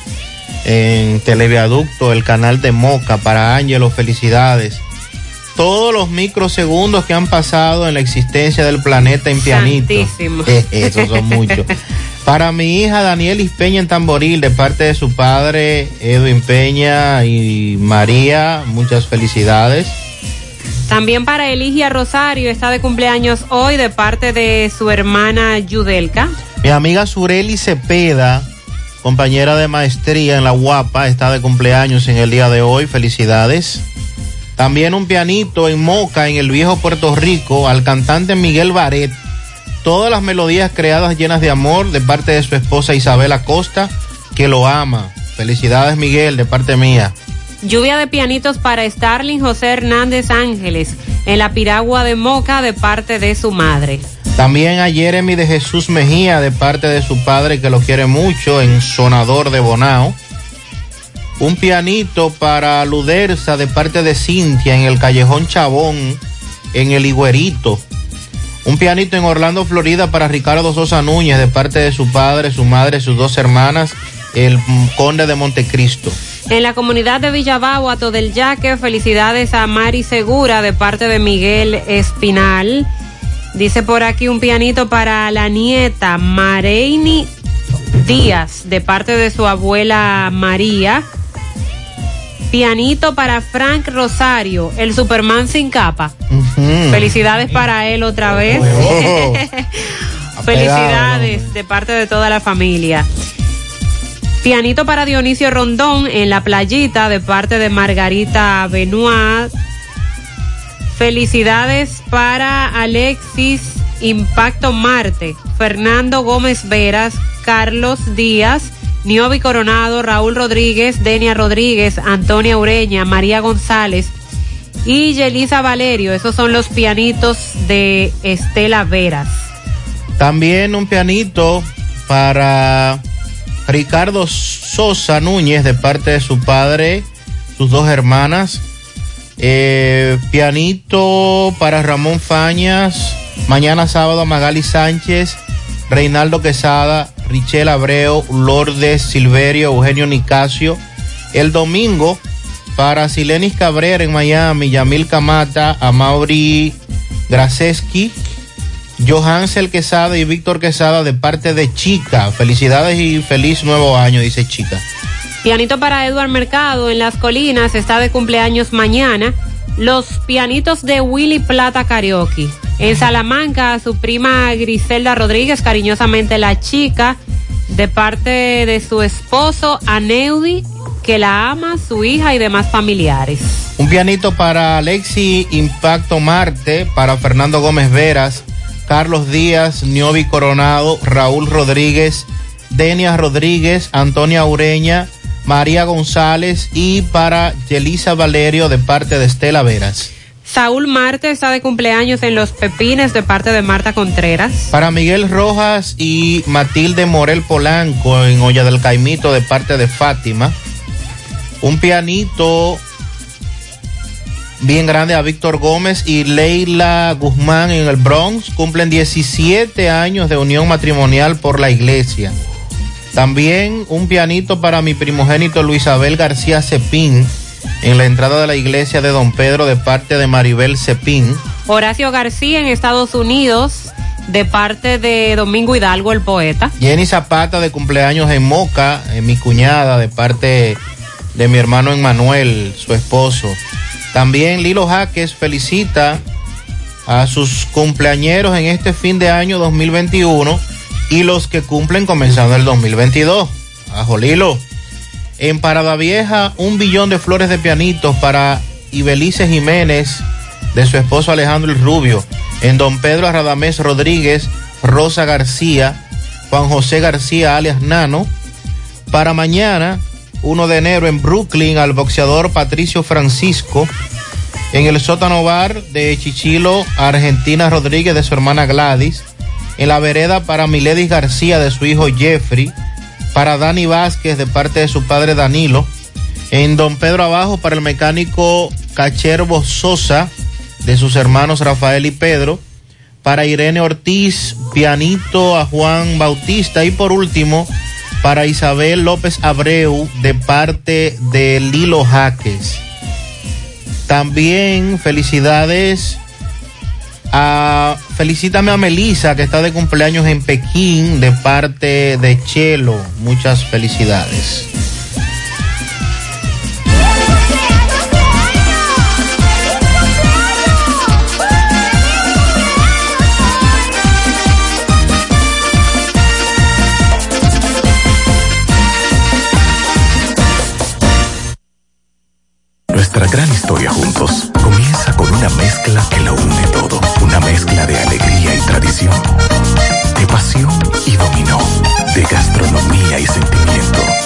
en 0.65 1.21
Televiaducto, 1.21 2.13
el 2.13 2.25
canal 2.25 2.61
de 2.61 2.73
Moca. 2.73 3.19
Para 3.19 3.57
Ángelo, 3.57 3.91
felicidades. 3.91 4.81
Todos 5.55 5.95
los 5.95 6.11
microsegundos 6.11 7.07
que 7.07 7.15
han 7.15 7.29
pasado 7.29 7.89
en 7.89 7.95
la 7.95 8.01
existencia 8.01 8.65
del 8.67 8.83
planeta 8.83 9.31
en 9.31 9.41
pianito. 9.41 9.95
Eh, 9.95 10.67
esos 10.71 11.09
son 11.09 11.25
muchos. 11.27 11.65
Para 12.27 12.51
mi 12.51 12.83
hija 12.83 13.03
Danielis 13.03 13.53
Peña 13.53 13.79
en 13.79 13.87
Tamboril, 13.87 14.41
de 14.41 14.51
parte 14.51 14.83
de 14.83 14.95
su 14.95 15.15
padre 15.15 15.89
Edwin 16.01 16.43
Peña 16.43 17.25
y 17.25 17.77
María, 17.79 18.65
muchas 18.67 19.07
felicidades. 19.07 19.87
También 20.89 21.25
para 21.25 21.49
Eligia 21.51 21.89
Rosario, 21.89 22.51
está 22.51 22.71
de 22.71 22.81
cumpleaños 22.81 23.45
hoy 23.49 23.77
de 23.77 23.91
parte 23.91 24.33
de 24.33 24.73
su 24.77 24.91
hermana 24.91 25.61
Yudelka. 25.61 26.29
Mi 26.65 26.71
amiga 26.71 27.07
Sureli 27.07 27.57
Cepeda, 27.57 28.43
compañera 29.05 29.55
de 29.55 29.69
maestría 29.69 30.37
en 30.37 30.43
la 30.43 30.51
Guapa, 30.51 31.07
está 31.07 31.31
de 31.31 31.41
cumpleaños 31.41 32.09
en 32.09 32.17
el 32.17 32.33
día 32.33 32.51
de 32.51 32.61
hoy. 32.61 32.89
Felicidades. 32.89 33.83
También 34.57 34.95
un 34.95 35.07
pianito 35.07 35.69
en 35.69 35.81
Moca, 35.81 36.29
en 36.29 36.39
el 36.39 36.51
viejo 36.51 36.77
Puerto 36.77 37.15
Rico, 37.15 37.69
al 37.69 37.85
cantante 37.85 38.35
Miguel 38.35 38.73
Baret. 38.73 39.13
Todas 39.87 40.11
las 40.11 40.21
melodías 40.21 40.73
creadas 40.75 41.17
llenas 41.17 41.41
de 41.41 41.49
amor 41.49 41.93
de 41.93 42.01
parte 42.01 42.33
de 42.33 42.43
su 42.43 42.57
esposa 42.57 42.97
Isabel 42.97 43.31
Acosta, 43.31 43.89
que 44.35 44.49
lo 44.49 44.67
ama. 44.67 45.13
Felicidades 45.37 45.97
Miguel, 45.97 46.37
de 46.37 46.45
parte 46.45 46.77
mía. 46.77 47.15
Lluvia 47.63 47.97
de 47.97 48.09
pianitos 48.09 48.59
para 48.59 48.91
Starling 48.91 49.39
José 49.39 49.69
Hernández 49.69 50.33
Ángeles 50.33 50.97
en 51.25 51.39
la 51.39 51.53
piragua 51.53 52.03
de 52.03 52.17
Moca 52.17 52.63
de 52.63 52.73
parte 52.73 53.21
de 53.21 53.37
su 53.37 53.53
madre. 53.53 54.01
También 54.37 54.81
a 54.81 54.91
Jeremy 54.91 55.37
de 55.37 55.47
Jesús 55.47 55.89
Mejía, 55.89 56.41
de 56.41 56.51
parte 56.51 56.89
de 56.89 57.01
su 57.01 57.25
padre, 57.25 57.61
que 57.61 57.71
lo 57.71 57.79
quiere 57.79 58.07
mucho, 58.07 58.61
en 58.61 58.83
Sonador 58.83 59.51
de 59.51 59.61
Bonao. 59.61 60.13
Un 61.39 61.55
pianito 61.55 62.31
para 62.31 62.85
Luderza, 62.87 63.57
de 63.57 63.69
parte 63.69 64.03
de 64.03 64.17
Cintia, 64.17 64.75
en 64.75 64.83
el 64.83 64.99
Callejón 64.99 65.47
Chabón, 65.47 66.19
en 66.75 66.91
el 66.91 67.07
Higuerito. 67.07 67.79
Un 68.67 68.79
pianito 68.79 69.17
en 69.17 69.25
Orlando, 69.25 69.65
Florida, 69.65 70.11
para 70.11 70.27
Ricardo 70.27 70.75
Sosa 70.75 71.01
Núñez, 71.01 71.39
de 71.39 71.47
parte 71.47 71.79
de 71.79 71.93
su 71.93 72.11
padre, 72.11 72.51
su 72.51 72.65
madre, 72.65 73.01
sus 73.01 73.17
dos 73.17 73.39
hermanas, 73.39 73.95
el 74.35 74.59
Conde 74.97 75.27
de 75.27 75.37
Montecristo. 75.37 76.11
En 76.51 76.65
la 76.65 76.75
comunidad 76.75 77.21
de 77.21 77.31
Villabao, 77.31 77.89
Ato 77.89 78.11
del 78.11 78.33
Yaque, 78.33 78.77
felicidades 78.77 79.55
a 79.55 79.67
Mari 79.69 80.03
Segura 80.03 80.63
de 80.63 80.73
parte 80.73 81.07
de 81.07 81.21
Miguel 81.21 81.75
Espinal. 81.87 82.87
Dice 83.55 83.83
por 83.83 84.03
aquí 84.03 84.29
un 84.29 84.41
pianito 84.41 84.89
para 84.89 85.31
la 85.31 85.49
nieta 85.49 86.19
Mareini 86.19 87.27
Díaz 88.07 88.69
de 88.69 88.81
parte 88.81 89.17
de 89.17 89.31
su 89.31 89.47
abuela 89.47 90.29
María. 90.33 91.03
Pianito 92.57 93.15
para 93.15 93.43
Frank 93.43 93.87
Rosario, 93.89 94.73
el 94.79 94.95
Superman 94.95 95.47
sin 95.47 95.69
capa. 95.69 96.11
Felicidades 96.91 97.51
para 97.51 97.87
él 97.87 98.03
otra 98.03 98.33
vez. 98.33 98.63
Oh. 98.63 99.35
Felicidades 100.43 101.53
de 101.53 101.65
parte 101.65 101.93
de 101.93 102.07
toda 102.07 102.31
la 102.31 102.41
familia. 102.41 103.05
Pianito 104.43 104.87
para 104.87 105.05
Dionisio 105.05 105.51
Rondón 105.51 106.07
en 106.07 106.31
la 106.31 106.43
playita 106.45 107.11
de 107.11 107.21
parte 107.21 107.59
de 107.59 107.69
Margarita 107.69 108.67
Benoit. 108.69 109.53
Felicidades 110.97 112.03
para 112.09 112.69
Alexis 112.69 113.75
Impacto 114.01 114.73
Marte, 114.73 115.37
Fernando 115.59 116.23
Gómez 116.23 116.67
Veras, 116.71 117.17
Carlos 117.45 118.17
Díaz, 118.17 118.73
Niobi 119.07 119.39
Coronado, 119.39 120.03
Raúl 120.03 120.35
Rodríguez, 120.35 121.05
Denia 121.05 121.33
Rodríguez, 121.33 121.99
Antonia 121.99 122.59
Ureña, 122.59 123.05
María 123.05 123.39
González 123.39 124.09
y 124.85 125.15
Yelisa 125.15 125.63
Valerio. 125.63 126.13
Esos 126.13 126.35
son 126.35 126.53
los 126.53 126.69
pianitos 126.69 127.39
de 127.69 128.13
Estela 128.25 128.83
Veras. 128.83 129.29
También 130.19 130.75
un 130.75 130.89
pianito 130.89 131.63
para 132.09 132.99
Ricardo 133.69 134.27
Sosa 134.27 135.21
Núñez 135.21 135.63
de 135.63 135.75
parte 135.75 136.11
de 136.11 136.21
su 136.21 136.41
padre, 136.41 137.05
sus 137.57 137.71
dos 137.71 137.89
hermanas. 137.89 138.61
Eh, 139.39 140.19
pianito 140.33 141.55
para 141.61 141.83
Ramón 141.83 142.19
Fañas. 142.19 143.15
Mañana 143.47 143.87
sábado 143.87 144.27
Magali 144.27 144.65
Sánchez, 144.65 145.37
Reinaldo 145.91 146.43
Quesada, 146.43 147.11
Richel 147.29 147.69
Abreu, 147.69 148.25
Lourdes 148.31 149.03
Silverio, 149.03 149.73
Eugenio 149.73 150.07
Nicasio. 150.07 150.77
El 151.33 151.53
domingo 151.53 152.19
para 152.77 153.09
Silenis 153.09 153.55
Cabrera 153.55 154.05
en 154.05 154.13
Miami, 154.13 154.71
Yamil 154.71 155.07
Camata, 155.07 155.77
Amaury 155.81 156.73
Graseski, 157.29 158.13
Johansel 159.07 159.71
Quesada 159.71 160.17
y 160.17 160.25
Víctor 160.25 160.61
Quesada 160.61 161.03
de 161.03 161.15
parte 161.15 161.55
de 161.55 161.73
Chica. 161.73 162.31
Felicidades 162.31 162.99
y 162.99 163.23
feliz 163.23 163.65
nuevo 163.65 163.97
año, 163.97 164.21
dice 164.21 164.47
Chica. 164.47 164.81
Pianito 165.43 165.79
para 165.79 166.07
Edward 166.07 166.29
Mercado 166.29 166.91
en 166.91 166.99
Las 166.99 167.17
Colinas, 167.17 167.75
está 167.75 167.99
de 167.99 168.11
cumpleaños 168.11 168.73
mañana. 168.73 169.33
Los 169.77 170.07
pianitos 170.27 170.83
de 170.83 171.01
Willy 171.01 171.39
Plata 171.39 171.85
Karaoke. 171.85 172.49
En 172.79 172.95
Salamanca, 172.97 173.79
su 173.79 173.97
prima 173.97 174.55
Griselda 174.55 175.15
Rodríguez, 175.15 175.63
cariñosamente 175.63 176.37
la 176.37 176.61
chica, 176.61 177.17
de 177.69 177.89
parte 177.89 178.31
de 178.31 178.81
su 178.87 179.03
esposo 179.03 179.79
Aneudi, 179.87 180.63
que 181.03 181.19
la 181.19 181.51
ama, 181.51 181.77
su 181.79 182.05
hija 182.05 182.35
y 182.35 182.39
demás 182.39 182.71
familiares. 182.71 183.41
Un 183.79 183.89
pianito 183.89 184.33
para 184.33 184.79
Alexi 184.79 185.47
Impacto 185.51 186.21
Marte, 186.21 186.87
para 186.95 187.17
Fernando 187.17 187.61
Gómez 187.61 187.91
Veras, 187.91 188.45
Carlos 188.87 189.31
Díaz, 189.31 189.83
Niobi 189.83 190.27
Coronado, 190.27 190.99
Raúl 191.03 191.47
Rodríguez, 191.47 192.27
Denia 192.71 193.17
Rodríguez, 193.17 193.89
Antonia 193.93 194.45
Ureña, 194.45 195.09
María 195.45 195.85
González 195.85 196.71
y 196.73 197.03
para 197.03 197.55
Yelisa 197.69 198.15
Valerio 198.15 198.69
de 198.69 198.79
parte 198.79 199.19
de 199.19 199.25
Estela 199.25 199.63
Veras. 199.63 200.16
Saúl 200.57 200.87
Marte 200.87 201.31
está 201.31 201.51
de 201.51 201.61
cumpleaños 201.61 202.23
en 202.23 202.35
Los 202.35 202.53
Pepines 202.53 203.13
de 203.13 203.23
parte 203.23 203.53
de 203.53 203.61
Marta 203.61 203.93
Contreras. 203.93 204.69
Para 204.71 204.91
Miguel 204.91 205.29
Rojas 205.29 205.97
y 205.99 206.45
Matilde 206.47 207.05
Morel 207.05 207.43
Polanco 207.43 208.25
en 208.25 208.41
Olla 208.41 208.65
del 208.65 208.81
Caimito 208.81 209.35
de 209.35 209.43
parte 209.43 209.77
de 209.77 209.87
Fátima. 209.87 210.51
Un 211.61 211.79
pianito 211.79 212.79
bien 214.63 214.87
grande 214.87 215.13
a 215.13 215.21
Víctor 215.21 215.59
Gómez 215.59 216.05
y 216.07 216.25
Leila 216.25 217.15
Guzmán 217.21 217.71
en 217.71 217.87
el 217.87 217.97
Bronx. 217.97 218.49
Cumplen 218.55 218.89
17 218.89 219.91
años 219.91 220.31
de 220.31 220.39
unión 220.39 220.67
matrimonial 220.67 221.37
por 221.37 221.61
la 221.61 221.69
iglesia. 221.69 222.33
También 223.13 223.85
un 223.91 224.09
pianito 224.09 224.63
para 224.63 224.81
mi 224.81 224.95
primogénito 224.95 225.63
Luis 225.63 225.87
Abel 225.87 226.17
García 226.17 226.63
Cepín 226.63 227.27
en 227.83 227.99
la 227.99 228.05
entrada 228.05 228.41
de 228.41 228.47
la 228.47 228.57
iglesia 228.57 229.01
de 229.01 229.09
Don 229.09 229.33
Pedro 229.33 229.67
de 229.67 229.77
parte 229.77 230.19
de 230.19 230.27
Maribel 230.27 230.77
Cepín. 230.77 231.35
Horacio 231.67 232.11
García 232.11 232.61
en 232.61 232.67
Estados 232.67 233.15
Unidos 233.15 233.91
de 234.29 234.45
parte 234.45 234.99
de 234.99 235.37
Domingo 235.37 235.77
Hidalgo, 235.77 236.13
el 236.13 236.21
poeta. 236.21 236.71
Jenny 236.81 237.07
Zapata 237.07 237.61
de 237.61 237.71
cumpleaños 237.71 238.31
en 238.31 238.43
Moca, 238.43 239.03
en 239.13 239.27
mi 239.27 239.37
cuñada 239.37 239.99
de 239.99 240.09
parte 240.09 240.77
de 241.35 241.49
mi 241.49 241.59
hermano 241.59 241.93
Emmanuel, 241.93 242.75
su 242.77 242.95
esposo. 242.95 243.49
También 244.13 244.63
Lilo 244.63 244.87
Jaques 244.87 245.35
felicita 245.35 246.19
a 247.07 247.27
sus 247.27 247.67
cumpleañeros 247.67 248.57
en 248.57 248.67
este 248.67 248.93
fin 248.93 249.19
de 249.19 249.31
año 249.31 249.59
2021 249.59 250.59
y 251.11 251.23
los 251.23 251.47
que 251.47 251.63
cumplen 251.63 252.07
comenzando 252.07 252.57
el 252.57 252.65
2022. 252.65 253.49
Ajo 253.95 254.19
Lilo. 254.19 254.59
En 255.39 255.61
Parada 255.61 255.97
Vieja, 255.97 256.53
un 256.57 256.79
billón 256.79 257.11
de 257.11 257.19
flores 257.19 257.49
de 257.49 257.59
pianitos 257.59 258.17
para 258.17 258.61
Ibelice 258.91 259.47
Jiménez, 259.47 260.19
de 260.75 260.87
su 260.87 260.97
esposo 260.97 261.33
Alejandro 261.33 261.71
el 261.71 261.81
Rubio. 261.81 262.25
En 262.63 262.79
Don 262.79 263.01
Pedro 263.01 263.31
Radamés 263.31 263.79
Rodríguez, 263.79 264.49
Rosa 264.83 265.25
García, 265.25 266.07
Juan 266.51 266.69
José 266.69 267.01
García 267.01 267.57
alias 267.57 267.83
Nano. 267.83 268.27
Para 269.11 269.35
mañana, 269.35 270.01
1 270.43 270.69
de 270.69 270.79
enero, 270.79 271.07
en 271.07 271.21
Brooklyn, 271.21 271.79
al 271.79 271.93
boxeador 271.93 272.51
Patricio 272.51 273.03
Francisco. 273.03 273.87
En 274.73 274.87
el 274.87 275.01
sótano 275.01 275.45
bar 275.45 275.83
de 275.93 276.17
Chichilo, 276.19 276.85
Argentina 276.97 277.71
Rodríguez, 277.71 278.15
de 278.15 278.23
su 278.23 278.35
hermana 278.35 278.67
Gladys. 278.67 279.23
En 279.79 279.89
la 279.89 279.99
vereda 279.99 280.41
para 280.41 280.67
Miledis 280.67 281.11
García, 281.11 281.59
de 281.59 281.71
su 281.71 281.85
hijo 281.85 282.07
Jeffrey. 282.07 282.73
Para 283.37 283.59
Dani 283.59 283.85
Vázquez, 283.85 284.39
de 284.39 284.47
parte 284.47 284.81
de 284.81 284.89
su 284.89 285.03
padre 285.05 285.35
Danilo. 285.35 285.87
En 286.51 286.79
Don 286.79 286.97
Pedro 286.97 287.23
Abajo, 287.23 287.59
para 287.59 287.75
el 287.75 287.83
mecánico 287.83 288.73
Cacherbo 288.95 289.63
Sosa, 289.63 290.31
de 290.87 290.97
sus 290.97 291.17
hermanos 291.17 291.61
Rafael 291.61 292.07
y 292.07 292.13
Pedro. 292.13 292.59
Para 293.23 293.45
Irene 293.45 293.83
Ortiz, 293.83 294.57
pianito 294.73 295.59
a 295.59 295.67
Juan 295.67 296.19
Bautista. 296.19 296.87
Y 296.87 296.93
por 296.93 297.13
último, 297.13 297.69
para 298.23 298.47
Isabel 298.47 299.03
López 299.03 299.39
Abreu, 299.43 300.09
de 300.23 300.33
parte 300.33 301.19
de 301.31 301.61
Lilo 301.61 302.07
Jaques. 302.07 302.79
También 304.07 304.99
felicidades 304.99 306.17
a 307.33 307.97
felicítame 308.17 308.71
a 308.71 308.77
Melisa 308.77 309.35
que 309.35 309.43
está 309.43 309.63
de 309.63 309.73
cumpleaños 309.73 310.27
en 310.27 310.43
Pekín 310.43 311.21
de 311.21 311.33
parte 311.33 312.17
de 312.17 312.39
Chelo. 312.45 312.97
Muchas 313.21 313.65
felicidades. 313.65 314.67
Nuestra 332.89 333.27
gran 333.29 333.53
historia 333.53 333.91
juntos 333.91 334.51
comienza 334.63 334.86
con 335.15 335.33
una 335.33 335.49
mezcla 335.51 336.03
que 336.11 336.21
lo 336.21 336.35
une 336.35 336.67
todo. 336.73 337.01
Una 337.21 337.41
mezcla 337.41 337.87
de 337.87 337.97
alegría 337.99 338.55
y 338.55 338.61
tradición, 338.61 339.15
de 340.19 340.27
pasión 340.27 340.73
y 341.07 341.17
dominó, 341.17 341.59
de 342.15 342.23
gastronomía 342.23 343.19
y 343.19 343.27
sentimiento. 343.27 344.26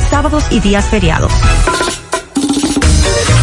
sábados 0.00 0.44
y 0.50 0.60
días 0.60 0.86
feriados. 0.86 1.32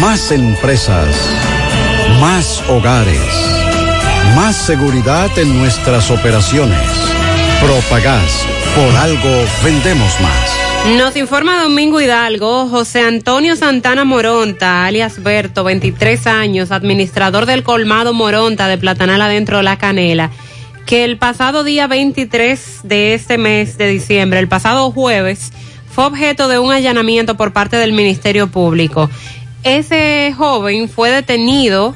Más 0.00 0.30
empresas. 0.32 1.14
Más 2.20 2.62
hogares. 2.68 3.18
Más 4.34 4.56
seguridad 4.56 5.30
en 5.38 5.58
nuestras 5.58 6.10
operaciones. 6.10 6.78
Propagás. 7.60 8.46
Por 8.74 8.96
algo 8.96 9.30
vendemos 9.62 10.20
más. 10.20 10.96
Nos 10.96 11.16
informa 11.16 11.62
Domingo 11.62 12.00
Hidalgo, 12.00 12.68
José 12.68 13.02
Antonio 13.02 13.54
Santana 13.54 14.04
Moronta, 14.04 14.84
alias 14.84 15.22
Berto, 15.22 15.62
23 15.62 16.26
años, 16.26 16.72
administrador 16.72 17.46
del 17.46 17.62
colmado 17.62 18.12
Moronta 18.12 18.66
de 18.66 18.78
Platanal 18.78 19.22
adentro 19.22 19.58
de 19.58 19.62
la 19.62 19.78
Canela, 19.78 20.30
que 20.86 21.04
el 21.04 21.18
pasado 21.18 21.62
día 21.62 21.86
23 21.86 22.80
de 22.82 23.14
este 23.14 23.38
mes 23.38 23.78
de 23.78 23.86
diciembre, 23.86 24.40
el 24.40 24.48
pasado 24.48 24.90
jueves, 24.90 25.52
fue 25.92 26.06
objeto 26.06 26.48
de 26.48 26.58
un 26.58 26.72
allanamiento 26.72 27.36
por 27.36 27.52
parte 27.52 27.76
del 27.76 27.92
Ministerio 27.92 28.48
Público. 28.48 29.10
Ese 29.64 30.34
joven 30.36 30.88
fue 30.88 31.10
detenido, 31.10 31.94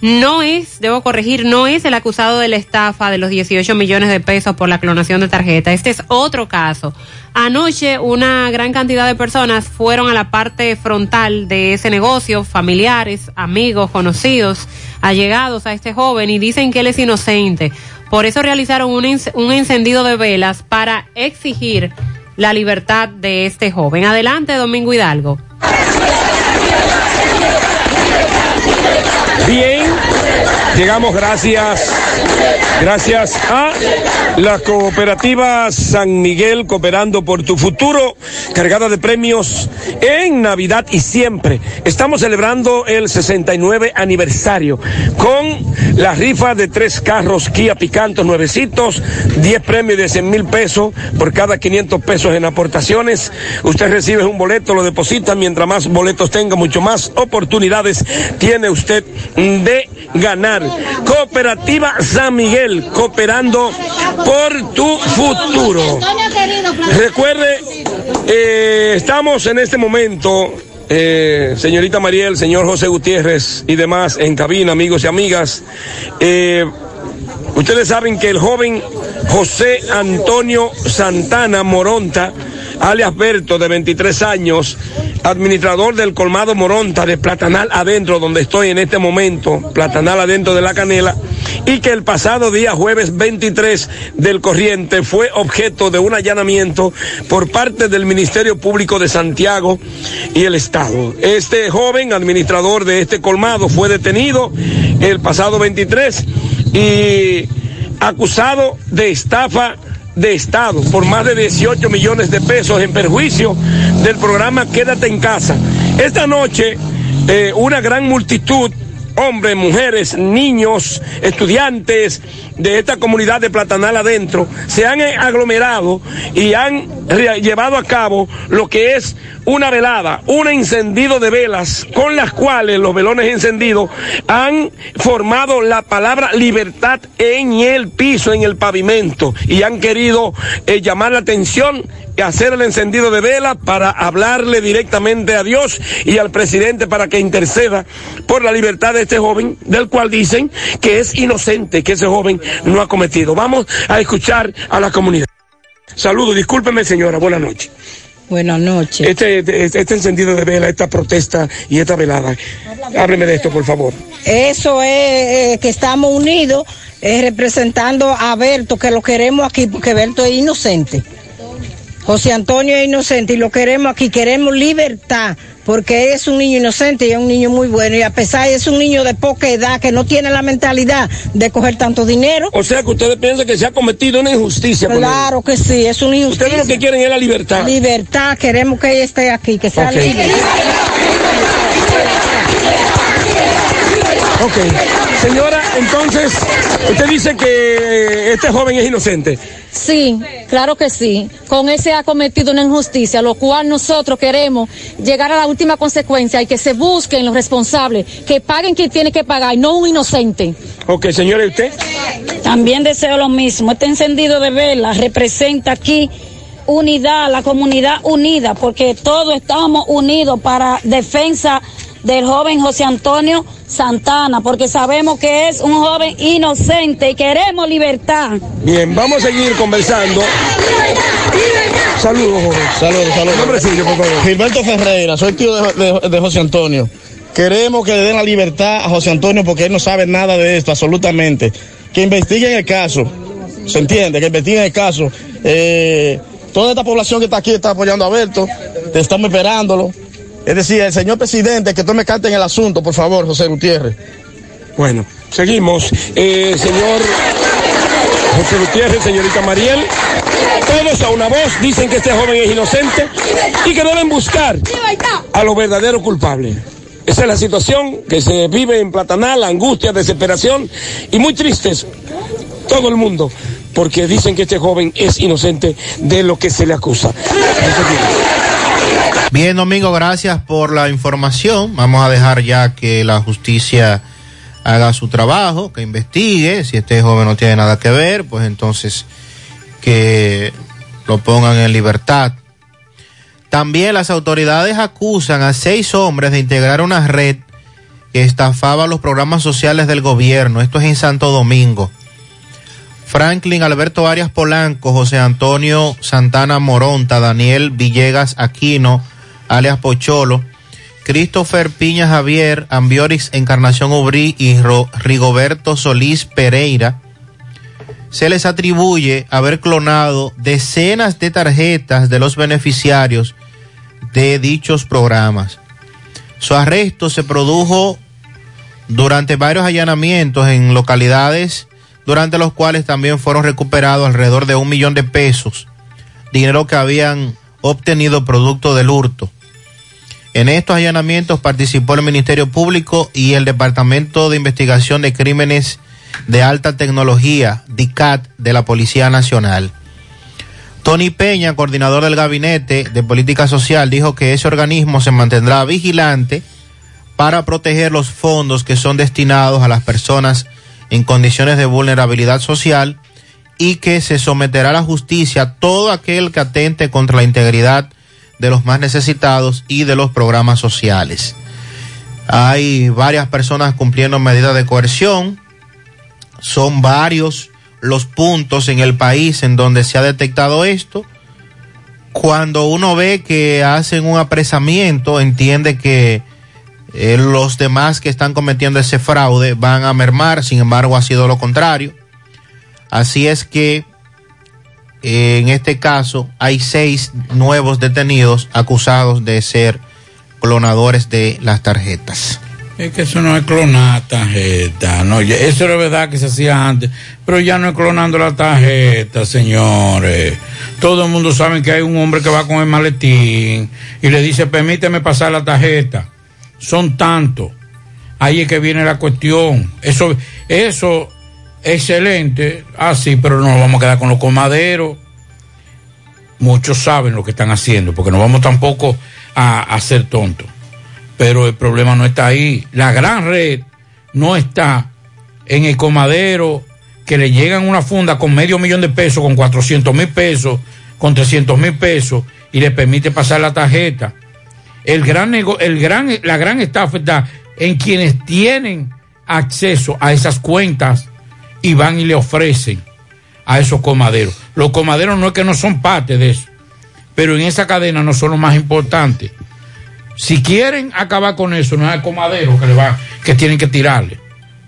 no 0.00 0.42
es, 0.42 0.80
debo 0.80 1.02
corregir, 1.02 1.44
no 1.44 1.66
es 1.66 1.84
el 1.84 1.94
acusado 1.94 2.40
de 2.40 2.48
la 2.48 2.56
estafa 2.56 3.10
de 3.10 3.18
los 3.18 3.30
18 3.30 3.74
millones 3.74 4.08
de 4.08 4.18
pesos 4.18 4.56
por 4.56 4.68
la 4.68 4.80
clonación 4.80 5.20
de 5.20 5.28
tarjeta. 5.28 5.72
Este 5.72 5.90
es 5.90 6.02
otro 6.08 6.48
caso. 6.48 6.94
Anoche 7.34 7.98
una 7.98 8.50
gran 8.50 8.72
cantidad 8.72 9.06
de 9.06 9.14
personas 9.14 9.68
fueron 9.68 10.08
a 10.08 10.14
la 10.14 10.30
parte 10.30 10.74
frontal 10.74 11.48
de 11.48 11.74
ese 11.74 11.88
negocio, 11.88 12.44
familiares, 12.44 13.30
amigos, 13.36 13.90
conocidos, 13.90 14.66
allegados 15.02 15.66
a 15.66 15.72
este 15.72 15.92
joven 15.92 16.30
y 16.30 16.38
dicen 16.38 16.72
que 16.72 16.80
él 16.80 16.88
es 16.88 16.98
inocente. 16.98 17.72
Por 18.10 18.26
eso 18.26 18.42
realizaron 18.42 18.90
un, 18.90 19.04
un 19.34 19.52
encendido 19.52 20.02
de 20.02 20.16
velas 20.16 20.62
para 20.62 21.06
exigir 21.14 21.92
la 22.36 22.52
libertad 22.52 23.08
de 23.08 23.46
este 23.46 23.70
joven. 23.70 24.04
Adelante, 24.04 24.54
Domingo 24.54 24.92
Hidalgo. 24.92 25.38
Bien, 29.46 29.96
llegamos 30.76 31.14
gracias, 31.14 31.90
gracias 32.80 33.36
a 33.50 33.72
la 34.36 34.58
cooperativa 34.58 35.70
San 35.70 36.22
Miguel 36.22 36.66
Cooperando 36.66 37.22
por 37.22 37.42
tu 37.42 37.56
futuro, 37.56 38.16
cargada 38.54 38.88
de 38.88 38.98
premios 38.98 39.68
en 40.00 40.42
Navidad 40.42 40.86
y 40.90 41.00
siempre. 41.00 41.60
Estamos 41.84 42.20
celebrando 42.20 42.86
el 42.86 43.08
69 43.08 43.92
aniversario 43.94 44.78
con 45.16 45.72
la 45.96 46.14
rifa 46.14 46.54
de 46.54 46.68
tres 46.68 47.00
carros 47.00 47.48
Kia 47.50 47.74
Picantos 47.74 48.24
nuevecitos, 48.24 49.02
10 49.36 49.62
premios 49.62 49.98
de 49.98 50.08
100 50.08 50.30
mil 50.30 50.44
pesos 50.44 50.94
por 51.18 51.32
cada 51.32 51.58
500 51.58 52.00
pesos 52.02 52.34
en 52.34 52.44
aportaciones. 52.44 53.32
Usted 53.62 53.90
recibe 53.90 54.24
un 54.24 54.38
boleto, 54.38 54.74
lo 54.74 54.82
deposita, 54.82 55.34
mientras 55.34 55.68
más 55.68 55.88
boletos 55.88 56.30
tenga, 56.30 56.56
mucho 56.56 56.80
más 56.80 57.12
oportunidades 57.16 58.04
tiene 58.38 58.70
usted 58.70 59.04
de 59.36 59.88
ganar. 60.22 60.62
Cooperativa 61.04 61.96
San 62.00 62.34
Miguel, 62.36 62.86
cooperando 62.94 63.70
por 64.24 64.72
tu 64.72 64.98
futuro. 64.98 65.98
Recuerde, 66.96 67.60
eh, 68.26 68.94
estamos 68.96 69.44
en 69.46 69.58
este 69.58 69.76
momento, 69.76 70.54
eh, 70.88 71.54
señorita 71.58 72.00
Mariel, 72.00 72.36
señor 72.36 72.64
José 72.64 72.86
Gutiérrez 72.86 73.64
y 73.66 73.76
demás 73.76 74.16
en 74.18 74.36
cabina, 74.36 74.72
amigos 74.72 75.04
y 75.04 75.08
amigas. 75.08 75.62
Eh, 76.20 76.64
ustedes 77.56 77.88
saben 77.88 78.18
que 78.18 78.30
el 78.30 78.38
joven 78.38 78.82
José 79.28 79.80
Antonio 79.92 80.70
Santana 80.74 81.62
Moronta, 81.62 82.32
alias 82.82 83.16
Berto, 83.16 83.58
de 83.58 83.68
23 83.68 84.22
años, 84.22 84.76
administrador 85.22 85.94
del 85.94 86.14
colmado 86.14 86.54
Moronta 86.54 87.06
de 87.06 87.16
Platanal 87.16 87.68
adentro, 87.70 88.18
donde 88.18 88.40
estoy 88.40 88.70
en 88.70 88.78
este 88.78 88.98
momento, 88.98 89.70
Platanal 89.72 90.18
adentro 90.18 90.54
de 90.54 90.62
la 90.62 90.74
Canela, 90.74 91.16
y 91.64 91.78
que 91.78 91.90
el 91.90 92.02
pasado 92.02 92.50
día 92.50 92.72
jueves 92.72 93.16
23 93.16 93.88
del 94.14 94.40
corriente 94.40 95.04
fue 95.04 95.30
objeto 95.32 95.90
de 95.90 96.00
un 96.00 96.12
allanamiento 96.12 96.92
por 97.28 97.50
parte 97.50 97.88
del 97.88 98.04
Ministerio 98.04 98.58
Público 98.58 98.98
de 98.98 99.08
Santiago 99.08 99.78
y 100.34 100.44
el 100.44 100.56
Estado. 100.56 101.14
Este 101.20 101.70
joven 101.70 102.12
administrador 102.12 102.84
de 102.84 103.00
este 103.00 103.20
colmado 103.20 103.68
fue 103.68 103.88
detenido 103.88 104.52
el 105.00 105.20
pasado 105.20 105.60
23 105.60 106.24
y 106.72 107.48
acusado 108.00 108.76
de 108.90 109.12
estafa 109.12 109.76
de 110.14 110.34
Estado 110.34 110.80
por 110.90 111.04
más 111.04 111.24
de 111.24 111.34
18 111.34 111.88
millones 111.88 112.30
de 112.30 112.40
pesos 112.40 112.80
en 112.82 112.92
perjuicio 112.92 113.56
del 114.02 114.16
programa 114.16 114.66
Quédate 114.66 115.06
en 115.06 115.20
casa. 115.20 115.56
Esta 115.98 116.26
noche, 116.26 116.76
eh, 117.28 117.52
una 117.54 117.80
gran 117.80 118.04
multitud 118.08 118.70
hombres, 119.16 119.56
mujeres, 119.56 120.16
niños, 120.16 121.02
estudiantes 121.20 122.22
de 122.56 122.78
esta 122.78 122.96
comunidad 122.96 123.40
de 123.40 123.50
Platanal 123.50 123.96
adentro, 123.96 124.46
se 124.66 124.86
han 124.86 125.00
aglomerado 125.00 126.00
y 126.34 126.54
han 126.54 126.88
llevado 127.40 127.76
a 127.76 127.84
cabo 127.84 128.28
lo 128.48 128.68
que 128.68 128.96
es 128.96 129.16
una 129.44 129.70
velada, 129.70 130.22
un 130.26 130.46
encendido 130.48 131.18
de 131.18 131.30
velas 131.30 131.86
con 131.94 132.14
las 132.14 132.32
cuales 132.32 132.78
los 132.78 132.94
velones 132.94 133.32
encendidos 133.32 133.90
han 134.28 134.70
formado 134.96 135.62
la 135.62 135.82
palabra 135.82 136.32
libertad 136.32 137.00
en 137.18 137.54
el 137.54 137.88
piso, 137.88 138.32
en 138.32 138.42
el 138.42 138.56
pavimento 138.56 139.34
y 139.46 139.62
han 139.62 139.80
querido 139.80 140.32
eh, 140.66 140.80
llamar 140.80 141.12
la 141.12 141.18
atención 141.18 141.82
hacer 142.22 142.52
el 142.52 142.62
encendido 142.62 143.10
de 143.10 143.20
vela 143.20 143.54
para 143.54 143.90
hablarle 143.90 144.60
directamente 144.60 145.34
a 145.34 145.42
Dios 145.42 145.80
y 146.04 146.18
al 146.18 146.30
presidente 146.30 146.86
para 146.86 147.08
que 147.08 147.18
interceda 147.18 147.84
por 148.26 148.42
la 148.42 148.52
libertad 148.52 148.94
de 148.94 149.02
este 149.02 149.18
joven, 149.18 149.58
del 149.62 149.88
cual 149.88 150.10
dicen 150.10 150.50
que 150.80 151.00
es 151.00 151.14
inocente, 151.14 151.82
que 151.82 151.92
ese 151.92 152.06
joven 152.06 152.40
no 152.64 152.80
ha 152.80 152.88
cometido. 152.88 153.34
Vamos 153.34 153.66
a 153.88 154.00
escuchar 154.00 154.52
a 154.68 154.80
la 154.80 154.90
comunidad. 154.90 155.26
Saludos, 155.94 156.34
discúlpeme 156.36 156.84
señora, 156.84 157.18
buenas 157.18 157.40
noches. 157.40 157.70
Buenas 158.28 158.60
noches. 158.60 159.06
Este, 159.06 159.40
este, 159.40 159.80
este 159.80 159.94
encendido 159.94 160.34
de 160.34 160.44
vela, 160.44 160.68
esta 160.68 160.88
protesta 160.88 161.48
y 161.68 161.80
esta 161.80 161.96
velada, 161.96 162.34
hábleme 162.96 163.26
de 163.26 163.34
esto, 163.34 163.50
por 163.50 163.64
favor. 163.64 163.92
Eso 164.24 164.82
es 164.82 164.88
eh, 164.88 165.58
que 165.60 165.68
estamos 165.68 166.10
unidos 166.12 166.64
eh, 167.02 167.20
representando 167.20 168.08
a 168.08 168.34
Berto, 168.36 168.78
que 168.78 168.90
lo 168.90 169.02
queremos 169.02 169.46
aquí 169.46 169.66
porque 169.66 169.92
Berto 169.92 170.24
es 170.24 170.32
inocente. 170.32 171.02
José 172.04 172.32
Antonio 172.32 172.74
es 172.76 172.86
inocente 172.86 173.34
y 173.34 173.36
lo 173.36 173.50
queremos 173.50 173.92
aquí, 173.92 174.08
queremos 174.08 174.54
libertad 174.54 175.36
porque 175.64 176.12
es 176.12 176.26
un 176.28 176.38
niño 176.38 176.58
inocente 176.58 177.06
y 177.06 177.12
es 177.12 177.18
un 177.18 177.28
niño 177.28 177.50
muy 177.50 177.68
bueno. 177.68 177.96
Y 177.96 178.02
a 178.02 178.10
pesar 178.10 178.48
es 178.48 178.66
un 178.66 178.78
niño 178.78 179.04
de 179.04 179.14
poca 179.14 179.48
edad 179.48 179.80
que 179.80 179.92
no 179.92 180.04
tiene 180.04 180.30
la 180.30 180.42
mentalidad 180.42 181.08
de 181.34 181.50
coger 181.50 181.76
tanto 181.76 182.04
dinero. 182.04 182.48
O 182.52 182.62
sea 182.64 182.82
que 182.82 182.90
ustedes 182.90 183.16
piensan 183.16 183.46
que 183.46 183.56
se 183.56 183.66
ha 183.66 183.70
cometido 183.70 184.20
una 184.20 184.30
injusticia. 184.32 184.88
Claro 184.88 185.42
que 185.42 185.56
sí, 185.56 185.86
es 185.86 186.02
una 186.02 186.16
injusticia. 186.16 186.46
Ustedes 186.46 186.66
lo 186.68 186.74
que 186.74 186.78
quieren 186.78 187.00
es 187.00 187.08
la 187.08 187.18
libertad. 187.18 187.64
Libertad, 187.66 188.36
queremos 188.38 188.78
que 188.80 188.92
ella 188.92 189.04
esté 189.04 189.30
aquí, 189.30 189.58
que 189.58 189.70
sea 189.70 189.88
Ok. 189.88 189.94
libre. 189.94 190.30
Ok. 194.44 195.22
Señora, 195.22 195.61
entonces, 195.78 196.32
usted 196.90 197.06
dice 197.06 197.36
que 197.36 198.32
este 198.32 198.50
joven 198.50 198.76
es 198.76 198.86
inocente. 198.86 199.38
Sí, 199.70 200.20
claro 200.48 200.76
que 200.76 200.90
sí. 200.90 201.30
Con 201.48 201.68
ese 201.68 201.92
ha 201.94 202.02
cometido 202.02 202.52
una 202.52 202.62
injusticia, 202.62 203.22
lo 203.22 203.34
cual 203.34 203.68
nosotros 203.68 204.18
queremos 204.18 204.68
llegar 205.02 205.32
a 205.32 205.36
la 205.36 205.46
última 205.46 205.76
consecuencia 205.76 206.42
y 206.42 206.46
que 206.46 206.58
se 206.58 206.74
busquen 206.74 207.24
los 207.24 207.34
responsables, 207.34 208.04
que 208.26 208.40
paguen 208.40 208.74
quien 208.74 208.90
tiene 208.90 209.10
que 209.10 209.24
pagar 209.24 209.54
y 209.54 209.56
no 209.56 209.78
un 209.78 209.88
inocente. 209.88 210.54
Ok, 210.86 211.10
señora, 211.10 211.44
¿y 211.44 211.48
usted? 211.48 211.72
También 212.42 212.82
deseo 212.82 213.16
lo 213.16 213.28
mismo. 213.28 213.72
Este 213.72 213.86
encendido 213.86 214.40
de 214.40 214.50
vela 214.50 214.92
representa 214.92 215.72
aquí 215.72 216.10
unidad, 216.66 217.30
la 217.30 217.42
comunidad 217.42 218.00
unida, 218.02 218.54
porque 218.54 218.94
todos 218.94 219.34
estamos 219.34 219.84
unidos 219.88 220.38
para 220.40 220.80
defensa 220.84 221.62
del 222.02 222.24
joven 222.26 222.60
José 222.60 222.84
Antonio 222.84 223.44
Santana, 223.66 224.40
porque 224.40 224.68
sabemos 224.68 225.18
que 225.18 225.48
es 225.48 225.60
un 225.60 225.74
joven 225.74 226.14
inocente 226.18 227.10
y 227.10 227.14
queremos 227.14 227.68
libertad. 227.68 228.32
Bien, 228.64 228.94
vamos 228.94 229.18
a 229.18 229.26
seguir 229.28 229.52
conversando. 229.56 230.20
Saludos, 232.00 232.42
joven. 232.44 232.58
Saludos, 232.80 233.14
saludos. 233.14 233.38
Nombre 233.38 233.60
suyo, 233.60 233.84
por 233.84 233.96
favor. 233.96 234.22
Gilberto 234.24 234.64
Ferreira, 234.64 235.16
soy 235.16 235.32
tío 235.34 235.54
de, 235.54 235.72
de- 236.00 236.08
de 236.08 236.18
José 236.20 236.40
Antonio. 236.40 236.88
Queremos 237.34 237.84
que 237.84 237.92
le 237.92 238.00
den 238.02 238.16
la 238.16 238.22
libertad 238.24 238.76
a 238.84 238.88
José 238.88 239.10
Antonio 239.10 239.44
porque 239.44 239.66
él 239.66 239.72
no 239.72 239.78
sabe 239.78 240.06
nada 240.06 240.36
de 240.36 240.56
esto, 240.56 240.72
absolutamente. 240.72 241.52
Que 241.92 242.02
investiguen 242.02 242.52
el 242.52 242.64
caso. 242.64 243.04
¿Se 243.66 243.78
entiende? 243.78 244.18
Que 244.20 244.26
investiguen 244.26 244.64
el 244.64 244.72
caso. 244.72 245.10
Eh, 245.44 246.18
toda 246.52 246.70
esta 246.70 246.82
población 246.84 247.20
que 247.20 247.26
está 247.26 247.36
aquí 247.38 247.52
está 247.52 247.70
apoyando 247.70 248.04
a 248.04 248.08
Alberto. 248.08 248.46
Estamos 248.94 249.30
esperándolo. 249.30 249.90
Es 250.44 250.56
decir, 250.56 250.80
el 250.80 250.92
señor 250.92 251.18
presidente, 251.18 251.72
que 251.74 251.84
tome 251.84 252.04
carta 252.04 252.28
en 252.28 252.34
el 252.34 252.42
asunto, 252.42 252.82
por 252.82 252.94
favor, 252.94 253.26
José 253.26 253.46
Gutiérrez. 253.46 253.96
Bueno, 254.76 255.04
seguimos. 255.30 255.90
Eh, 256.16 256.56
señor 256.58 257.00
José 258.36 258.58
Gutiérrez, 258.58 259.02
señorita 259.02 259.40
Mariel, 259.42 259.80
todos 260.66 261.02
a 261.02 261.10
una 261.10 261.28
voz 261.28 261.60
dicen 261.60 261.88
que 261.88 261.96
este 261.96 262.10
joven 262.12 262.36
es 262.42 262.50
inocente 262.50 263.06
y 263.66 263.74
que 263.74 263.84
deben 263.84 264.08
buscar 264.08 264.58
a 265.32 265.44
los 265.44 265.54
verdaderos 265.54 266.02
culpables. 266.02 266.56
Esa 267.04 267.22
es 267.22 267.28
la 267.28 267.36
situación 267.36 268.02
que 268.08 268.20
se 268.20 268.48
vive 268.48 268.80
en 268.80 268.92
Platanal, 268.92 269.44
angustia, 269.44 269.92
desesperación 269.92 270.68
y 271.10 271.18
muy 271.18 271.34
tristes 271.34 271.86
todo 272.68 272.88
el 272.88 272.96
mundo, 272.96 273.30
porque 273.74 274.06
dicen 274.06 274.34
que 274.34 274.42
este 274.42 274.58
joven 274.58 274.92
es 274.94 275.20
inocente 275.20 275.76
de 275.98 276.22
lo 276.22 276.38
que 276.38 276.48
se 276.48 276.64
le 276.64 276.74
acusa. 276.74 277.12
Bien, 279.32 279.56
Domingo, 279.56 279.92
gracias 279.92 280.42
por 280.42 280.74
la 280.74 280.90
información. 280.90 281.74
Vamos 281.74 282.04
a 282.04 282.10
dejar 282.10 282.42
ya 282.42 282.74
que 282.74 283.02
la 283.02 283.18
justicia 283.22 284.02
haga 284.62 284.92
su 284.92 285.08
trabajo, 285.08 285.72
que 285.72 285.80
investigue. 285.80 286.66
Si 286.66 286.76
este 286.76 287.00
joven 287.00 287.24
no 287.24 287.34
tiene 287.34 287.56
nada 287.56 287.78
que 287.78 287.88
ver, 287.88 288.26
pues 288.26 288.46
entonces 288.46 289.06
que 289.80 290.52
lo 291.06 291.16
pongan 291.16 291.56
en 291.56 291.72
libertad. 291.72 292.34
También 293.48 293.94
las 293.94 294.10
autoridades 294.10 294.76
acusan 294.76 295.40
a 295.40 295.54
seis 295.54 295.94
hombres 295.94 296.30
de 296.30 296.38
integrar 296.38 296.82
una 296.82 297.06
red 297.06 297.36
que 298.12 298.24
estafaba 298.24 298.86
los 298.86 299.00
programas 299.00 299.42
sociales 299.42 299.86
del 299.86 300.02
gobierno. 300.02 300.60
Esto 300.60 300.78
es 300.78 300.84
en 300.84 300.96
Santo 300.96 301.30
Domingo. 301.30 301.90
Franklin 303.06 303.62
Alberto 303.62 304.06
Arias 304.06 304.28
Polanco, 304.28 304.92
José 304.92 305.18
Antonio 305.18 305.96
Santana 306.00 306.58
Moronta, 306.58 307.18
Daniel 307.18 307.70
Villegas 307.70 308.34
Aquino, 308.36 309.02
alias 309.52 309.78
Pocholo, 309.78 310.42
Christopher 311.04 311.68
Piña 311.68 312.08
Javier, 312.08 312.66
Ambiorix 312.70 313.28
Encarnación 313.32 313.92
Ubrí 313.92 314.34
y 314.38 314.56
Rigoberto 314.94 315.76
Solís 315.76 316.24
Pereira, 316.24 317.00
se 318.08 318.30
les 318.30 318.46
atribuye 318.46 319.26
haber 319.30 319.60
clonado 319.60 320.32
decenas 320.38 321.18
de 321.18 321.30
tarjetas 321.30 322.08
de 322.08 322.18
los 322.18 322.36
beneficiarios 322.36 323.34
de 324.14 324.38
dichos 324.38 324.84
programas. 324.86 325.58
Su 326.38 326.54
arresto 326.54 327.10
se 327.10 327.22
produjo 327.22 327.98
durante 328.88 329.36
varios 329.36 329.66
allanamientos 329.66 330.48
en 330.48 330.72
localidades 330.72 331.68
durante 332.06 332.38
los 332.38 332.54
cuales 332.54 332.86
también 332.86 333.18
fueron 333.18 333.44
recuperados 333.44 334.06
alrededor 334.06 334.46
de 334.46 334.54
un 334.54 334.68
millón 334.68 334.94
de 334.94 335.04
pesos, 335.04 335.68
dinero 336.32 336.66
que 336.66 336.76
habían 336.76 337.36
obtenido 337.60 338.24
producto 338.24 338.74
del 338.74 338.90
hurto. 338.90 339.30
En 340.34 340.48
estos 340.48 340.76
allanamientos 340.76 341.40
participó 341.40 341.94
el 341.94 342.02
Ministerio 342.02 342.46
Público 342.46 343.10
y 343.12 343.34
el 343.34 343.44
Departamento 343.44 344.30
de 344.30 344.38
Investigación 344.38 345.02
de 345.02 345.12
Crímenes 345.12 345.78
de 346.26 346.42
Alta 346.42 346.76
Tecnología, 346.76 347.64
DICAT, 347.68 348.26
de 348.38 348.52
la 348.52 348.64
Policía 348.64 349.10
Nacional. 349.10 349.72
Tony 350.82 351.10
Peña, 351.10 351.54
coordinador 351.54 352.02
del 352.02 352.16
Gabinete 352.16 352.84
de 352.84 353.02
Política 353.02 353.46
Social, 353.46 353.90
dijo 353.90 354.14
que 354.14 354.32
ese 354.32 354.48
organismo 354.48 355.00
se 355.00 355.10
mantendrá 355.10 355.64
vigilante 355.64 356.42
para 357.14 357.44
proteger 357.44 357.92
los 357.92 358.08
fondos 358.10 358.64
que 358.64 358.76
son 358.76 358.96
destinados 358.96 359.62
a 359.62 359.68
las 359.68 359.82
personas 359.84 360.46
en 360.90 361.04
condiciones 361.04 361.56
de 361.56 361.66
vulnerabilidad 361.66 362.40
social 362.40 362.98
y 363.58 363.76
que 363.76 364.00
se 364.00 364.18
someterá 364.18 364.70
a 364.70 364.72
la 364.72 364.82
justicia 364.82 365.54
todo 365.58 365.92
aquel 365.92 366.32
que 366.32 366.40
atente 366.40 366.90
contra 366.90 367.16
la 367.16 367.22
integridad 367.22 367.90
de 368.42 368.50
los 368.50 368.64
más 368.64 368.80
necesitados 368.80 369.64
y 369.68 369.84
de 369.84 369.94
los 369.94 370.10
programas 370.10 370.58
sociales. 370.58 371.36
Hay 372.26 372.88
varias 372.88 373.28
personas 373.28 373.74
cumpliendo 373.74 374.18
medidas 374.18 374.56
de 374.56 374.66
coerción. 374.66 375.40
Son 376.40 376.82
varios 376.82 377.50
los 377.80 378.04
puntos 378.04 378.68
en 378.68 378.80
el 378.80 378.96
país 378.96 379.44
en 379.44 379.54
donde 379.54 379.84
se 379.84 379.96
ha 379.96 380.02
detectado 380.02 380.64
esto. 380.64 381.04
Cuando 382.10 382.66
uno 382.66 382.96
ve 382.96 383.22
que 383.22 383.62
hacen 383.62 384.04
un 384.04 384.18
apresamiento, 384.18 385.20
entiende 385.20 385.78
que 385.78 386.24
eh, 386.94 387.16
los 387.18 387.58
demás 387.58 388.00
que 388.00 388.08
están 388.08 388.34
cometiendo 388.34 388.80
ese 388.80 388.98
fraude 388.98 389.54
van 389.54 389.84
a 389.84 389.94
mermar, 389.94 390.42
sin 390.42 390.58
embargo 390.58 390.96
ha 390.96 391.02
sido 391.02 391.28
lo 391.28 391.38
contrario. 391.38 391.94
Así 392.90 393.28
es 393.28 393.44
que 393.44 393.84
en 395.02 395.48
este 395.48 395.78
caso 395.78 396.28
hay 396.38 396.60
seis 396.60 397.12
nuevos 397.34 397.80
detenidos 397.80 398.48
acusados 398.52 399.24
de 399.24 399.42
ser 399.42 399.80
clonadores 400.40 401.08
de 401.08 401.38
las 401.40 401.62
tarjetas. 401.62 402.40
Es 402.78 402.92
que 402.92 403.02
eso 403.02 403.20
no 403.20 403.36
es 403.36 403.44
clonar 403.44 404.02
tarjeta, 404.08 405.04
no, 405.04 405.20
eso 405.20 405.64
era 405.64 405.76
verdad 405.76 406.08
que 406.08 406.18
se 406.18 406.26
hacía 406.26 406.68
antes, 406.68 406.90
pero 407.24 407.38
ya 407.38 407.58
no 407.58 407.68
es 407.68 407.74
clonando 407.74 408.18
la 408.18 408.34
tarjeta, 408.34 409.26
señores. 409.26 410.38
Todo 410.80 411.04
el 411.04 411.10
mundo 411.10 411.32
sabe 411.32 411.62
que 411.62 411.70
hay 411.70 411.82
un 411.82 411.96
hombre 411.98 412.22
que 412.22 412.30
va 412.30 412.46
con 412.46 412.56
el 412.56 412.66
maletín 412.66 413.70
y 414.00 414.08
le 414.08 414.20
dice, 414.22 414.46
permíteme 414.46 415.00
pasar 415.00 415.30
la 415.30 415.44
tarjeta. 415.44 416.08
Son 416.58 416.96
tantos. 416.96 417.52
Ahí 418.18 418.40
es 418.40 418.48
que 418.48 418.58
viene 418.58 418.84
la 418.84 418.98
cuestión. 418.98 419.70
Eso, 419.82 420.16
eso, 420.48 421.08
excelente. 421.64 422.64
Ah, 422.76 422.94
sí, 422.94 423.16
pero 423.16 423.40
no 423.40 423.48
nos 423.48 423.60
vamos 423.60 423.76
a 423.76 423.84
quedar 423.84 423.98
con 423.98 424.08
los 424.08 424.18
comaderos. 424.18 424.96
Muchos 426.38 426.78
saben 426.78 427.14
lo 427.14 427.22
que 427.22 427.30
están 427.30 427.50
haciendo, 427.50 427.94
porque 427.94 428.10
no 428.10 428.18
vamos 428.18 428.40
tampoco 428.40 428.96
a, 429.34 429.78
ser 429.80 430.04
tontos 430.04 430.46
pero 431.16 431.46
el 431.46 431.54
problema 431.54 431.94
no 431.94 432.04
está 432.04 432.26
ahí. 432.26 432.66
La 432.72 432.90
gran 432.90 433.24
red 433.24 433.60
no 434.12 434.34
está 434.34 434.90
en 435.46 435.64
el 435.64 435.76
comadero 435.76 436.64
que 437.06 437.16
le 437.16 437.30
llegan 437.30 437.68
una 437.68 437.80
funda 437.80 438.18
con 438.18 438.34
medio 438.34 438.58
millón 438.58 438.80
de 438.80 438.88
pesos, 438.88 439.22
con 439.22 439.36
400 439.36 439.94
mil 439.94 440.08
pesos, 440.08 440.58
con 440.98 441.14
300 441.14 441.56
mil 441.56 441.74
pesos 441.74 442.24
y 442.50 442.58
le 442.58 442.72
permite 442.72 443.12
pasar 443.12 443.40
la 443.40 443.52
tarjeta. 443.52 444.14
El 444.82 445.04
gran 445.04 445.32
el 445.34 445.78
gran, 445.78 446.10
la 446.24 446.36
gran 446.36 446.60
estafa 446.60 446.98
está 446.98 447.28
en 447.56 447.76
quienes 447.76 448.24
tienen 448.24 448.90
acceso 449.24 449.96
a 450.00 450.12
esas 450.12 450.40
cuentas 450.40 451.08
y 451.62 451.74
van 451.74 451.98
y 451.98 452.04
le 452.04 452.14
ofrecen 452.14 452.82
a 453.46 453.58
esos 453.58 453.80
comaderos. 453.80 454.34
Los 454.54 454.70
comaderos 454.70 455.18
no 455.18 455.28
es 455.28 455.32
que 455.32 455.44
no 455.44 455.54
son 455.54 455.80
parte 455.80 456.18
de 456.18 456.30
eso, 456.30 456.46
pero 457.14 457.36
en 457.36 457.42
esa 457.42 457.66
cadena 457.66 458.02
no 458.02 458.12
son 458.12 458.32
los 458.32 458.38
más 458.38 458.54
importantes. 458.54 459.32
Si 460.16 460.42
quieren 460.42 460.92
acabar 460.94 461.36
con 461.36 461.54
eso, 461.54 461.76
no 461.76 461.86
es 461.86 461.92
al 461.92 462.02
comadero 462.02 462.58
que 462.58 462.66
le 462.66 462.74
va, 462.74 462.98
que 463.24 463.34
tienen 463.34 463.58
que 463.58 463.66
tirarle. 463.66 464.20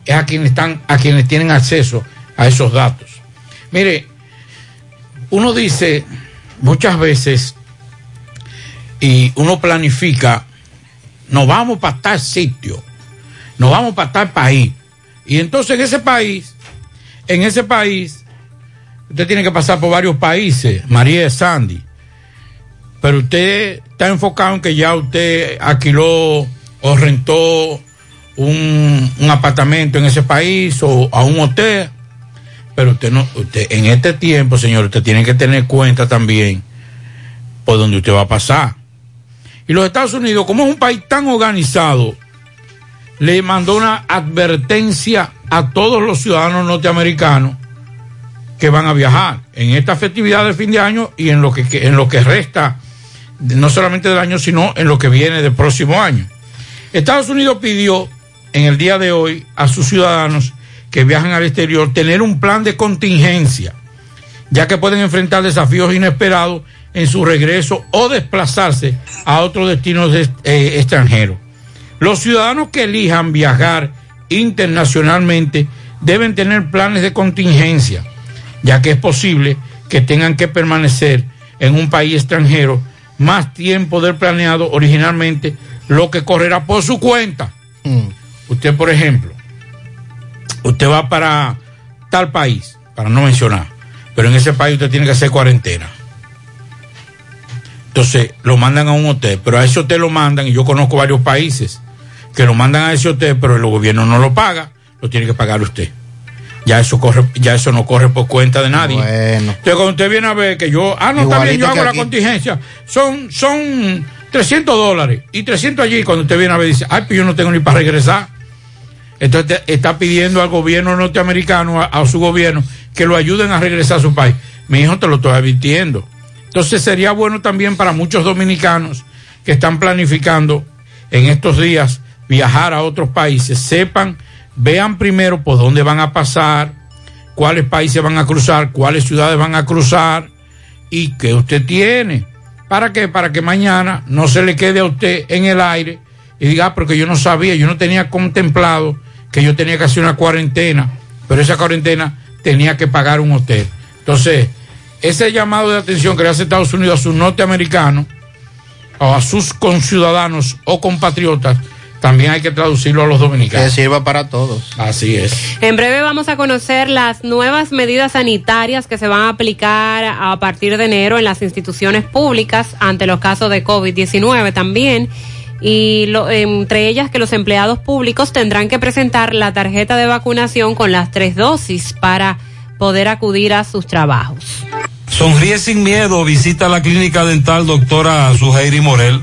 Es 0.06 0.14
a 0.14 0.24
quienes 0.24 0.50
están, 0.50 0.82
a 0.88 0.96
quienes 0.96 1.28
tienen 1.28 1.50
acceso 1.50 2.02
a 2.36 2.46
esos 2.46 2.72
datos. 2.72 3.10
Mire, 3.70 4.06
uno 5.30 5.52
dice 5.52 6.04
muchas 6.60 6.98
veces 6.98 7.54
y 9.00 9.32
uno 9.34 9.60
planifica 9.60 10.44
nos 11.28 11.46
vamos 11.46 11.78
para 11.78 12.00
tal 12.00 12.20
sitio, 12.20 12.82
nos 13.58 13.70
vamos 13.70 13.94
para 13.94 14.12
tal 14.12 14.30
país. 14.30 14.72
Y 15.26 15.38
entonces 15.40 15.76
en 15.76 15.80
ese 15.84 15.98
país, 15.98 16.53
en 17.28 17.42
ese 17.42 17.64
país, 17.64 18.24
usted 19.10 19.26
tiene 19.26 19.42
que 19.42 19.50
pasar 19.50 19.80
por 19.80 19.90
varios 19.90 20.16
países, 20.16 20.88
María 20.88 21.28
Sandy, 21.30 21.82
pero 23.00 23.18
usted 23.18 23.80
está 23.90 24.08
enfocado 24.08 24.54
en 24.54 24.60
que 24.60 24.74
ya 24.74 24.94
usted 24.94 25.58
alquiló 25.60 26.46
o 26.80 26.96
rentó 26.96 27.80
un, 28.36 29.10
apartamento 29.30 29.98
en 29.98 30.04
ese 30.04 30.22
país 30.22 30.82
o 30.82 31.08
a 31.12 31.24
un 31.24 31.38
hotel, 31.38 31.90
pero 32.74 32.92
usted 32.92 33.12
no, 33.12 33.26
usted 33.34 33.66
en 33.70 33.86
este 33.86 34.12
tiempo, 34.14 34.58
señor, 34.58 34.86
usted 34.86 35.02
tiene 35.02 35.24
que 35.24 35.34
tener 35.34 35.66
cuenta 35.66 36.08
también 36.08 36.62
por 37.64 37.78
donde 37.78 37.98
usted 37.98 38.12
va 38.12 38.22
a 38.22 38.28
pasar. 38.28 38.74
Y 39.66 39.72
los 39.72 39.86
Estados 39.86 40.12
Unidos, 40.14 40.44
como 40.46 40.64
es 40.64 40.72
un 40.72 40.78
país 40.78 41.00
tan 41.08 41.26
organizado, 41.28 42.16
le 43.18 43.40
mandó 43.42 43.76
una 43.76 44.04
advertencia 44.08 45.32
a 45.56 45.70
todos 45.70 46.02
los 46.02 46.18
ciudadanos 46.20 46.66
norteamericanos 46.66 47.54
que 48.58 48.70
van 48.70 48.86
a 48.86 48.92
viajar 48.92 49.38
en 49.52 49.70
esta 49.70 49.94
festividad 49.94 50.44
de 50.44 50.52
fin 50.52 50.72
de 50.72 50.80
año 50.80 51.12
y 51.16 51.28
en 51.28 51.42
lo 51.42 51.52
que, 51.52 51.64
en 51.86 51.94
lo 51.96 52.08
que 52.08 52.20
resta, 52.24 52.78
no 53.38 53.70
solamente 53.70 54.08
del 54.08 54.18
año, 54.18 54.38
sino 54.40 54.72
en 54.76 54.88
lo 54.88 54.98
que 54.98 55.08
viene 55.08 55.42
del 55.42 55.52
próximo 55.52 56.02
año. 56.02 56.26
Estados 56.92 57.28
Unidos 57.28 57.58
pidió 57.60 58.08
en 58.52 58.64
el 58.64 58.78
día 58.78 58.98
de 58.98 59.12
hoy 59.12 59.46
a 59.54 59.68
sus 59.68 59.86
ciudadanos 59.86 60.54
que 60.90 61.04
viajan 61.04 61.30
al 61.30 61.44
exterior 61.44 61.92
tener 61.92 62.20
un 62.20 62.40
plan 62.40 62.64
de 62.64 62.76
contingencia, 62.76 63.74
ya 64.50 64.66
que 64.66 64.78
pueden 64.78 65.00
enfrentar 65.00 65.44
desafíos 65.44 65.94
inesperados 65.94 66.62
en 66.94 67.06
su 67.06 67.24
regreso 67.24 67.84
o 67.92 68.08
desplazarse 68.08 68.96
a 69.24 69.38
otros 69.40 69.68
destinos 69.68 70.10
de- 70.10 70.28
eh, 70.42 70.78
extranjeros. 70.78 71.36
Los 72.00 72.18
ciudadanos 72.18 72.70
que 72.70 72.84
elijan 72.84 73.32
viajar 73.32 73.92
internacionalmente 74.28 75.68
deben 76.00 76.34
tener 76.34 76.70
planes 76.70 77.02
de 77.02 77.12
contingencia, 77.12 78.04
ya 78.62 78.82
que 78.82 78.92
es 78.92 78.96
posible 78.96 79.56
que 79.88 80.00
tengan 80.00 80.36
que 80.36 80.48
permanecer 80.48 81.24
en 81.60 81.74
un 81.74 81.90
país 81.90 82.14
extranjero 82.14 82.80
más 83.18 83.54
tiempo 83.54 84.00
del 84.00 84.16
planeado 84.16 84.70
originalmente, 84.70 85.56
lo 85.88 86.10
que 86.10 86.24
correrá 86.24 86.64
por 86.64 86.82
su 86.82 86.98
cuenta. 86.98 87.52
Usted, 88.48 88.74
por 88.76 88.90
ejemplo, 88.90 89.32
usted 90.62 90.88
va 90.88 91.08
para 91.08 91.56
tal 92.10 92.32
país, 92.32 92.78
para 92.94 93.08
no 93.08 93.22
mencionar, 93.22 93.66
pero 94.14 94.28
en 94.28 94.34
ese 94.34 94.52
país 94.52 94.74
usted 94.74 94.90
tiene 94.90 95.06
que 95.06 95.12
hacer 95.12 95.30
cuarentena. 95.30 95.88
Entonces 97.88 98.32
lo 98.42 98.56
mandan 98.56 98.88
a 98.88 98.92
un 98.92 99.06
hotel, 99.06 99.40
pero 99.44 99.58
a 99.58 99.64
ese 99.64 99.80
hotel 99.80 100.00
lo 100.00 100.10
mandan, 100.10 100.48
y 100.48 100.52
yo 100.52 100.64
conozco 100.64 100.96
varios 100.96 101.20
países 101.20 101.80
que 102.34 102.44
lo 102.44 102.54
mandan 102.54 102.84
a 102.84 102.92
ese 102.92 103.08
hotel, 103.08 103.36
pero 103.40 103.56
el 103.56 103.62
gobierno 103.62 104.04
no 104.06 104.18
lo 104.18 104.34
paga, 104.34 104.70
lo 105.00 105.08
tiene 105.08 105.26
que 105.26 105.34
pagar 105.34 105.62
usted. 105.62 105.90
Ya 106.66 106.80
eso 106.80 106.98
corre, 106.98 107.24
ya 107.34 107.54
eso 107.54 107.72
no 107.72 107.84
corre 107.84 108.08
por 108.08 108.26
cuenta 108.26 108.62
de 108.62 108.70
nadie. 108.70 108.96
Entonces 109.36 109.74
cuando 109.74 109.90
usted 109.90 110.10
viene 110.10 110.26
a 110.26 110.34
ver 110.34 110.56
que 110.56 110.70
yo, 110.70 110.96
ah, 110.98 111.12
no, 111.12 111.22
está 111.22 111.42
bien, 111.42 111.56
Igualito 111.56 111.66
yo 111.66 111.68
hago 111.68 111.84
la 111.84 111.92
contingencia, 111.92 112.58
son, 112.86 113.30
son 113.30 114.04
300 114.30 114.74
dólares, 114.74 115.22
y 115.30 115.42
300 115.42 115.84
allí, 115.84 116.02
cuando 116.02 116.22
usted 116.22 116.38
viene 116.38 116.54
a 116.54 116.56
ver, 116.56 116.68
dice, 116.68 116.86
ay, 116.88 117.04
pues 117.06 117.16
yo 117.16 117.24
no 117.24 117.34
tengo 117.34 117.52
ni 117.52 117.60
para 117.60 117.78
regresar. 117.78 118.28
Entonces 119.20 119.62
está 119.66 119.98
pidiendo 119.98 120.42
al 120.42 120.48
gobierno 120.48 120.96
norteamericano, 120.96 121.80
a, 121.80 121.84
a 121.84 122.06
su 122.06 122.18
gobierno, 122.18 122.64
que 122.94 123.06
lo 123.06 123.14
ayuden 123.14 123.52
a 123.52 123.60
regresar 123.60 123.98
a 123.98 124.02
su 124.02 124.14
país. 124.14 124.34
Mi 124.68 124.80
hijo 124.80 124.98
te 124.98 125.06
lo 125.06 125.16
estoy 125.16 125.32
advirtiendo. 125.32 126.08
Entonces 126.46 126.82
sería 126.82 127.12
bueno 127.12 127.42
también 127.42 127.76
para 127.76 127.92
muchos 127.92 128.24
dominicanos 128.24 129.04
que 129.44 129.52
están 129.52 129.78
planificando 129.78 130.64
en 131.10 131.26
estos 131.26 131.58
días 131.58 132.00
viajar 132.28 132.72
a 132.72 132.82
otros 132.82 133.08
países, 133.10 133.58
sepan, 133.58 134.16
vean 134.56 134.98
primero 134.98 135.42
por 135.42 135.58
dónde 135.58 135.82
van 135.82 136.00
a 136.00 136.12
pasar, 136.12 136.72
cuáles 137.34 137.64
países 137.64 138.02
van 138.02 138.18
a 138.18 138.26
cruzar, 138.26 138.72
cuáles 138.72 139.04
ciudades 139.04 139.38
van 139.38 139.54
a 139.54 139.66
cruzar 139.66 140.28
y 140.90 141.16
qué 141.18 141.34
usted 141.34 141.64
tiene. 141.64 142.26
¿Para 142.68 142.92
qué? 142.92 143.08
Para 143.08 143.32
que 143.32 143.42
mañana 143.42 144.02
no 144.06 144.28
se 144.28 144.42
le 144.42 144.56
quede 144.56 144.80
a 144.80 144.84
usted 144.84 145.26
en 145.28 145.44
el 145.44 145.60
aire 145.60 145.98
y 146.40 146.48
diga, 146.48 146.66
"Ah, 146.66 146.74
porque 146.74 146.96
yo 146.96 147.06
no 147.06 147.16
sabía, 147.16 147.54
yo 147.54 147.66
no 147.66 147.76
tenía 147.76 148.10
contemplado 148.10 148.98
que 149.30 149.42
yo 149.42 149.56
tenía 149.56 149.76
que 149.78 149.84
hacer 149.84 150.02
una 150.02 150.16
cuarentena, 150.16 150.90
pero 151.28 151.42
esa 151.42 151.56
cuarentena 151.56 152.18
tenía 152.42 152.76
que 152.76 152.86
pagar 152.86 153.20
un 153.20 153.32
hotel. 153.32 153.66
Entonces, 153.98 154.48
ese 155.02 155.32
llamado 155.32 155.70
de 155.70 155.78
atención 155.78 156.16
que 156.16 156.22
le 156.22 156.28
hace 156.28 156.44
Estados 156.44 156.72
Unidos 156.72 157.00
a 157.00 157.02
sus 157.02 157.14
norteamericanos 157.14 158.06
o 158.98 159.14
a 159.14 159.20
sus 159.20 159.52
conciudadanos 159.52 160.56
o 160.64 160.80
compatriotas, 160.80 161.58
también 162.04 162.32
hay 162.32 162.42
que 162.42 162.50
traducirlo 162.50 163.02
a 163.02 163.06
los 163.06 163.18
dominicanos. 163.18 163.64
Que 163.74 163.80
sirva 163.82 164.04
para 164.04 164.28
todos. 164.28 164.74
Así 164.76 165.16
es. 165.16 165.56
En 165.62 165.74
breve 165.74 166.02
vamos 166.02 166.28
a 166.28 166.36
conocer 166.36 166.90
las 166.90 167.24
nuevas 167.24 167.72
medidas 167.72 168.12
sanitarias 168.12 168.86
que 168.86 168.98
se 168.98 169.08
van 169.08 169.22
a 169.22 169.28
aplicar 169.30 170.04
a 170.04 170.38
partir 170.38 170.76
de 170.76 170.84
enero 170.84 171.16
en 171.16 171.24
las 171.24 171.40
instituciones 171.40 172.04
públicas 172.04 172.76
ante 172.78 173.06
los 173.06 173.20
casos 173.20 173.48
de 173.48 173.64
COVID-19 173.64 174.52
también. 174.52 175.08
Y 175.62 176.04
lo- 176.08 176.28
entre 176.28 176.88
ellas 176.88 177.08
que 177.10 177.18
los 177.18 177.32
empleados 177.32 177.78
públicos 177.78 178.34
tendrán 178.34 178.68
que 178.68 178.78
presentar 178.78 179.32
la 179.34 179.54
tarjeta 179.54 179.96
de 179.96 180.04
vacunación 180.04 180.74
con 180.74 180.92
las 180.92 181.10
tres 181.10 181.36
dosis 181.36 181.94
para 181.94 182.36
poder 182.76 183.08
acudir 183.08 183.54
a 183.54 183.64
sus 183.64 183.86
trabajos. 183.86 184.44
Sonríe 185.08 185.56
sin 185.58 185.82
miedo, 185.82 186.22
visita 186.22 186.68
la 186.68 186.82
clínica 186.82 187.24
dental 187.24 187.66
doctora 187.66 188.30
Suheiri 188.36 188.82
Morel. 188.82 189.22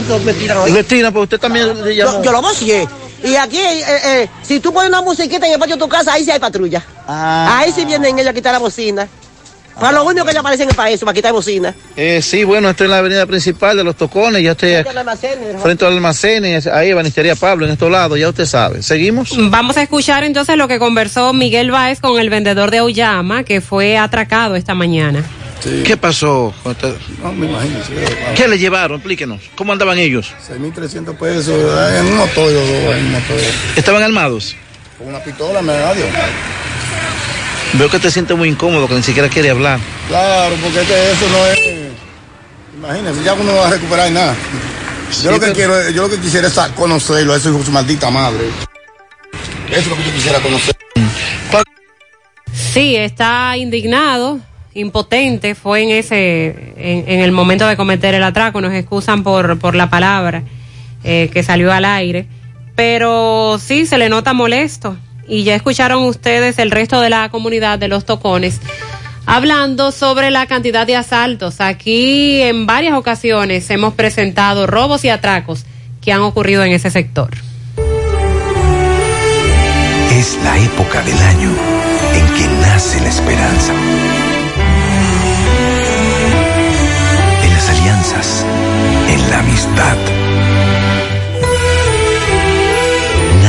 Cristina, 0.65 1.11
pues 1.11 1.25
usted 1.25 1.39
también 1.39 1.85
le 1.85 1.95
llamó. 1.97 2.13
Yo, 2.19 2.23
yo 2.25 2.33
lo 2.33 2.43
voceé. 2.43 2.89
Y 3.25 3.35
aquí, 3.35 3.59
eh, 3.59 3.85
eh, 4.05 4.29
si 4.43 4.61
tú 4.61 4.73
pones 4.73 4.89
una 4.91 5.03
musiquita 5.03 5.47
en 5.47 5.53
el 5.55 5.59
patio 5.59 5.75
de 5.75 5.81
tu 5.83 5.89
casa, 5.89 6.13
ahí 6.13 6.25
sí 6.25 6.31
hay 6.31 6.39
patrulla. 6.39 6.83
Ah. 7.07 7.59
Ahí 7.59 7.73
sí 7.73 7.85
vienen 7.85 8.17
ellos 8.19 8.31
a 8.31 8.35
quitar 8.35 8.53
la 8.53 8.59
bocina. 8.59 9.09
Para 9.79 9.93
lo 9.93 10.05
único 10.05 10.25
que 10.25 10.33
ellos 10.33 10.41
aparecen 10.41 10.69
para 10.71 10.91
eso, 10.91 11.05
para 11.07 11.15
quitar 11.15 11.33
bocina. 11.33 11.75
Eh, 11.97 12.21
sí, 12.23 12.45
bueno, 12.45 12.69
estoy 12.71 12.87
en 12.87 12.91
la 12.91 12.99
avenida 12.99 13.27
principal 13.27 13.77
de 13.77 13.85
los 13.85 13.97
Tocones, 13.97 14.43
ya 14.43 14.53
estoy 14.53 14.71
Frente 14.71 14.91
al 14.91 14.99
almacén, 14.99 15.39
frente 15.63 15.85
al 15.87 15.93
almacén, 15.93 16.45
ahí, 16.73 16.93
Banistería 16.93 17.37
Pablo, 17.37 17.67
en 17.67 17.73
estos 17.73 17.91
lados, 17.91 18.19
ya 18.19 18.29
usted 18.29 18.47
sabe. 18.47 18.83
¿Seguimos? 18.83 19.31
Vamos 19.51 19.77
a 19.77 19.83
escuchar 19.83 20.25
entonces 20.25 20.57
lo 20.57 20.69
que 20.69 20.79
conversó 20.79 21.33
Miguel 21.33 21.71
Báez 21.71 22.01
con 22.01 22.19
el 22.19 22.29
vendedor 22.31 22.71
de 22.71 22.79
Auyama, 22.79 23.45
que 23.45 23.61
fue 23.61 23.97
atracado 23.97 24.57
esta 24.57 24.75
mañana. 24.75 25.23
¿Qué 25.85 25.97
pasó? 25.97 26.55
No, 27.23 27.33
me 27.33 27.47
imagino. 27.47 27.79
sí, 27.85 27.93
claro. 27.95 28.35
¿Qué 28.37 28.49
le 28.49 28.59
llevaron? 28.59 28.97
Explíquenos. 28.99 29.43
¿Cómo 29.57 29.73
andaban 29.73 29.99
ellos? 29.99 30.33
6.300 30.49 31.17
pesos 31.17 31.49
eh, 31.49 31.99
en 31.99 32.07
un 32.07 32.17
motor, 32.17 32.53
yo, 32.53 32.93
en 32.93 33.07
un 33.07 33.13
motor. 33.13 33.37
¿Estaban 33.77 34.03
armados? 34.03 34.57
Con 34.97 35.09
una 35.09 35.23
pistola 35.23 35.61
me 35.63 35.73
da 35.73 35.95
Dios. 35.95 36.09
Veo 37.75 37.89
que 37.91 37.99
te 37.99 38.11
sientes 38.11 38.37
muy 38.37 38.49
incómodo, 38.49 38.89
que 38.89 38.95
ni 38.95 39.03
siquiera 39.03 39.29
quiere 39.29 39.51
hablar. 39.51 39.79
Claro, 40.09 40.57
porque 40.63 40.81
es 40.81 40.87
que 40.87 41.13
eso 41.13 41.29
no 41.31 41.47
es. 41.47 41.59
Imagínese, 42.77 43.25
ya 43.25 43.35
uno 43.35 43.53
no 43.53 43.57
va 43.59 43.69
a 43.69 43.71
recuperar 43.71 44.11
nada. 44.11 44.35
Yo 45.23 45.31
lo 45.33 45.41
que 45.41 45.53
quiero, 45.53 45.91
yo 45.91 46.03
lo 46.03 46.11
que 46.11 46.19
quisiera 46.19 46.49
es 46.49 46.55
conocerlo, 46.77 47.35
eso 47.35 47.57
es 47.57 47.65
su 47.65 47.71
maldita 47.73 48.11
madre. 48.11 48.47
Eso 49.71 49.81
es 49.81 49.87
lo 49.87 49.97
que 49.97 50.05
yo 50.05 50.13
quisiera 50.13 50.39
conocer. 50.41 50.77
Sí, 52.53 52.97
está 52.97 53.57
indignado, 53.57 54.41
impotente, 54.75 55.55
fue 55.55 55.83
en 55.83 55.91
ese, 55.91 56.75
en, 56.77 57.05
en 57.09 57.21
el 57.21 57.33
momento 57.33 57.67
de 57.67 57.77
cometer 57.77 58.15
el 58.15 58.23
atraco, 58.23 58.61
nos 58.61 58.73
excusan 58.73 59.23
por, 59.23 59.59
por 59.59 59.75
la 59.75 59.91
palabra 59.91 60.43
eh, 61.05 61.31
que 61.33 61.43
salió 61.43 61.73
al 61.73 61.85
aire, 61.85 62.27
pero 62.75 63.59
sí 63.65 63.87
se 63.87 63.99
le 63.99 64.09
nota 64.09 64.33
molesto 64.33 64.97
y 65.29 65.45
ya 65.45 65.55
escucharon 65.55 66.05
ustedes 66.05 66.59
el 66.59 66.71
resto 66.71 67.01
de 67.01 67.11
la 67.11 67.29
comunidad 67.29 67.79
de 67.79 67.89
los 67.89 68.05
tocones 68.05 68.61
hablando 69.29 69.93
sobre 69.93 70.31
la 70.31 70.47
cantidad 70.47 70.87
de 70.87 70.97
asaltos. 70.97 71.61
Aquí 71.61 72.41
en 72.41 72.67
varias 72.67 72.95
ocasiones 72.95 73.69
hemos 73.71 73.93
presentado 73.93 74.67
robos 74.67 75.05
y 75.05 75.11
atracos 75.11 75.67
que 76.01 76.13
han 76.13 76.23
ocurrido 76.23 76.65
en 76.65 76.73
ese 76.73 76.91
sector. 76.91 77.31
Es 80.19 80.39
la 80.43 80.59
época 80.59 81.03
del 81.03 81.19
año 81.19 81.51
en 82.15 82.27
que 82.35 82.49
nace 82.63 83.01
la 83.01 83.09
esperanza. 83.09 83.73
En 87.45 87.53
las 87.53 87.69
alianzas, 87.69 88.45
en 89.11 89.31
la 89.31 89.39
amistad. 89.41 90.28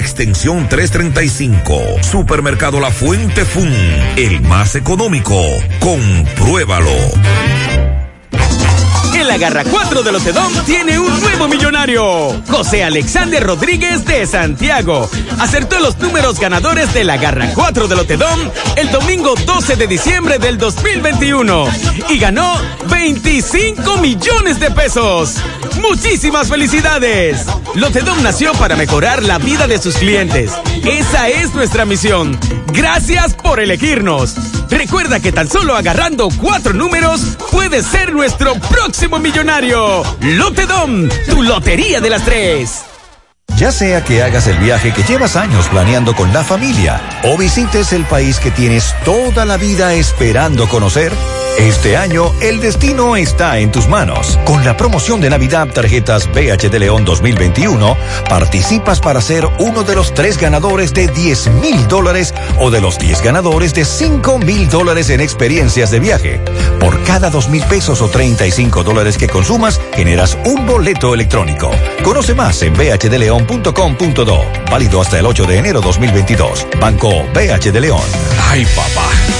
extensión 0.00 0.68
335. 0.68 2.02
Supermercado 2.02 2.80
La 2.80 2.90
Fuente 2.90 3.44
Fun, 3.44 3.72
el 4.16 4.40
más 4.40 4.74
económico. 4.74 5.36
Compruébalo. 5.78 6.90
En 9.20 9.28
la 9.28 9.36
garra 9.36 9.64
4 9.64 10.02
de 10.02 10.12
Lotedom 10.12 10.50
tiene 10.64 10.98
un 10.98 11.20
nuevo 11.20 11.46
millonario. 11.46 12.42
José 12.48 12.82
Alexander 12.82 13.44
Rodríguez 13.44 14.06
de 14.06 14.26
Santiago. 14.26 15.10
Acertó 15.38 15.78
los 15.78 15.98
números 15.98 16.40
ganadores 16.40 16.94
de 16.94 17.04
la 17.04 17.18
garra 17.18 17.50
4 17.54 17.86
de 17.86 17.96
Lotedom 17.96 18.40
el 18.76 18.90
domingo 18.90 19.34
12 19.44 19.76
de 19.76 19.86
diciembre 19.86 20.38
del 20.38 20.56
2021 20.56 21.66
y 22.08 22.18
ganó 22.18 22.50
25 22.88 23.98
millones 23.98 24.58
de 24.58 24.70
pesos. 24.70 25.34
Muchísimas 25.82 26.48
felicidades. 26.48 27.44
Lotedom 27.74 28.22
nació 28.22 28.54
para 28.54 28.74
mejorar 28.74 29.22
la 29.22 29.36
vida 29.36 29.66
de 29.66 29.76
sus 29.76 29.96
clientes. 29.96 30.50
Esa 30.84 31.28
es 31.28 31.54
nuestra 31.54 31.84
misión. 31.84 32.38
Gracias 32.72 33.34
por 33.34 33.60
elegirnos. 33.60 34.34
Recuerda 34.70 35.20
que 35.20 35.32
tan 35.32 35.48
solo 35.48 35.76
agarrando 35.76 36.28
cuatro 36.40 36.72
números 36.72 37.36
puedes 37.50 37.84
ser 37.86 38.12
nuestro 38.12 38.54
próximo 38.54 39.18
millonario. 39.20 40.02
Lotedom, 40.22 41.08
tu 41.28 41.42
lotería 41.42 42.00
de 42.00 42.10
las 42.10 42.24
tres. 42.24 42.89
Ya 43.60 43.72
sea 43.72 44.02
que 44.02 44.22
hagas 44.22 44.46
el 44.46 44.56
viaje 44.56 44.90
que 44.90 45.02
llevas 45.02 45.36
años 45.36 45.68
planeando 45.68 46.14
con 46.14 46.32
la 46.32 46.42
familia 46.42 46.98
o 47.24 47.36
visites 47.36 47.92
el 47.92 48.06
país 48.06 48.40
que 48.40 48.50
tienes 48.50 48.94
toda 49.04 49.44
la 49.44 49.58
vida 49.58 49.92
esperando 49.92 50.66
conocer, 50.66 51.12
este 51.58 51.94
año 51.98 52.32
el 52.40 52.58
destino 52.60 53.16
está 53.16 53.58
en 53.58 53.70
tus 53.70 53.86
manos. 53.86 54.38
Con 54.46 54.64
la 54.64 54.78
promoción 54.78 55.20
de 55.20 55.28
Navidad 55.28 55.68
Tarjetas 55.68 56.26
BH 56.32 56.70
de 56.70 56.78
León 56.78 57.04
2021, 57.04 57.98
participas 58.30 58.98
para 58.98 59.20
ser 59.20 59.46
uno 59.58 59.82
de 59.82 59.94
los 59.94 60.14
tres 60.14 60.38
ganadores 60.38 60.94
de 60.94 61.08
10 61.08 61.50
mil 61.60 61.86
dólares 61.86 62.32
o 62.58 62.70
de 62.70 62.80
los 62.80 62.98
10 62.98 63.20
ganadores 63.20 63.74
de 63.74 63.84
5 63.84 64.38
mil 64.38 64.70
dólares 64.70 65.10
en 65.10 65.20
experiencias 65.20 65.90
de 65.90 66.00
viaje. 66.00 66.40
Por 66.78 67.02
cada 67.02 67.28
2 67.28 67.50
mil 67.50 67.62
pesos 67.64 68.00
o 68.00 68.08
35 68.08 68.82
dólares 68.82 69.18
que 69.18 69.28
consumas, 69.28 69.78
generas 69.92 70.38
un 70.46 70.66
boleto 70.66 71.12
electrónico. 71.12 71.70
Conoce 72.02 72.34
más 72.34 72.62
en 72.62 72.72
bhdleon.com.do. 73.50 74.70
Válido 74.70 75.00
hasta 75.00 75.18
el 75.18 75.26
8 75.26 75.44
de 75.44 75.58
enero 75.58 75.80
2022. 75.80 76.66
Banco 76.80 77.10
BH 77.34 77.72
de 77.72 77.80
León. 77.80 78.02
Ay, 78.48 78.64
papá. 78.76 79.39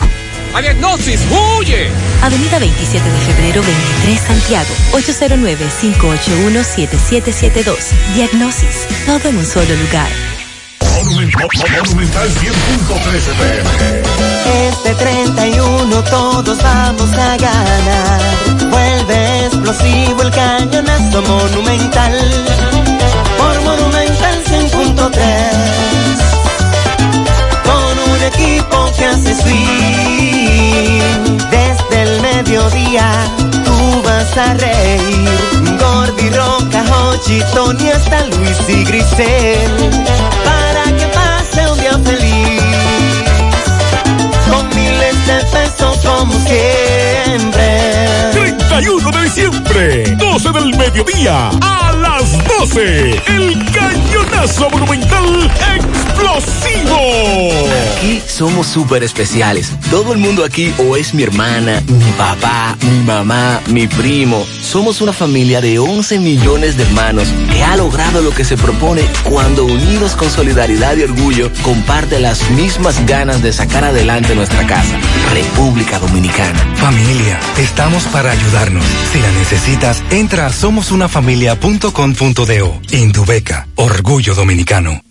¡A 0.53 0.61
Diagnosis, 0.61 1.21
huye! 1.29 1.89
Avenida 2.21 2.59
27 2.59 3.09
de 3.09 3.17
febrero 3.19 3.61
23 3.63 4.19
Santiago, 4.19 4.67
809-581-7772. 4.91 7.77
Diagnosis, 8.15 8.85
todo 9.05 9.29
en 9.29 9.37
un 9.37 9.45
solo 9.45 9.73
lugar. 9.75 10.09
Monumental 11.03 11.47
100.13 11.47 13.33
pm. 13.37 13.69
Este 14.67 14.93
31 14.95 16.03
todos 16.03 16.61
vamos 16.61 17.13
a 17.13 17.37
ganar. 17.37 18.19
Vuelve 18.69 19.45
explosivo 19.45 20.21
el 20.21 20.31
cañonazo 20.31 21.21
monumental. 21.21 22.13
Por 23.37 23.61
Monumental 23.61 24.43
100.3. 24.43 25.15
Con 27.63 27.99
un 28.11 28.21
equipo 28.23 28.91
que 28.97 29.05
hace 29.05 29.33
swing. 29.33 30.00
Mediodía 32.43 33.07
tú 33.63 34.01
vas 34.03 34.35
a 34.35 34.55
reír. 34.55 35.29
Gordi, 35.79 36.29
Roca, 36.31 36.83
Hochi, 36.91 37.39
Tony, 37.53 37.89
hasta 37.89 38.25
Luis 38.25 38.57
y 38.67 38.83
Grisel. 38.83 39.71
Para 40.43 40.85
que 40.97 41.05
pase 41.13 41.69
un 41.69 41.79
día 41.79 41.99
feliz. 41.99 42.63
Con 44.49 44.67
miles 44.69 45.27
de 45.27 45.37
pesos 45.53 45.97
como 46.03 46.33
siempre. 46.47 48.31
31 48.33 49.11
de 49.11 49.23
diciembre, 49.23 50.15
12 50.17 50.49
del 50.51 50.77
mediodía, 50.77 51.49
a 51.61 51.91
las 51.93 52.30
12, 52.47 53.09
el 53.27 53.71
cañonazo 53.71 54.69
monumental 54.69 55.51
explosivo. 55.75 57.51
Aquí 57.95 58.21
somos 58.27 58.67
súper 58.67 59.03
especiales. 59.03 59.71
Todo 59.89 60.13
el 60.13 60.19
mundo 60.19 60.43
aquí 60.43 60.73
o 60.77 60.95
es 60.95 61.13
mi 61.13 61.23
hermana, 61.23 61.81
mi 61.87 62.11
papá, 62.13 62.77
mi 62.81 62.99
mamá, 62.99 63.59
mi 63.67 63.87
primo. 63.87 64.45
Somos 64.61 65.01
una 65.01 65.13
familia 65.13 65.61
de 65.61 65.79
11 65.79 66.19
millones 66.19 66.77
de 66.77 66.83
hermanos 66.83 67.27
que 67.51 67.63
ha 67.63 67.75
logrado 67.75 68.21
lo 68.21 68.31
que 68.31 68.45
se 68.45 68.57
propone 68.57 69.03
cuando 69.29 69.65
unidos 69.65 70.15
con 70.15 70.29
solidaridad 70.29 70.95
y 70.95 71.03
orgullo 71.03 71.51
comparte 71.61 72.19
las 72.19 72.49
mismas 72.51 73.05
ganas 73.05 73.41
de 73.41 73.51
sacar 73.51 73.83
adelante 73.83 74.35
nuestra 74.35 74.65
casa. 74.65 74.97
República 75.33 75.99
Dominicana. 75.99 76.59
Familia, 76.75 77.39
estamos 77.57 78.03
para 78.05 78.31
ayudarnos. 78.31 78.85
Si 79.11 79.19
la 79.19 79.31
necesitas, 79.31 80.03
entra 80.09 80.47
a 80.47 80.53
Indubeca, 82.91 83.67
orgullo 83.75 84.33
dominicano. 84.33 85.10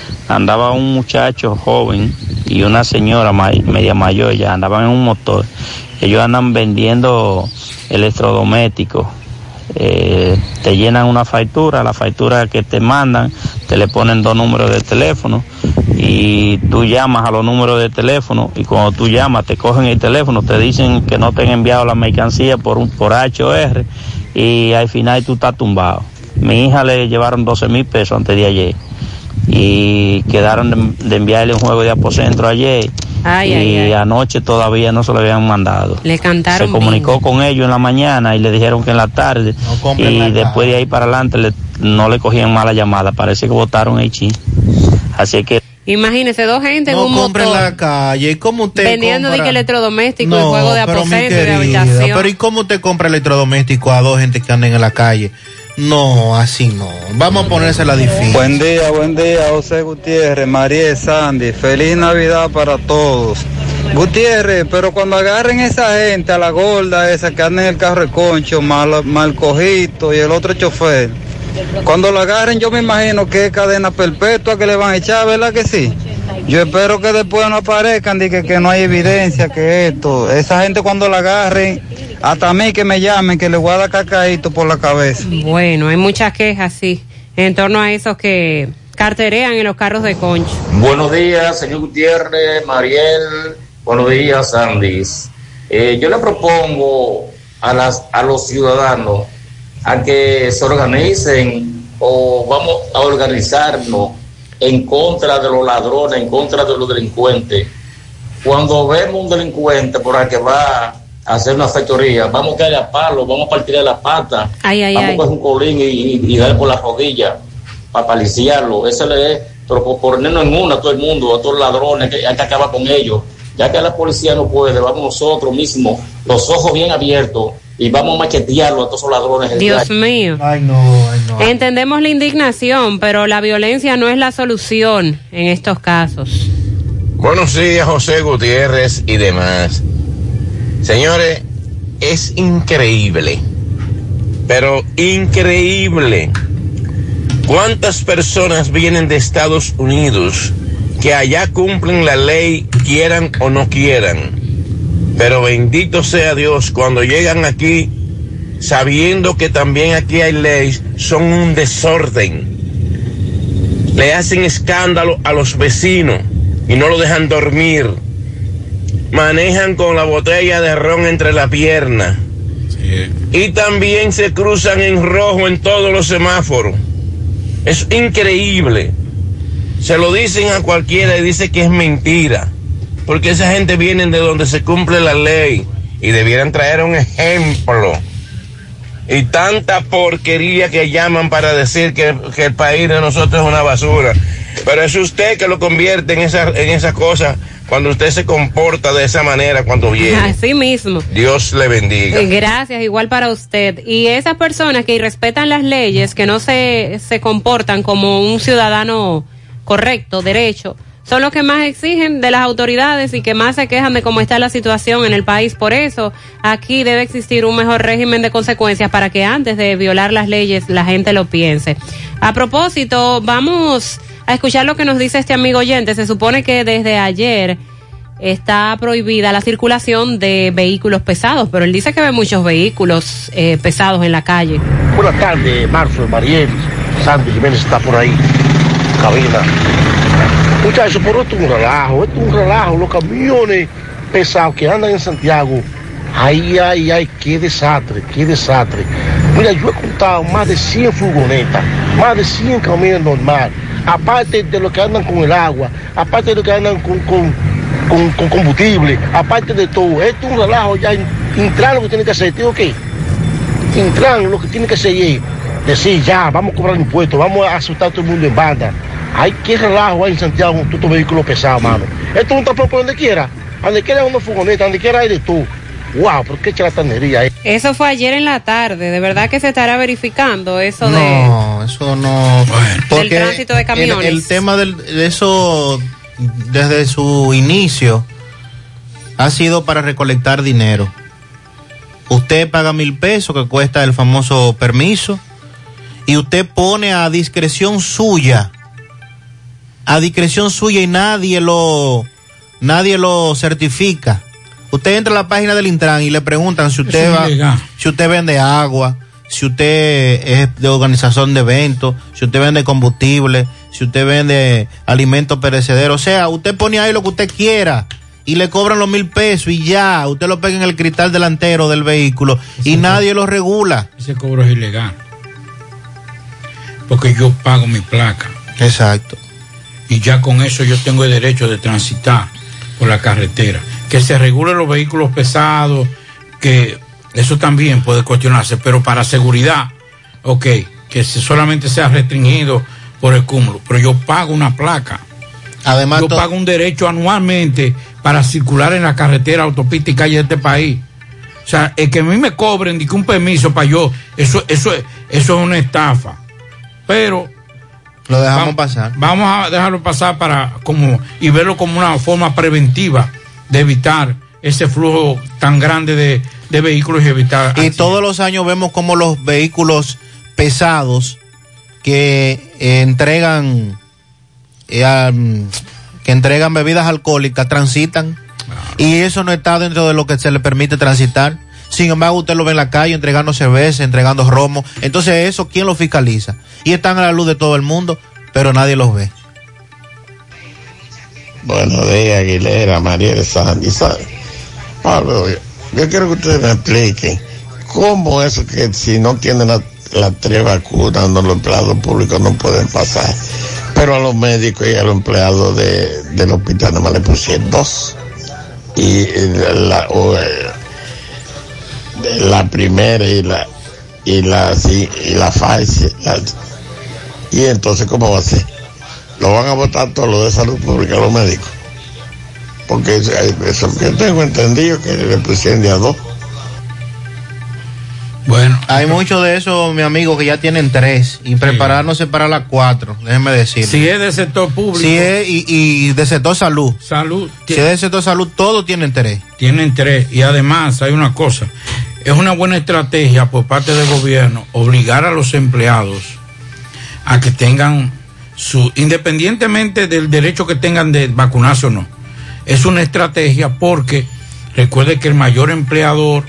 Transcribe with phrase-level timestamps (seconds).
[0.27, 2.13] Andaba un muchacho joven
[2.45, 5.45] y una señora media mayor, ya andaban en un motor.
[6.01, 7.47] Ellos andan vendiendo
[7.89, 9.07] electrodomésticos.
[9.75, 13.31] Eh, te llenan una factura, la factura que te mandan,
[13.67, 15.43] te le ponen dos números de teléfono
[15.95, 19.97] y tú llamas a los números de teléfono y cuando tú llamas te cogen el
[19.97, 23.85] teléfono, te dicen que no te han enviado la mercancía por, un, por HR
[24.35, 26.03] y al final tú estás tumbado.
[26.35, 28.75] Mi hija le llevaron 12 mil pesos antes de ayer
[29.47, 32.89] y quedaron de, de enviarle un juego de apocentro ayer
[33.23, 33.93] Ay, y ay, ay.
[33.93, 35.97] anoche todavía no se lo habían mandado.
[36.03, 36.67] Le cantaron.
[36.67, 40.11] Se comunicó con ellos en la mañana y le dijeron que en la tarde compren
[40.13, 43.53] y la después de ahí para adelante le- no le cogían mala llamada, parece que
[43.53, 44.29] votaron el chi.
[45.17, 48.31] Así que Imagínese dos gente en No un compre en motor la calle.
[48.31, 49.43] ¿Y cómo usted vendiendo de compra?
[49.45, 52.11] que electrodoméstico y No, juego de y de habitación.
[52.15, 55.31] Pero ¿y cómo usted compra electrodoméstico a dos gente que anden en la calle?
[55.77, 56.89] No, así no.
[57.13, 58.33] Vamos a ponérsela difícil.
[58.33, 61.53] Buen día, buen día, José Gutiérrez, María Sandy.
[61.53, 63.39] Feliz Navidad para todos.
[63.93, 68.01] Gutiérrez, pero cuando agarren esa gente, a la gorda esa que anda en el carro
[68.01, 71.09] de concho, mal, mal cojito y el otro chofer,
[71.83, 75.25] cuando lo agarren yo me imagino que es cadena perpetua que le van a echar,
[75.25, 75.93] ¿verdad que sí?
[76.47, 80.81] Yo espero que después no aparezcan, de que no hay evidencia, que esto, esa gente
[80.81, 81.81] cuando la agarren,
[82.21, 85.23] hasta a mí que me llamen, que le voy a dar cacaíto por la cabeza.
[85.27, 87.03] Bueno, hay muchas quejas, sí,
[87.35, 90.51] en torno a esos que carterean en los carros de concho.
[90.73, 93.55] Buenos días, señor Gutiérrez, Mariel.
[93.83, 95.29] Buenos días, Sandis.
[95.69, 97.31] Eh, yo le propongo
[97.61, 99.25] a, las, a los ciudadanos
[99.83, 104.11] a que se organicen o vamos a organizarnos
[104.59, 107.67] en contra de los ladrones, en contra de los delincuentes.
[108.43, 111.00] Cuando vemos un delincuente por ahí que va
[111.35, 114.93] hacer una factoría, vamos a caerle a palo, vamos a partirle la pata, Ay, ay,
[114.95, 115.13] vamos ay.
[115.13, 117.37] a coger un colín y, y, y darle por la rodilla
[117.91, 118.87] para paliciarlo.
[118.87, 121.71] Eso le es, pero por ponernos en una a todo el mundo, a todos los
[121.71, 123.21] ladrones, que hay que acabar con ellos.
[123.57, 128.15] Ya que la policía no puede, vamos nosotros mismos, los ojos bien abiertos, y vamos
[128.15, 129.59] a machetearlo a todos esos ladrones.
[129.59, 130.37] Dios mío.
[130.41, 130.79] Ay, no,
[131.11, 131.41] ay, no.
[131.41, 136.29] Entendemos la indignación, pero la violencia no es la solución en estos casos.
[137.15, 139.83] Buenos días, José Gutiérrez y demás.
[140.81, 141.41] Señores,
[141.99, 143.37] es increíble,
[144.47, 146.31] pero increíble.
[147.45, 150.53] ¿Cuántas personas vienen de Estados Unidos
[150.99, 154.41] que allá cumplen la ley, quieran o no quieran?
[155.19, 157.89] Pero bendito sea Dios, cuando llegan aquí,
[158.59, 162.57] sabiendo que también aquí hay leyes, son un desorden.
[163.95, 166.21] Le hacen escándalo a los vecinos
[166.67, 167.87] y no lo dejan dormir.
[169.11, 172.17] Manejan con la botella de ron entre la pierna.
[173.31, 176.75] Y también se cruzan en rojo en todos los semáforos.
[177.65, 178.91] Es increíble.
[179.81, 182.47] Se lo dicen a cualquiera y dice que es mentira.
[183.05, 185.65] Porque esa gente viene de donde se cumple la ley
[186.01, 187.93] y debieran traer un ejemplo.
[189.07, 193.61] Y tanta porquería que llaman para decir que, que el país de nosotros es una
[193.61, 194.13] basura.
[194.65, 197.35] Pero es usted que lo convierte en esa, en esa cosa
[197.71, 200.17] cuando usted se comporta de esa manera cuando viene.
[200.17, 201.01] Así mismo.
[201.13, 202.19] Dios le bendiga.
[202.19, 203.79] Eh, Gracias, igual para usted.
[203.87, 209.23] Y esas personas que irrespetan las leyes, que no se, se comportan como un ciudadano
[209.63, 213.93] correcto, derecho, son los que más exigen de las autoridades y que más se quejan
[213.93, 215.55] de cómo está la situación en el país.
[215.55, 216.11] Por eso,
[216.43, 220.67] aquí debe existir un mejor régimen de consecuencias para que antes de violar las leyes
[220.67, 221.77] la gente lo piense.
[222.19, 225.95] A propósito, vamos a escuchar lo que nos dice este amigo oyente.
[225.95, 227.57] Se supone que desde ayer
[228.21, 233.57] está prohibida la circulación de vehículos pesados, pero él dice que ve muchos vehículos eh,
[233.61, 234.59] pesados en la calle.
[234.95, 236.49] Buenas tardes, Marzo, Mariel,
[237.03, 238.15] Sandy Jiménez está por ahí,
[239.01, 239.41] cabina.
[240.63, 243.67] Muchachos, pero esto es un relajo, esto es un relajo, los camiones
[244.11, 245.61] pesados que andan en Santiago.
[246.15, 248.83] Ay, ay, ay, qué desastre, qué desastre.
[249.35, 251.63] Mira, yo he contado más de 100 furgonetas,
[251.97, 253.53] más de 100 camiones normales,
[253.85, 257.33] aparte de los que andan con el agua, aparte de los que andan con, con,
[257.89, 260.01] con- combustible, aparte de todo.
[260.01, 261.05] Esto es un relajo ya en
[261.37, 262.73] Intran lo que tiene que hacer, digo que
[263.75, 265.21] Intran lo que tiene que hacer es
[265.67, 268.71] decir, ya, vamos a cobrar impuestos, vamos a asustar a todo el mundo en banda.
[269.15, 271.83] Hay que relajo ahí en Santiago con todos estos vehículos pesados, mano.
[272.15, 273.29] Esto es un tapón por donde quiera.
[273.61, 275.45] Donde quiera una furgoneta, donde quiera hay de tú.
[275.95, 277.23] Wow, pero qué charlatanería.
[277.43, 278.91] Eso fue ayer en la tarde.
[278.91, 282.45] De verdad que se estará verificando eso de No, eso no.
[282.89, 284.05] del tránsito de camiones.
[284.07, 285.81] El, el tema del, de eso,
[286.51, 288.05] desde su inicio,
[289.17, 290.91] ha sido para recolectar dinero.
[292.09, 295.19] Usted paga mil pesos que cuesta el famoso permiso
[296.05, 298.51] y usted pone a discreción suya,
[299.85, 302.03] a discreción suya y nadie lo,
[302.59, 304.21] nadie lo certifica.
[304.71, 307.89] Usted entra a la página del Intran y le preguntan si usted Eso va, si
[307.89, 308.97] usted vende agua,
[309.29, 315.39] si usted es de organización de eventos, si usted vende combustible, si usted vende alimentos
[315.39, 317.87] perecederos, o sea, usted pone ahí lo que usted quiera
[318.25, 321.69] y le cobran los mil pesos y ya, usted lo pega en el cristal delantero
[321.69, 323.89] del vehículo y nadie lo regula.
[323.97, 324.93] Ese cobro es ilegal.
[326.87, 328.29] Porque yo pago mi placa.
[328.59, 329.17] Exacto.
[329.87, 332.27] Y ya con eso yo tengo el derecho de transitar
[332.77, 333.61] por la carretera.
[333.91, 335.87] Que se regulen los vehículos pesados,
[336.39, 336.79] que
[337.13, 339.67] eso también puede cuestionarse, pero para seguridad,
[340.23, 340.45] ok,
[340.89, 342.63] que se- solamente sea restringido
[343.01, 343.59] por el cúmulo.
[343.67, 345.01] Pero yo pago una placa.
[345.65, 350.21] Además, yo pago un derecho anualmente para circular en la carretera, autopista y calle de
[350.21, 350.79] este país.
[351.45, 354.43] O sea, el que a mí me cobren de que un permiso para yo, eso,
[354.47, 356.15] eso, es- eso es una estafa.
[356.87, 357.29] Pero
[358.07, 358.93] lo dejamos vamos, pasar.
[358.95, 363.11] Vamos a dejarlo pasar para como y verlo como una forma preventiva
[363.51, 367.57] de evitar ese flujo tan grande de, de vehículos y evitar.
[367.59, 369.97] Y todos los años vemos como los vehículos
[370.35, 371.19] pesados
[371.83, 373.77] que eh, entregan
[374.67, 375.47] eh,
[376.03, 378.17] que entregan bebidas alcohólicas transitan
[378.77, 381.37] y eso no está dentro de lo que se le permite transitar.
[381.69, 384.65] Sin embargo, usted lo ve en la calle entregando cerveza, entregando romo.
[384.81, 386.35] Entonces, eso, ¿quién lo fiscaliza?
[386.63, 387.97] Y están a la luz de todo el mundo,
[388.33, 389.09] pero nadie los ve.
[391.43, 393.71] Buenos días, Aguilera, María de Sandy.
[393.71, 393.97] Sa-
[394.83, 395.27] Pablo,
[395.73, 397.19] yo, quiero que ustedes me expliquen
[397.67, 399.63] cómo eso que si no tienen la-
[399.93, 403.13] las tres vacunas, los empleados públicos no pueden pasar.
[403.73, 407.49] Pero a los médicos y a los empleados de, del hospital nada más le pusieron
[407.49, 407.95] dos.
[408.75, 409.05] Y
[409.53, 410.51] la, eh,
[412.21, 413.47] la primera y la
[414.05, 415.31] y la y la
[416.03, 416.21] la-
[417.31, 418.45] y entonces cómo va a ser
[419.21, 421.47] lo van a votar todos los de salud pública los médicos
[422.67, 423.11] porque eso,
[423.45, 425.95] eso que tengo entendido que le pusieron de a dos
[428.27, 428.57] Bueno.
[428.67, 432.95] Hay muchos de esos, mi amigo, que ya tienen tres y preparándose para las cuatro,
[433.03, 433.65] déjeme decir.
[433.65, 434.79] Si es del sector público.
[434.79, 436.73] Si es, y, y de sector salud.
[436.79, 437.29] Salud.
[437.45, 439.19] Si es del sector salud, todos tienen tres.
[439.37, 440.07] Tienen tres.
[440.11, 441.47] Y además hay una cosa.
[442.05, 446.01] Es una buena estrategia por parte del gobierno obligar a los empleados
[447.03, 447.91] a que tengan
[448.41, 451.85] su, independientemente del derecho que tengan de vacunarse o no.
[452.47, 454.07] Es una estrategia porque
[454.55, 456.23] recuerde que el mayor empleador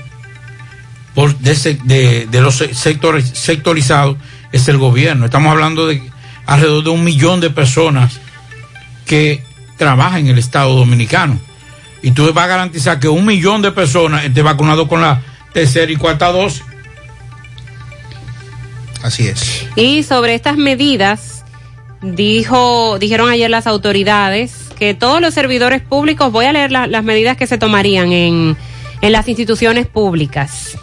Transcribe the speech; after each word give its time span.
por, 1.15 1.35
de, 1.39 1.53
ese- 1.53 1.79
de- 1.85 2.27
de 2.29 2.41
los 2.41 2.55
se- 2.57 2.75
sectores 2.75 3.29
sectorizados 3.33 4.17
es 4.51 4.67
el 4.67 4.77
gobierno. 4.77 5.25
Estamos 5.25 5.51
hablando 5.51 5.87
de 5.87 6.03
alrededor 6.45 6.83
de 6.83 6.89
un 6.91 7.03
millón 7.03 7.39
de 7.41 7.49
personas 7.49 8.19
que 9.07 9.43
trabajan 9.77 10.19
en 10.19 10.27
el 10.27 10.37
Estado 10.37 10.75
Dominicano. 10.75 11.39
Y 12.03 12.11
tú 12.11 12.31
vas 12.31 12.45
a 12.45 12.47
garantizar 12.47 12.99
que 12.99 13.07
un 13.07 13.25
millón 13.25 13.63
de 13.63 13.71
personas 13.71 14.23
esté 14.23 14.43
vacunado 14.43 14.87
con 14.87 15.01
la 15.01 15.23
tercera 15.51 15.91
y 15.91 15.95
cuarta 15.95 16.31
dosis. 16.31 16.61
Así 19.01 19.27
es. 19.27 19.65
Y 19.75 20.03
sobre 20.03 20.35
estas 20.35 20.57
medidas, 20.57 21.42
dijo, 22.03 22.99
dijeron 22.99 23.29
ayer 23.29 23.49
las 23.49 23.65
autoridades 23.65 24.69
que 24.77 24.93
todos 24.93 25.21
los 25.21 25.33
servidores 25.33 25.81
públicos, 25.81 26.31
voy 26.31 26.45
a 26.45 26.51
leer 26.53 26.71
la- 26.71 26.87
las 26.87 27.03
medidas 27.03 27.37
que 27.37 27.47
se 27.47 27.57
tomarían 27.57 28.11
en, 28.11 28.57
en 29.01 29.11
las 29.11 29.27
instituciones 29.27 29.87
públicas. 29.87 30.77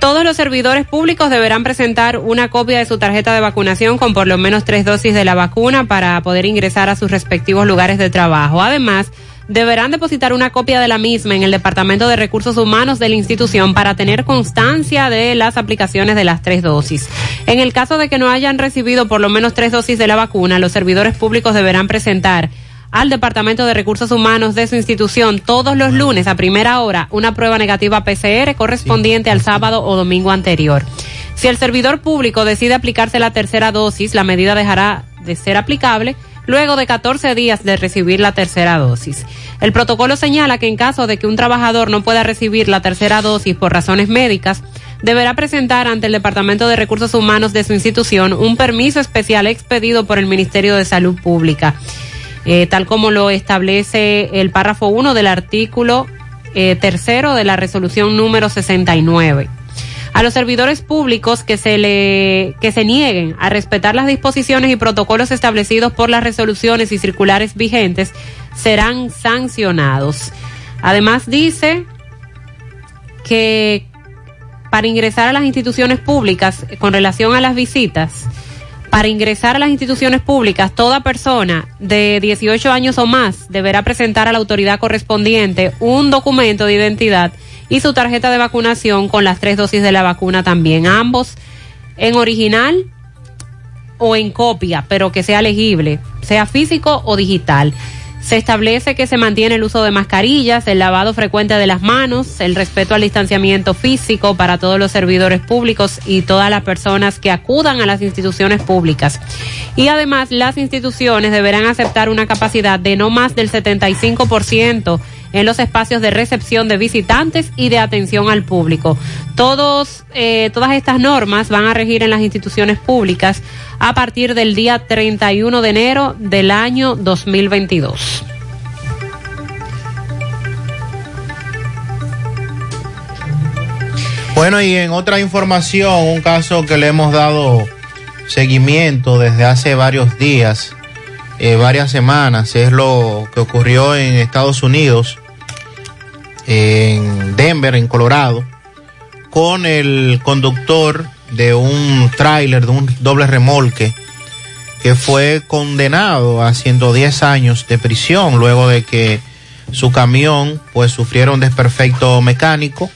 Todos 0.00 0.22
los 0.24 0.36
servidores 0.36 0.86
públicos 0.86 1.28
deberán 1.30 1.64
presentar 1.64 2.18
una 2.18 2.50
copia 2.50 2.78
de 2.78 2.86
su 2.86 2.98
tarjeta 2.98 3.34
de 3.34 3.40
vacunación 3.40 3.98
con 3.98 4.14
por 4.14 4.26
lo 4.28 4.38
menos 4.38 4.64
tres 4.64 4.84
dosis 4.84 5.12
de 5.14 5.24
la 5.24 5.34
vacuna 5.34 5.84
para 5.84 6.20
poder 6.22 6.46
ingresar 6.46 6.88
a 6.88 6.94
sus 6.96 7.10
respectivos 7.10 7.66
lugares 7.66 7.98
de 7.98 8.08
trabajo. 8.10 8.62
Además, 8.62 9.10
deberán 9.48 9.90
depositar 9.90 10.32
una 10.32 10.50
copia 10.50 10.78
de 10.80 10.88
la 10.88 10.98
misma 10.98 11.34
en 11.34 11.42
el 11.42 11.50
Departamento 11.50 12.06
de 12.06 12.16
Recursos 12.16 12.56
Humanos 12.56 12.98
de 12.98 13.08
la 13.08 13.14
institución 13.14 13.74
para 13.74 13.96
tener 13.96 14.24
constancia 14.24 15.10
de 15.10 15.34
las 15.34 15.56
aplicaciones 15.56 16.14
de 16.16 16.24
las 16.24 16.42
tres 16.42 16.62
dosis. 16.62 17.08
En 17.46 17.58
el 17.58 17.72
caso 17.72 17.98
de 17.98 18.08
que 18.08 18.18
no 18.18 18.28
hayan 18.28 18.58
recibido 18.58 19.08
por 19.08 19.20
lo 19.20 19.30
menos 19.30 19.54
tres 19.54 19.72
dosis 19.72 19.98
de 19.98 20.06
la 20.06 20.16
vacuna, 20.16 20.58
los 20.58 20.72
servidores 20.72 21.16
públicos 21.16 21.54
deberán 21.54 21.88
presentar 21.88 22.50
al 22.90 23.10
Departamento 23.10 23.66
de 23.66 23.74
Recursos 23.74 24.10
Humanos 24.10 24.54
de 24.54 24.66
su 24.66 24.76
institución 24.76 25.40
todos 25.40 25.76
los 25.76 25.92
lunes 25.92 26.26
a 26.26 26.36
primera 26.36 26.80
hora 26.80 27.08
una 27.10 27.34
prueba 27.34 27.58
negativa 27.58 28.04
PCR 28.04 28.54
correspondiente 28.56 29.30
al 29.30 29.40
sábado 29.40 29.84
o 29.84 29.96
domingo 29.96 30.30
anterior. 30.30 30.84
Si 31.34 31.48
el 31.48 31.56
servidor 31.56 32.00
público 32.00 32.44
decide 32.44 32.74
aplicarse 32.74 33.18
la 33.18 33.32
tercera 33.32 33.72
dosis, 33.72 34.14
la 34.14 34.24
medida 34.24 34.54
dejará 34.54 35.04
de 35.24 35.36
ser 35.36 35.56
aplicable 35.56 36.16
luego 36.48 36.76
de 36.76 36.86
14 36.86 37.34
días 37.34 37.62
de 37.62 37.76
recibir 37.76 38.20
la 38.20 38.32
tercera 38.32 38.78
dosis. 38.78 39.24
El 39.60 39.72
protocolo 39.72 40.16
señala 40.16 40.56
que 40.56 40.66
en 40.66 40.76
caso 40.76 41.06
de 41.06 41.18
que 41.18 41.26
un 41.26 41.36
trabajador 41.36 41.90
no 41.90 42.02
pueda 42.02 42.22
recibir 42.24 42.68
la 42.68 42.80
tercera 42.80 43.20
dosis 43.20 43.54
por 43.54 43.72
razones 43.72 44.08
médicas, 44.08 44.62
deberá 45.02 45.34
presentar 45.34 45.86
ante 45.86 46.06
el 46.06 46.12
Departamento 46.12 46.66
de 46.66 46.74
Recursos 46.74 47.12
Humanos 47.12 47.52
de 47.52 47.64
su 47.64 47.74
institución 47.74 48.32
un 48.32 48.56
permiso 48.56 48.98
especial 48.98 49.46
expedido 49.46 50.06
por 50.06 50.18
el 50.18 50.24
Ministerio 50.24 50.74
de 50.74 50.86
Salud 50.86 51.20
Pública, 51.20 51.74
eh, 52.46 52.66
tal 52.66 52.86
como 52.86 53.10
lo 53.10 53.28
establece 53.28 54.30
el 54.40 54.50
párrafo 54.50 54.88
1 54.88 55.12
del 55.12 55.26
artículo 55.26 56.06
eh, 56.54 56.76
tercero 56.80 57.34
de 57.34 57.44
la 57.44 57.56
resolución 57.56 58.16
número 58.16 58.48
69 58.48 59.50
a 60.12 60.22
los 60.22 60.34
servidores 60.34 60.82
públicos 60.82 61.42
que 61.42 61.56
se 61.56 61.78
le 61.78 62.54
que 62.60 62.72
se 62.72 62.84
nieguen 62.84 63.36
a 63.38 63.48
respetar 63.48 63.94
las 63.94 64.06
disposiciones 64.06 64.70
y 64.70 64.76
protocolos 64.76 65.30
establecidos 65.30 65.92
por 65.92 66.10
las 66.10 66.22
resoluciones 66.22 66.92
y 66.92 66.98
circulares 66.98 67.54
vigentes 67.54 68.12
serán 68.54 69.10
sancionados. 69.10 70.32
Además 70.82 71.28
dice 71.28 71.84
que 73.24 73.86
para 74.70 74.86
ingresar 74.86 75.28
a 75.28 75.32
las 75.32 75.44
instituciones 75.44 75.98
públicas, 75.98 76.66
con 76.78 76.92
relación 76.92 77.34
a 77.34 77.40
las 77.40 77.54
visitas, 77.54 78.26
para 78.90 79.08
ingresar 79.08 79.56
a 79.56 79.58
las 79.58 79.68
instituciones 79.68 80.20
públicas, 80.20 80.74
toda 80.74 81.02
persona 81.02 81.68
de 81.78 82.18
18 82.20 82.70
años 82.70 82.98
o 82.98 83.06
más 83.06 83.50
deberá 83.50 83.82
presentar 83.82 84.28
a 84.28 84.32
la 84.32 84.38
autoridad 84.38 84.78
correspondiente 84.78 85.72
un 85.78 86.10
documento 86.10 86.64
de 86.64 86.74
identidad 86.74 87.32
y 87.68 87.80
su 87.80 87.92
tarjeta 87.92 88.30
de 88.30 88.38
vacunación 88.38 89.08
con 89.08 89.24
las 89.24 89.40
tres 89.40 89.56
dosis 89.56 89.82
de 89.82 89.92
la 89.92 90.02
vacuna 90.02 90.42
también, 90.42 90.86
ambos 90.86 91.34
en 91.96 92.16
original 92.16 92.84
o 93.98 94.16
en 94.16 94.30
copia, 94.30 94.84
pero 94.88 95.12
que 95.12 95.22
sea 95.22 95.42
legible, 95.42 95.98
sea 96.22 96.46
físico 96.46 97.02
o 97.04 97.16
digital. 97.16 97.74
Se 98.20 98.36
establece 98.36 98.94
que 98.94 99.06
se 99.06 99.16
mantiene 99.16 99.54
el 99.54 99.62
uso 99.62 99.82
de 99.82 99.90
mascarillas, 99.90 100.66
el 100.66 100.80
lavado 100.80 101.14
frecuente 101.14 101.54
de 101.54 101.66
las 101.66 101.80
manos, 101.80 102.40
el 102.40 102.56
respeto 102.56 102.94
al 102.94 103.00
distanciamiento 103.00 103.74
físico 103.74 104.34
para 104.34 104.58
todos 104.58 104.78
los 104.78 104.92
servidores 104.92 105.40
públicos 105.40 106.00
y 106.04 106.22
todas 106.22 106.50
las 106.50 106.62
personas 106.62 107.20
que 107.20 107.30
acudan 107.30 107.80
a 107.80 107.86
las 107.86 108.02
instituciones 108.02 108.62
públicas. 108.62 109.20
Y 109.76 109.88
además 109.88 110.30
las 110.30 110.58
instituciones 110.58 111.32
deberán 111.32 111.66
aceptar 111.66 112.08
una 112.08 112.26
capacidad 112.26 112.78
de 112.78 112.96
no 112.96 113.08
más 113.08 113.34
del 113.34 113.50
75% 113.50 115.00
en 115.32 115.46
los 115.46 115.58
espacios 115.58 116.02
de 116.02 116.10
recepción 116.10 116.68
de 116.68 116.78
visitantes 116.78 117.50
y 117.56 117.68
de 117.68 117.78
atención 117.78 118.30
al 118.30 118.42
público. 118.42 118.96
Todos, 119.36 120.04
eh, 120.14 120.50
todas 120.52 120.72
estas 120.72 120.98
normas 120.98 121.48
van 121.48 121.66
a 121.66 121.74
regir 121.74 122.02
en 122.02 122.10
las 122.10 122.20
instituciones 122.20 122.78
públicas 122.78 123.42
a 123.78 123.94
partir 123.94 124.34
del 124.34 124.54
día 124.54 124.86
31 124.86 125.62
de 125.62 125.70
enero 125.70 126.16
del 126.18 126.50
año 126.50 126.96
2022. 126.96 128.24
Bueno, 134.38 134.62
y 134.62 134.76
en 134.76 134.92
otra 134.92 135.18
información, 135.18 135.92
un 135.94 136.20
caso 136.20 136.64
que 136.64 136.78
le 136.78 136.86
hemos 136.86 137.12
dado 137.12 137.66
seguimiento 138.28 139.18
desde 139.18 139.44
hace 139.44 139.74
varios 139.74 140.16
días, 140.16 140.76
eh, 141.38 141.56
varias 141.56 141.90
semanas, 141.90 142.54
es 142.56 142.72
lo 142.72 143.28
que 143.32 143.40
ocurrió 143.40 143.94
en 143.94 144.14
Estados 144.14 144.62
Unidos, 144.62 145.18
en 146.46 147.36
Denver, 147.36 147.74
en 147.74 147.88
Colorado, 147.88 148.44
con 149.30 149.66
el 149.66 150.20
conductor 150.22 151.06
de 151.30 151.54
un 151.54 152.10
tráiler, 152.16 152.66
de 152.66 152.72
un 152.72 152.96
doble 153.00 153.26
remolque, 153.26 153.94
que 154.82 154.94
fue 154.94 155.42
condenado 155.46 156.42
a 156.42 156.54
110 156.54 157.22
años 157.22 157.66
de 157.68 157.78
prisión 157.78 158.38
luego 158.38 158.68
de 158.68 158.84
que 158.84 159.20
su 159.72 159.92
camión 159.92 160.60
pues 160.72 160.92
sufriera 160.92 161.32
un 161.32 161.40
desperfecto 161.40 162.20
mecánico, 162.22 162.90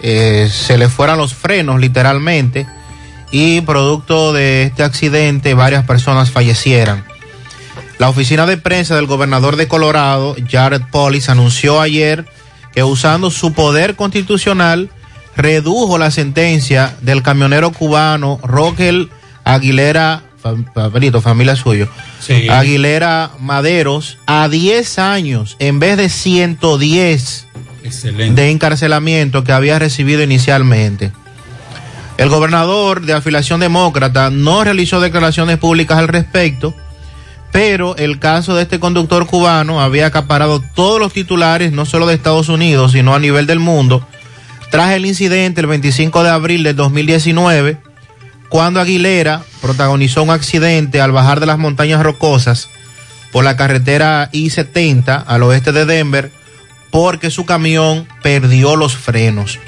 eh, 0.00 0.48
se 0.52 0.78
le 0.78 0.88
fueran 0.88 1.18
los 1.18 1.34
frenos 1.34 1.80
literalmente 1.80 2.66
y 3.30 3.60
producto 3.62 4.32
de 4.32 4.64
este 4.64 4.82
accidente 4.82 5.54
varias 5.54 5.84
personas 5.84 6.30
fallecieran. 6.30 7.05
La 7.98 8.08
oficina 8.10 8.46
de 8.46 8.56
prensa 8.58 8.94
del 8.94 9.06
gobernador 9.06 9.56
de 9.56 9.68
Colorado, 9.68 10.36
Jared 10.50 10.82
Polis, 10.90 11.28
anunció 11.28 11.80
ayer 11.80 12.26
que 12.74 12.82
usando 12.82 13.30
su 13.30 13.52
poder 13.54 13.96
constitucional 13.96 14.90
redujo 15.34 15.96
la 15.98 16.10
sentencia 16.10 16.94
del 17.00 17.22
camionero 17.22 17.72
cubano 17.72 18.38
Roquel 18.42 19.10
Aguilera, 19.44 20.22
familia 21.22 21.56
suyo, 21.56 21.88
Sí. 22.20 22.48
Aguilera 22.48 23.30
Maderos, 23.40 24.18
a 24.26 24.48
10 24.48 24.98
años 24.98 25.56
en 25.58 25.78
vez 25.78 25.96
de 25.96 26.08
110 26.08 27.46
Excelente. 27.82 28.42
de 28.42 28.50
encarcelamiento 28.50 29.42
que 29.44 29.52
había 29.52 29.78
recibido 29.78 30.22
inicialmente. 30.22 31.12
El 32.18 32.28
gobernador 32.28 33.02
de 33.02 33.12
afiliación 33.14 33.60
demócrata 33.60 34.30
no 34.30 34.64
realizó 34.64 35.00
declaraciones 35.00 35.58
públicas 35.58 35.98
al 35.98 36.08
respecto, 36.08 36.74
pero 37.52 37.96
el 37.96 38.18
caso 38.18 38.54
de 38.54 38.62
este 38.62 38.80
conductor 38.80 39.26
cubano 39.26 39.80
había 39.80 40.06
acaparado 40.06 40.62
todos 40.74 41.00
los 41.00 41.12
titulares, 41.12 41.72
no 41.72 41.86
solo 41.86 42.06
de 42.06 42.14
Estados 42.14 42.48
Unidos, 42.48 42.92
sino 42.92 43.14
a 43.14 43.18
nivel 43.18 43.46
del 43.46 43.60
mundo, 43.60 44.06
tras 44.70 44.92
el 44.92 45.06
incidente 45.06 45.60
el 45.60 45.66
25 45.66 46.22
de 46.22 46.30
abril 46.30 46.62
del 46.62 46.76
2019, 46.76 47.78
cuando 48.48 48.80
Aguilera 48.80 49.42
protagonizó 49.60 50.22
un 50.22 50.30
accidente 50.30 51.00
al 51.00 51.12
bajar 51.12 51.40
de 51.40 51.46
las 51.46 51.58
montañas 51.58 52.02
rocosas 52.02 52.68
por 53.32 53.44
la 53.44 53.56
carretera 53.56 54.28
I-70 54.32 55.24
al 55.26 55.42
oeste 55.42 55.72
de 55.72 55.84
Denver, 55.84 56.30
porque 56.90 57.30
su 57.30 57.44
camión 57.44 58.06
perdió 58.22 58.76
los 58.76 58.96
frenos. 58.96 59.58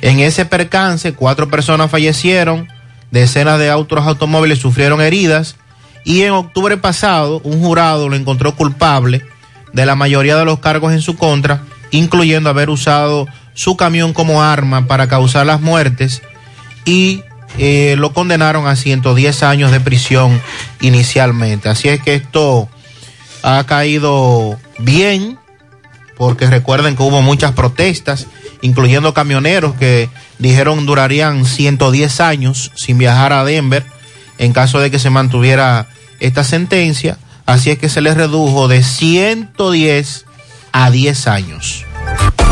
En 0.00 0.20
ese 0.20 0.44
percance, 0.44 1.12
cuatro 1.12 1.48
personas 1.48 1.90
fallecieron, 1.90 2.68
decenas 3.10 3.58
de 3.58 3.70
otros 3.72 4.06
automóviles 4.06 4.58
sufrieron 4.58 5.00
heridas 5.00 5.56
y 6.04 6.22
en 6.22 6.32
octubre 6.32 6.76
pasado 6.76 7.40
un 7.44 7.60
jurado 7.60 8.08
lo 8.08 8.16
encontró 8.16 8.54
culpable 8.54 9.24
de 9.72 9.86
la 9.86 9.96
mayoría 9.96 10.36
de 10.36 10.44
los 10.44 10.60
cargos 10.60 10.92
en 10.92 11.00
su 11.00 11.16
contra, 11.16 11.64
incluyendo 11.90 12.50
haber 12.50 12.70
usado 12.70 13.26
su 13.54 13.76
camión 13.76 14.12
como 14.12 14.42
arma 14.42 14.86
para 14.86 15.08
causar 15.08 15.46
las 15.46 15.60
muertes 15.60 16.22
y 16.84 17.22
eh, 17.58 17.96
lo 17.98 18.12
condenaron 18.12 18.66
a 18.66 18.76
110 18.76 19.42
años 19.42 19.70
de 19.70 19.80
prisión 19.80 20.40
inicialmente. 20.80 21.68
Así 21.68 21.88
es 21.88 22.00
que 22.00 22.14
esto 22.14 22.68
ha 23.42 23.64
caído 23.64 24.58
bien, 24.78 25.38
porque 26.16 26.46
recuerden 26.46 26.96
que 26.96 27.02
hubo 27.02 27.22
muchas 27.22 27.52
protestas, 27.52 28.26
incluyendo 28.62 29.14
camioneros 29.14 29.74
que 29.74 30.08
dijeron 30.38 30.86
durarían 30.86 31.44
110 31.44 32.20
años 32.20 32.72
sin 32.74 32.98
viajar 32.98 33.32
a 33.32 33.44
Denver 33.44 33.84
en 34.38 34.52
caso 34.52 34.80
de 34.80 34.90
que 34.90 34.98
se 34.98 35.10
mantuviera 35.10 35.88
esta 36.20 36.44
sentencia. 36.44 37.18
Así 37.46 37.70
es 37.70 37.78
que 37.78 37.88
se 37.88 38.00
les 38.00 38.16
redujo 38.16 38.68
de 38.68 38.82
110 38.82 40.24
a 40.72 40.90
10 40.90 41.26
años. 41.28 41.84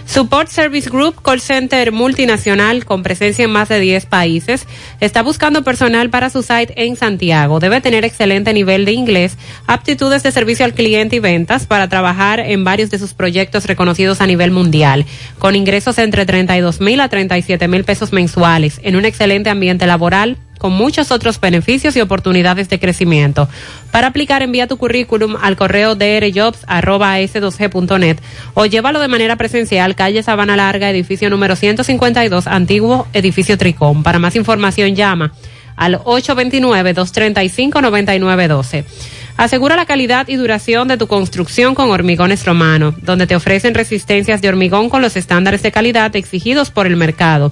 Support 0.06 0.50
Service 0.50 0.90
Group, 0.90 1.22
call 1.24 1.42
center 1.42 1.92
multinacional 1.92 2.85
con 2.85 3.03
presencia 3.03 3.43
en 3.43 3.51
más 3.51 3.69
de 3.69 3.80
10 3.80 4.06
países, 4.06 4.67
está 5.00 5.24
buscando 5.24 5.64
personal 5.64 6.09
para 6.09 6.30
su 6.30 6.43
site 6.43 6.74
en 6.85 6.95
Santiago. 6.95 7.59
Debe 7.59 7.82
tener 7.82 8.06
excelente 8.06 8.53
nivel 8.53 8.85
de 8.85 8.92
inglés, 8.92 9.38
aptitudes 9.67 10.24
de 10.24 10.32
servicio 10.32 10.64
al 10.64 10.74
cliente 10.74 11.17
y 11.17 11.19
ventas 11.19 11.66
para 11.66 11.90
trabajar 11.90 12.40
en 12.40 12.64
varios 12.64 12.92
de 12.92 13.00
sus 13.00 13.14
proyectos 13.14 13.66
reconocidos 13.66 14.22
a 14.22 14.27
nivel 14.27 14.51
mundial, 14.51 15.06
con 15.40 15.56
ingresos 15.56 15.98
entre 15.98 16.25
32 16.25 16.82
mil 16.82 17.01
a 17.01 17.09
37 17.09 17.67
mil 17.67 17.84
pesos 17.84 18.14
mensuales, 18.14 18.80
en 18.84 18.95
un 18.95 19.06
excelente 19.06 19.50
ambiente 19.50 19.88
laboral, 19.88 20.38
con 20.65 20.73
muchos 20.73 21.11
otros 21.11 21.39
beneficios 21.39 21.95
y 21.95 22.01
oportunidades 22.01 22.67
de 22.69 22.79
crecimiento. 22.79 23.47
Para 23.91 24.07
aplicar, 24.07 24.41
envía 24.41 24.65
tu 24.65 24.77
currículum 24.77 25.35
al 25.39 25.55
correo 25.55 25.93
drjobs.s2g.net 25.93 28.17
o 28.55 28.65
llévalo 28.65 28.99
de 28.99 29.07
manera 29.07 29.35
presencial, 29.35 29.93
calle 29.93 30.23
Sabana 30.23 30.55
Larga, 30.55 30.89
edificio 30.89 31.29
número 31.29 31.55
152, 31.55 32.47
antiguo 32.47 33.05
edificio 33.13 33.59
Tricón. 33.59 34.01
Para 34.01 34.17
más 34.17 34.35
información, 34.35 34.95
llama 34.95 35.33
al 35.75 35.99
829-235-9912. 35.99 38.85
Asegura 39.37 39.75
la 39.75 39.85
calidad 39.85 40.29
y 40.29 40.37
duración 40.37 40.87
de 40.87 40.97
tu 40.97 41.07
construcción 41.07 41.75
con 41.75 41.91
Hormigones 41.91 42.45
Romano, 42.45 42.95
donde 43.01 43.27
te 43.27 43.35
ofrecen 43.35 43.75
resistencias 43.75 44.41
de 44.41 44.47
hormigón 44.47 44.89
con 44.89 45.01
los 45.01 45.17
estándares 45.17 45.61
de 45.61 45.73
calidad 45.73 46.15
exigidos 46.15 46.71
por 46.71 46.87
el 46.87 46.95
mercado. 46.95 47.51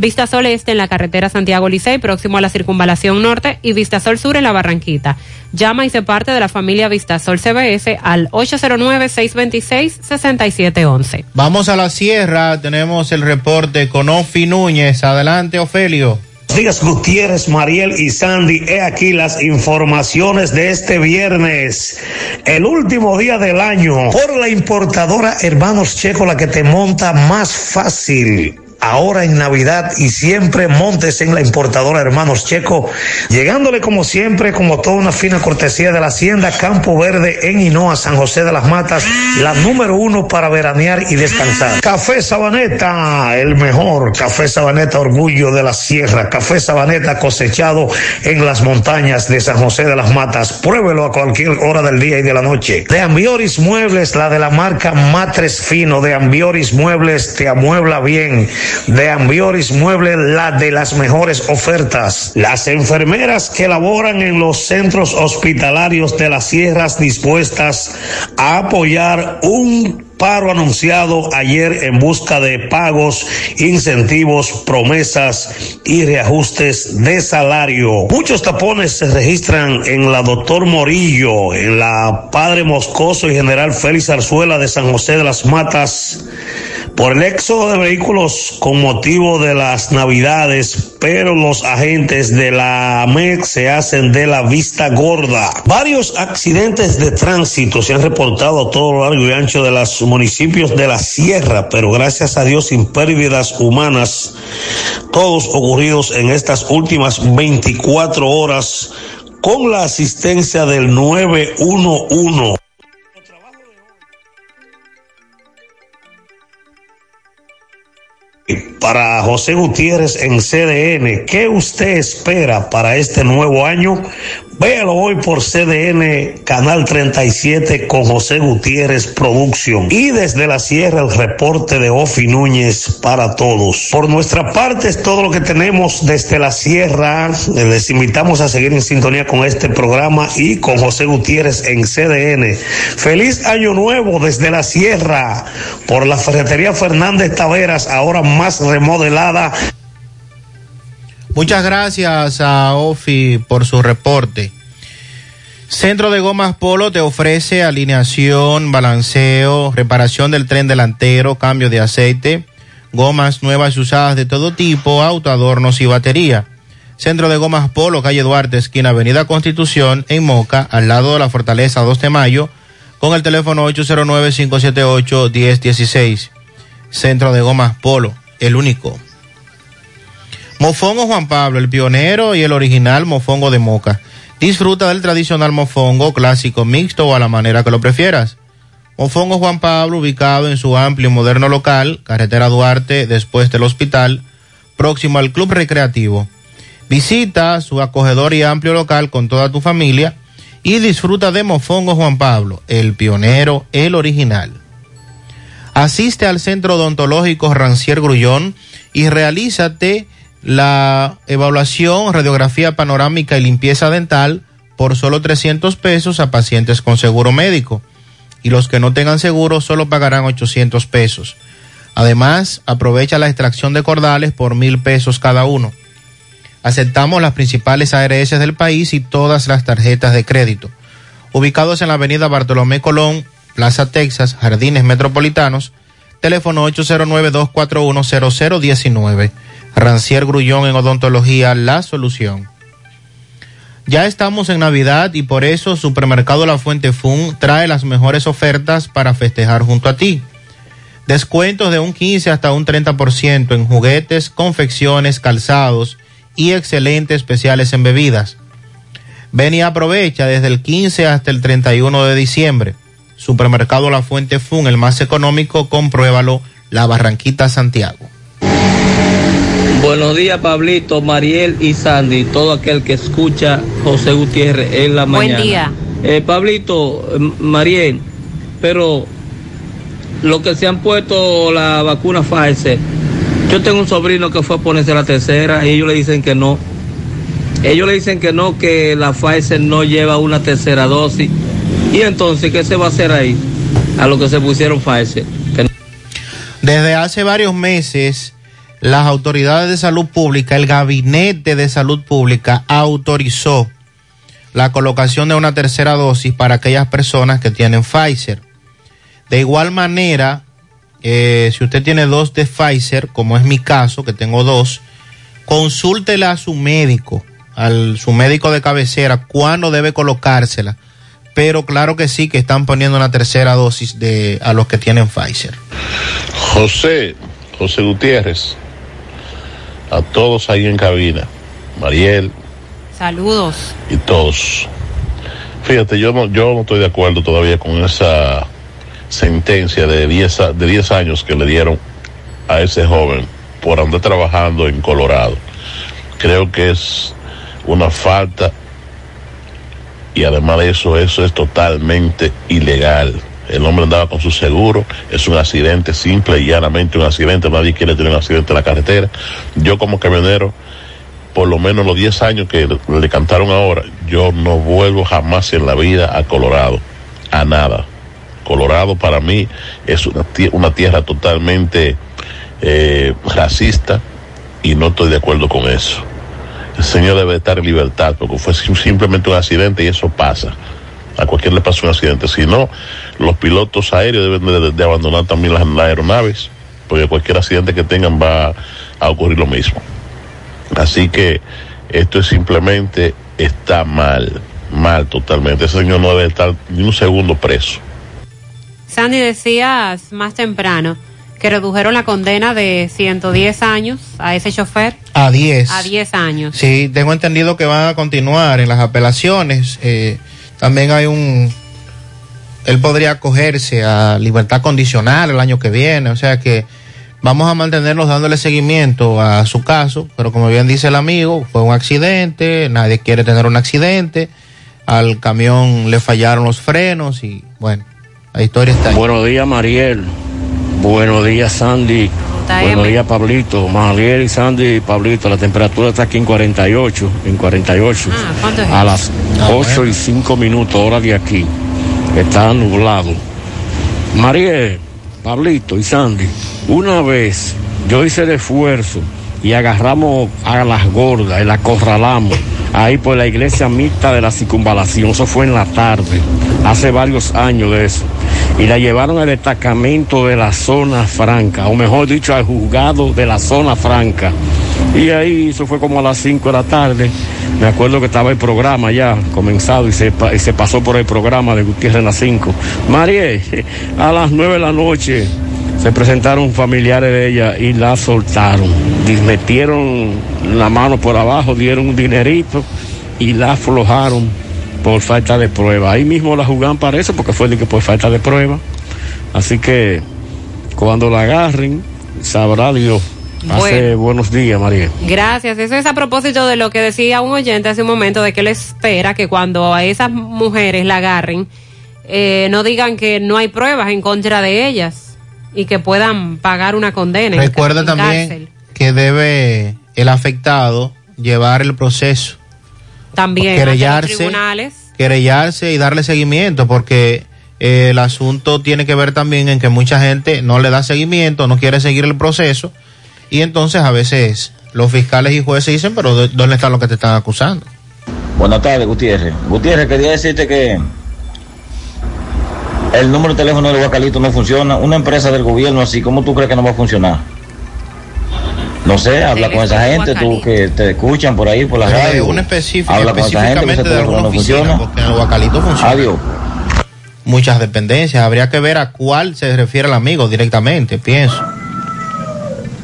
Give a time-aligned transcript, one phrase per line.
[0.00, 4.38] Vistasol Este en la carretera Santiago Licey, próximo a la circunvalación norte, y Vistasol Sur
[4.38, 5.18] en la Barranquita.
[5.52, 11.26] Llama y se parte de la familia Vistasol CBS al 809-626-6711.
[11.34, 15.04] Vamos a la sierra, tenemos el reporte con Ofi Núñez.
[15.04, 16.18] Adelante, Ofelio.
[16.56, 22.00] Díaz Gutiérrez, Mariel y Sandy, he aquí las informaciones de este viernes,
[22.44, 27.52] el último día del año, por la importadora Hermanos Checo, la que te monta más
[27.52, 32.90] fácil ahora en Navidad y siempre montes en la importadora Hermanos Checo,
[33.28, 37.96] llegándole como siempre, como toda una fina cortesía de la Hacienda Campo Verde en Hinoa,
[37.96, 39.04] San José de las Matas,
[39.40, 41.80] la número uno para veranear y descansar.
[41.80, 47.88] Café Sabaneta, el mejor café Sabaneta, orgullo de la sierra, café Sabaneta cosechado
[48.24, 50.54] en las montañas de San José de las Matas.
[50.54, 52.84] Pruébelo a cualquier hora del día y de la noche.
[52.88, 58.48] De Ambioris Muebles, la de la marca Matres Fino, de Ambioris Muebles te amuebla bien
[58.86, 62.32] de Ambioris Mueble, la de las mejores ofertas.
[62.34, 67.94] Las enfermeras que laboran en los centros hospitalarios de las sierras dispuestas
[68.36, 73.26] a apoyar un paro anunciado ayer en busca de pagos,
[73.56, 78.06] incentivos, promesas y reajustes de salario.
[78.10, 84.10] Muchos tapones se registran en la Doctor Morillo, en la Padre Moscoso y General Félix
[84.10, 86.22] Arzuela de San José de las Matas
[87.00, 93.04] por el éxodo de vehículos con motivo de las navidades, pero los agentes de la
[93.04, 95.48] AMEC se hacen de la vista gorda.
[95.64, 100.02] Varios accidentes de tránsito se han reportado a todo lo largo y ancho de los
[100.02, 104.34] municipios de la sierra, pero gracias a Dios sin pérdidas humanas,
[105.10, 108.90] todos ocurridos en estas últimas 24 horas
[109.40, 112.59] con la asistencia del 911.
[118.80, 121.26] Para José Gutiérrez en CDN.
[121.26, 124.02] ¿Qué usted espera para este nuevo año?
[124.60, 129.88] Véalo hoy por CDN, Canal 37 con José Gutiérrez Producción.
[129.88, 133.88] Y desde la Sierra el reporte de Ofi Núñez para todos.
[133.90, 137.30] Por nuestra parte es todo lo que tenemos desde la Sierra.
[137.54, 142.54] Les invitamos a seguir en sintonía con este programa y con José Gutiérrez en CDN.
[142.98, 145.42] Feliz año nuevo desde la Sierra
[145.86, 149.54] por la Ferretería Fernández Taveras, ahora más remodelada.
[151.34, 154.50] Muchas gracias a Ofi por su reporte.
[155.68, 162.44] Centro de Gomas Polo te ofrece alineación, balanceo, reparación del tren delantero, cambio de aceite,
[162.92, 166.46] gomas nuevas y usadas de todo tipo, auto, adornos y batería.
[166.96, 171.30] Centro de Gomas Polo, calle Duarte, esquina Avenida Constitución, en Moca, al lado de la
[171.30, 172.48] Fortaleza 2 de Mayo,
[172.98, 176.30] con el teléfono 809-578-1016.
[176.90, 178.98] Centro de Gomas Polo, el único.
[180.60, 183.98] Mofongo Juan Pablo, el pionero y el original mofongo de Moca.
[184.40, 188.36] Disfruta del tradicional mofongo clásico mixto o a la manera que lo prefieras.
[188.98, 194.22] Mofongo Juan Pablo, ubicado en su amplio y moderno local, carretera Duarte, después del hospital,
[194.76, 196.28] próximo al Club Recreativo.
[196.90, 200.16] Visita su acogedor y amplio local con toda tu familia
[200.62, 204.52] y disfruta de Mofongo Juan Pablo, el pionero, el original.
[205.72, 208.54] Asiste al Centro Odontológico Rancier Grullón
[208.92, 210.06] y realízate
[210.42, 214.42] la evaluación, radiografía panorámica y limpieza dental
[214.76, 217.82] por solo 300 pesos a pacientes con seguro médico.
[218.42, 221.36] Y los que no tengan seguro solo pagarán 800 pesos.
[221.94, 225.72] Además, aprovecha la extracción de cordales por mil pesos cada uno.
[226.62, 230.70] Aceptamos las principales ARS del país y todas las tarjetas de crédito.
[231.32, 235.72] Ubicados en la avenida Bartolomé Colón, Plaza Texas, Jardines Metropolitanos,
[236.20, 239.32] teléfono 809-241-0019.
[239.74, 242.48] Rancier Grullón en Odontología, la solución.
[243.86, 248.88] Ya estamos en Navidad y por eso Supermercado La Fuente Fun trae las mejores ofertas
[248.88, 250.22] para festejar junto a ti.
[251.06, 255.98] Descuentos de un 15 hasta un 30% en juguetes, confecciones, calzados
[256.36, 258.36] y excelentes especiales en bebidas.
[259.32, 262.74] Ven y aprovecha desde el 15 hasta el 31 de diciembre.
[263.16, 268.08] Supermercado La Fuente Fun, el más económico, compruébalo, La Barranquita, Santiago.
[269.82, 275.32] Buenos días, Pablito, Mariel y Sandy, todo aquel que escucha José Gutiérrez en la Buen
[275.32, 275.42] mañana.
[275.42, 275.72] día.
[276.04, 278.00] Eh, Pablito, eh, Mariel,
[278.60, 279.06] pero
[280.22, 282.78] lo que se han puesto la vacuna Pfizer,
[283.50, 286.34] yo tengo un sobrino que fue a ponerse la tercera y ellos le dicen que
[286.34, 286.58] no.
[287.62, 291.30] Ellos le dicen que no, que la Pfizer no lleva una tercera dosis.
[291.92, 293.34] Y entonces, ¿qué se va a hacer ahí?
[293.98, 295.24] A lo que se pusieron Pfizer.
[295.56, 295.70] Que no-
[296.62, 298.34] Desde hace varios meses,
[298.80, 303.68] las autoridades de salud pública, el gabinete de salud pública autorizó
[304.52, 308.40] la colocación de una tercera dosis para aquellas personas que tienen Pfizer.
[309.28, 310.42] De igual manera,
[311.02, 314.80] eh, si usted tiene dos de Pfizer, como es mi caso, que tengo dos,
[315.44, 320.76] consúltela a su médico, al su médico de cabecera, cuándo debe colocársela.
[321.34, 325.06] Pero claro que sí, que están poniendo una tercera dosis de, a los que tienen
[325.06, 325.54] Pfizer.
[326.52, 327.14] José,
[327.56, 328.56] José Gutiérrez,
[329.90, 331.26] a todos ahí en cabina,
[331.80, 332.30] Mariel
[332.96, 333.74] Saludos.
[333.90, 334.68] y todos.
[335.64, 338.46] Fíjate, yo no, yo no estoy de acuerdo todavía con esa
[339.08, 341.78] sentencia de 10 a- de 10 años que le dieron
[342.48, 343.26] a ese joven
[343.60, 345.36] por andar trabajando en Colorado.
[346.18, 347.14] Creo que es
[347.66, 348.52] una falta
[350.14, 353.14] y además de eso, eso es totalmente ilegal.
[353.50, 357.72] El hombre andaba con su seguro, es un accidente simple y llanamente un accidente, nadie
[357.74, 359.08] quiere tener un accidente en la carretera.
[359.56, 360.52] Yo como camionero,
[361.34, 365.66] por lo menos los 10 años que le, cantaron ahora, yo no vuelvo jamás en
[365.66, 366.80] la vida a Colorado,
[367.30, 367.84] a nada.
[368.44, 369.46] Colorado para mí
[369.86, 371.96] es una, tie- una tierra totalmente
[372.62, 374.00] eh, racista
[374.62, 376.02] y no estoy de acuerdo con eso.
[376.76, 380.52] El señor debe estar en libertad porque fue sim- simplemente un accidente y eso pasa.
[381.20, 382.26] A cualquiera le pasa un accidente.
[382.28, 382.68] Si no,
[383.18, 386.50] los pilotos aéreos deben de, de abandonar también las, las aeronaves
[386.90, 388.52] porque cualquier accidente que tengan va
[388.98, 389.80] a ocurrir lo mismo.
[390.76, 391.40] Así que
[391.88, 394.42] esto es simplemente está mal,
[394.72, 395.66] mal totalmente.
[395.66, 397.78] Ese señor no debe estar ni un segundo preso.
[398.88, 400.96] Sandy, decías más temprano
[401.38, 405.70] que redujeron la condena de 110 años a ese chofer A 10.
[405.70, 406.56] a 10 años.
[406.56, 409.78] Sí, tengo entendido que van a continuar en las apelaciones.
[409.82, 410.18] Eh,
[410.60, 411.52] también hay un...
[412.66, 416.66] Él podría acogerse a libertad condicional el año que viene, o sea que
[417.22, 421.62] vamos a mantenernos dándole seguimiento a su caso, pero como bien dice el amigo, fue
[421.62, 424.28] un accidente, nadie quiere tener un accidente,
[424.84, 427.84] al camión le fallaron los frenos y bueno,
[428.34, 428.94] la historia está ahí.
[428.94, 430.04] Buenos días, Mariel.
[430.82, 432.10] Buenos días, Sandy.
[432.58, 433.68] Buenos días, Pablito.
[433.68, 438.10] Mariel y Sandy, Pablito, la temperatura está aquí en 48, en 48.
[438.40, 439.10] ¿cuánto es a las
[439.50, 441.46] 8 y 5 minutos, hora de aquí.
[442.16, 443.12] Está nublado.
[444.16, 444.80] Mariel,
[445.22, 446.26] Pablito y Sandy,
[446.68, 447.54] una vez
[447.88, 449.00] yo hice el esfuerzo
[449.42, 452.38] y agarramos a las gordas y las acorralamos
[452.72, 455.10] ahí por la iglesia mixta de la circunvalación.
[455.10, 456.20] Eso fue en la tarde,
[456.64, 458.04] hace varios años de eso.
[458.58, 463.26] Y la llevaron al destacamento de la zona franca, o mejor dicho, al juzgado de
[463.26, 464.32] la zona franca.
[464.94, 467.10] Y ahí eso fue como a las 5 de la tarde.
[467.60, 471.04] Me acuerdo que estaba el programa ya comenzado y se, y se pasó por el
[471.04, 472.52] programa de Gutiérrez en las 5.
[472.88, 473.40] María,
[473.98, 475.28] a las 9 de la noche
[475.80, 478.68] se presentaron familiares de ella y la soltaron.
[479.26, 480.10] Metieron
[480.54, 482.62] la mano por abajo, dieron un dinerito
[483.18, 484.28] y la aflojaron
[484.84, 485.92] por falta de prueba.
[485.92, 488.58] Ahí mismo la jugan para eso porque fue de que por falta de prueba.
[489.32, 490.02] Así que
[490.76, 491.82] cuando la agarren,
[492.20, 493.02] sabrá Dios.
[493.48, 493.98] Hace Bueno.
[493.98, 494.90] buenos días, María.
[495.08, 495.58] Gracias.
[495.58, 498.40] Eso es a propósito de lo que decía un oyente hace un momento, de que
[498.40, 501.48] él espera que cuando a esas mujeres la agarren,
[502.04, 505.09] eh, no digan que no hay pruebas en contra de ellas
[505.54, 507.36] y que puedan pagar una condena.
[507.36, 508.48] en Recuerda en también cárcel.
[508.74, 512.36] que debe el afectado llevar el proceso,
[513.14, 514.74] También querellarse, tribunales.
[514.96, 517.24] querellarse y darle seguimiento, porque
[517.58, 521.46] eh, el asunto tiene que ver también en que mucha gente no le da seguimiento,
[521.46, 522.72] no quiere seguir el proceso,
[523.28, 526.88] y entonces a veces los fiscales y jueces dicen, pero ¿dó- ¿dónde está lo que
[526.88, 527.66] te están acusando?
[528.38, 529.34] Buenas tardes, Gutiérrez.
[529.48, 530.80] Gutiérrez, quería decirte que
[532.92, 534.76] el número de teléfono del Guacalito no funciona.
[534.76, 537.18] Una empresa del gobierno así, ¿cómo tú crees que no va a funcionar?
[538.84, 541.92] No sé, habla con esa gente, tú que te escuchan por ahí, por la Eh,
[541.92, 542.26] radio.
[542.26, 544.78] un específico, habla con esa gente específicamente de no oficina, funciona.
[544.78, 545.90] porque en el Guacalito funciona.
[545.90, 546.16] Adiós.
[547.24, 551.40] Muchas dependencias, habría que ver a cuál se refiere el amigo directamente, pienso.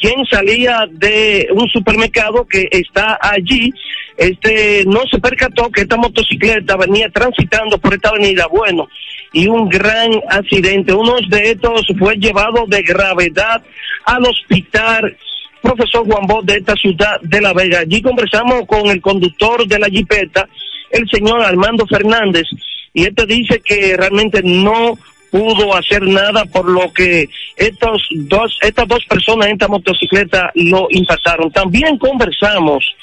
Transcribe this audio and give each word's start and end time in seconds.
quien 0.00 0.24
salía 0.30 0.86
de 0.90 1.48
un 1.52 1.68
supermercado 1.68 2.46
que 2.46 2.68
está 2.70 3.18
allí, 3.20 3.72
este 4.16 4.84
no 4.86 5.00
se 5.10 5.18
percató 5.18 5.70
que 5.70 5.82
esta 5.82 5.96
motocicleta 5.96 6.76
venía 6.76 7.08
transitando 7.10 7.78
por 7.78 7.94
esta 7.94 8.10
avenida. 8.10 8.46
Bueno, 8.46 8.88
y 9.32 9.48
un 9.48 9.68
gran 9.68 10.10
accidente. 10.30 10.92
Uno 10.92 11.16
de 11.28 11.50
estos 11.50 11.86
fue 11.98 12.16
llevado 12.16 12.64
de 12.66 12.82
gravedad 12.82 13.62
al 14.04 14.24
hospital 14.24 15.16
profesor 15.60 16.06
Juan 16.06 16.26
Bosch 16.26 16.44
de 16.44 16.56
esta 16.56 16.74
ciudad 16.74 17.20
de 17.22 17.40
La 17.40 17.52
Vega. 17.52 17.80
Allí 17.80 18.00
conversamos 18.00 18.62
con 18.66 18.86
el 18.86 19.00
conductor 19.00 19.66
de 19.66 19.78
la 19.78 19.88
jipeta, 19.88 20.48
el 20.90 21.08
señor 21.10 21.42
Armando 21.42 21.86
Fernández, 21.86 22.46
y 22.94 23.02
este 23.02 23.26
dice 23.26 23.60
que 23.64 23.96
realmente 23.96 24.40
no 24.42 24.96
pudo 25.36 25.76
hacer 25.76 26.02
nada 26.02 26.46
por 26.46 26.66
lo 26.66 26.90
que 26.94 27.28
estos 27.56 28.06
dos, 28.10 28.58
estas 28.62 28.88
dos 28.88 29.04
personas 29.04 29.48
en 29.48 29.52
esta 29.52 29.68
motocicleta 29.68 30.50
lo 30.54 30.88
impactaron. 30.90 31.50
También 31.50 31.98
conversamos 31.98 32.96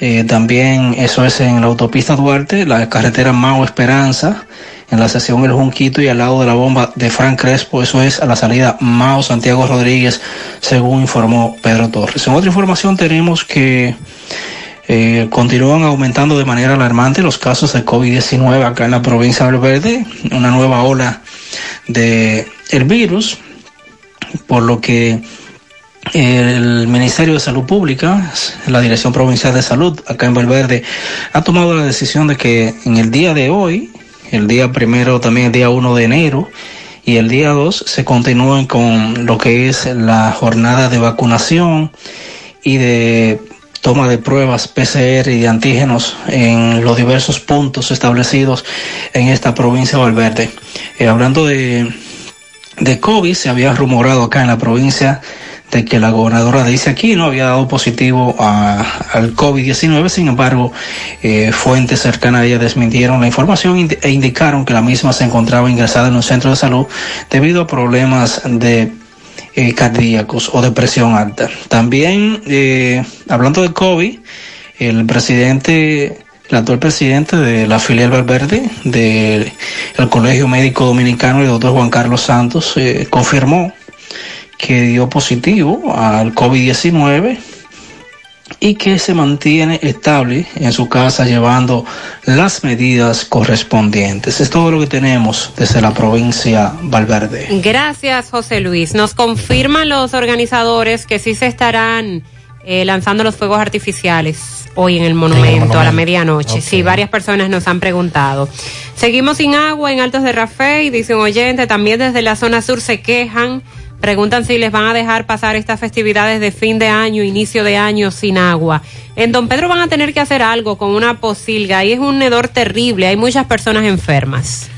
Eh, 0.00 0.24
también 0.24 0.94
eso 0.98 1.24
es 1.24 1.40
en 1.40 1.60
la 1.60 1.68
autopista 1.68 2.16
Duarte, 2.16 2.66
la 2.66 2.88
carretera 2.88 3.32
Mao 3.32 3.64
Esperanza, 3.64 4.44
en 4.90 4.98
la 4.98 5.08
sección 5.08 5.44
El 5.44 5.52
Junquito 5.52 6.02
y 6.02 6.08
al 6.08 6.18
lado 6.18 6.40
de 6.40 6.46
la 6.46 6.54
bomba 6.54 6.90
de 6.96 7.08
Frank 7.08 7.40
Crespo, 7.40 7.84
eso 7.84 8.02
es 8.02 8.20
a 8.20 8.26
la 8.26 8.34
salida 8.34 8.76
Mao 8.80 9.22
Santiago 9.22 9.68
Rodríguez, 9.68 10.20
según 10.60 11.02
informó 11.02 11.56
Pedro 11.62 11.88
Torres. 11.88 12.26
En 12.26 12.34
otra 12.34 12.48
información 12.48 12.96
tenemos 12.96 13.44
que 13.44 13.94
eh, 14.88 15.28
continúan 15.30 15.82
aumentando 15.82 16.36
de 16.36 16.44
manera 16.44 16.74
alarmante 16.74 17.22
los 17.22 17.38
casos 17.38 17.72
de 17.72 17.84
COVID-19 17.84 18.64
acá 18.64 18.84
en 18.84 18.90
la 18.90 19.02
provincia 19.02 19.46
del 19.46 19.58
Verde, 19.58 20.04
una 20.32 20.50
nueva 20.50 20.82
ola 20.82 21.22
de 21.86 22.46
el 22.70 22.84
virus, 22.84 23.38
por 24.46 24.62
lo 24.62 24.80
que 24.80 25.22
el 26.12 26.88
Ministerio 26.88 27.34
de 27.34 27.40
Salud 27.40 27.64
Pública, 27.64 28.32
la 28.66 28.80
Dirección 28.80 29.12
Provincial 29.12 29.54
de 29.54 29.62
Salud 29.62 30.00
acá 30.06 30.26
en 30.26 30.34
Valverde, 30.34 30.82
ha 31.32 31.42
tomado 31.42 31.74
la 31.74 31.84
decisión 31.84 32.26
de 32.26 32.36
que 32.36 32.74
en 32.84 32.96
el 32.96 33.10
día 33.10 33.34
de 33.34 33.50
hoy, 33.50 33.90
el 34.30 34.48
día 34.48 34.72
primero, 34.72 35.20
también 35.20 35.46
el 35.46 35.52
día 35.52 35.70
1 35.70 35.94
de 35.94 36.04
enero, 36.04 36.50
y 37.04 37.16
el 37.16 37.28
día 37.28 37.50
2 37.50 37.84
se 37.86 38.04
continúen 38.04 38.66
con 38.66 39.26
lo 39.26 39.38
que 39.38 39.68
es 39.68 39.86
la 39.86 40.32
jornada 40.32 40.88
de 40.88 40.98
vacunación 40.98 41.92
y 42.62 42.76
de 42.76 43.40
toma 43.82 44.08
de 44.08 44.16
pruebas 44.16 44.68
PCR 44.68 45.28
y 45.28 45.40
de 45.40 45.48
antígenos 45.48 46.16
en 46.28 46.84
los 46.84 46.96
diversos 46.96 47.40
puntos 47.40 47.90
establecidos 47.90 48.64
en 49.12 49.28
esta 49.28 49.54
provincia 49.54 49.98
de 49.98 50.04
Valverde. 50.04 50.50
Eh, 50.98 51.08
hablando 51.08 51.44
de, 51.44 51.92
de 52.78 53.00
COVID, 53.00 53.34
se 53.34 53.50
había 53.50 53.74
rumorado 53.74 54.22
acá 54.22 54.40
en 54.40 54.46
la 54.46 54.56
provincia 54.56 55.20
de 55.72 55.84
que 55.84 55.98
la 55.98 56.10
gobernadora 56.10 56.64
dice 56.64 56.90
aquí 56.90 57.16
no 57.16 57.24
había 57.24 57.46
dado 57.46 57.66
positivo 57.66 58.36
al 58.38 59.34
COVID-19, 59.34 60.08
sin 60.10 60.28
embargo, 60.28 60.70
eh, 61.22 61.50
fuentes 61.50 62.00
cercanas 62.00 62.42
a 62.42 62.44
ella 62.44 62.58
desmintieron 62.58 63.20
la 63.20 63.26
información 63.26 63.88
e 64.00 64.10
indicaron 64.10 64.64
que 64.64 64.74
la 64.74 64.82
misma 64.82 65.12
se 65.12 65.24
encontraba 65.24 65.70
ingresada 65.70 66.08
en 66.08 66.14
un 66.14 66.22
centro 66.22 66.50
de 66.50 66.56
salud 66.56 66.86
debido 67.30 67.62
a 67.62 67.66
problemas 67.66 68.42
de 68.44 68.92
eh, 69.54 69.74
cardíacos 69.74 70.50
o 70.52 70.62
de 70.62 70.70
presión 70.70 71.14
alta. 71.14 71.48
También, 71.68 72.42
eh, 72.46 73.04
hablando 73.28 73.62
de 73.62 73.72
COVID, 73.72 74.18
el 74.78 75.06
presidente, 75.06 76.18
el 76.48 76.56
actual 76.56 76.78
presidente 76.78 77.36
de 77.36 77.66
la 77.66 77.78
filial 77.78 78.10
Valverde 78.10 78.62
del 78.84 79.52
Colegio 80.10 80.48
Médico 80.48 80.86
Dominicano, 80.86 81.40
el 81.40 81.48
doctor 81.48 81.72
Juan 81.72 81.90
Carlos 81.90 82.22
Santos, 82.22 82.72
eh, 82.76 83.06
confirmó 83.10 83.72
que 84.58 84.82
dio 84.82 85.08
positivo 85.08 85.94
al 85.94 86.34
COVID-19 86.34 87.38
y 88.60 88.74
que 88.74 88.98
se 88.98 89.14
mantiene 89.14 89.80
estable 89.82 90.46
en 90.56 90.72
su 90.72 90.88
casa 90.88 91.24
llevando 91.24 91.84
las 92.24 92.64
medidas 92.64 93.24
correspondientes. 93.24 94.40
Es 94.40 94.50
todo 94.50 94.70
lo 94.70 94.80
que 94.80 94.86
tenemos 94.86 95.52
desde 95.56 95.80
la 95.80 95.92
provincia 95.92 96.72
Valverde. 96.82 97.48
Gracias, 97.62 98.30
José 98.30 98.60
Luis. 98.60 98.94
Nos 98.94 99.14
confirman 99.14 99.88
los 99.88 100.14
organizadores 100.14 101.06
que 101.06 101.18
sí 101.18 101.34
se 101.34 101.46
estarán 101.46 102.22
eh, 102.64 102.84
lanzando 102.84 103.24
los 103.24 103.34
fuegos 103.34 103.58
artificiales 103.58 104.68
hoy 104.74 104.96
en 104.98 105.04
el 105.04 105.14
monumento, 105.14 105.46
en 105.46 105.52
el 105.54 105.60
monumento. 105.60 105.80
a 105.80 105.84
la 105.84 105.92
medianoche. 105.92 106.50
Okay. 106.50 106.62
Sí, 106.62 106.82
varias 106.82 107.08
personas 107.08 107.48
nos 107.48 107.66
han 107.66 107.80
preguntado. 107.80 108.48
Seguimos 108.94 109.38
sin 109.38 109.54
agua 109.54 109.92
en 109.92 110.00
Altos 110.00 110.22
de 110.22 110.32
Rafey, 110.32 110.90
dice 110.90 111.14
un 111.14 111.22
oyente, 111.22 111.66
también 111.66 111.98
desde 111.98 112.22
la 112.22 112.36
zona 112.36 112.62
sur 112.62 112.80
se 112.80 113.00
quejan 113.00 113.62
Preguntan 114.02 114.44
si 114.44 114.58
les 114.58 114.72
van 114.72 114.86
a 114.86 114.94
dejar 114.94 115.26
pasar 115.26 115.54
estas 115.54 115.78
festividades 115.78 116.40
de 116.40 116.50
fin 116.50 116.80
de 116.80 116.88
año, 116.88 117.22
inicio 117.22 117.62
de 117.62 117.76
año 117.76 118.10
sin 118.10 118.36
agua. 118.36 118.82
En 119.14 119.30
Don 119.30 119.46
Pedro 119.46 119.68
van 119.68 119.78
a 119.78 119.86
tener 119.86 120.12
que 120.12 120.18
hacer 120.18 120.42
algo 120.42 120.76
con 120.76 120.90
una 120.90 121.20
posilga 121.20 121.84
y 121.84 121.92
es 121.92 122.00
un 122.00 122.20
hedor 122.20 122.48
terrible, 122.48 123.06
hay 123.06 123.16
muchas 123.16 123.46
personas 123.46 123.84
enfermas. 123.84 124.68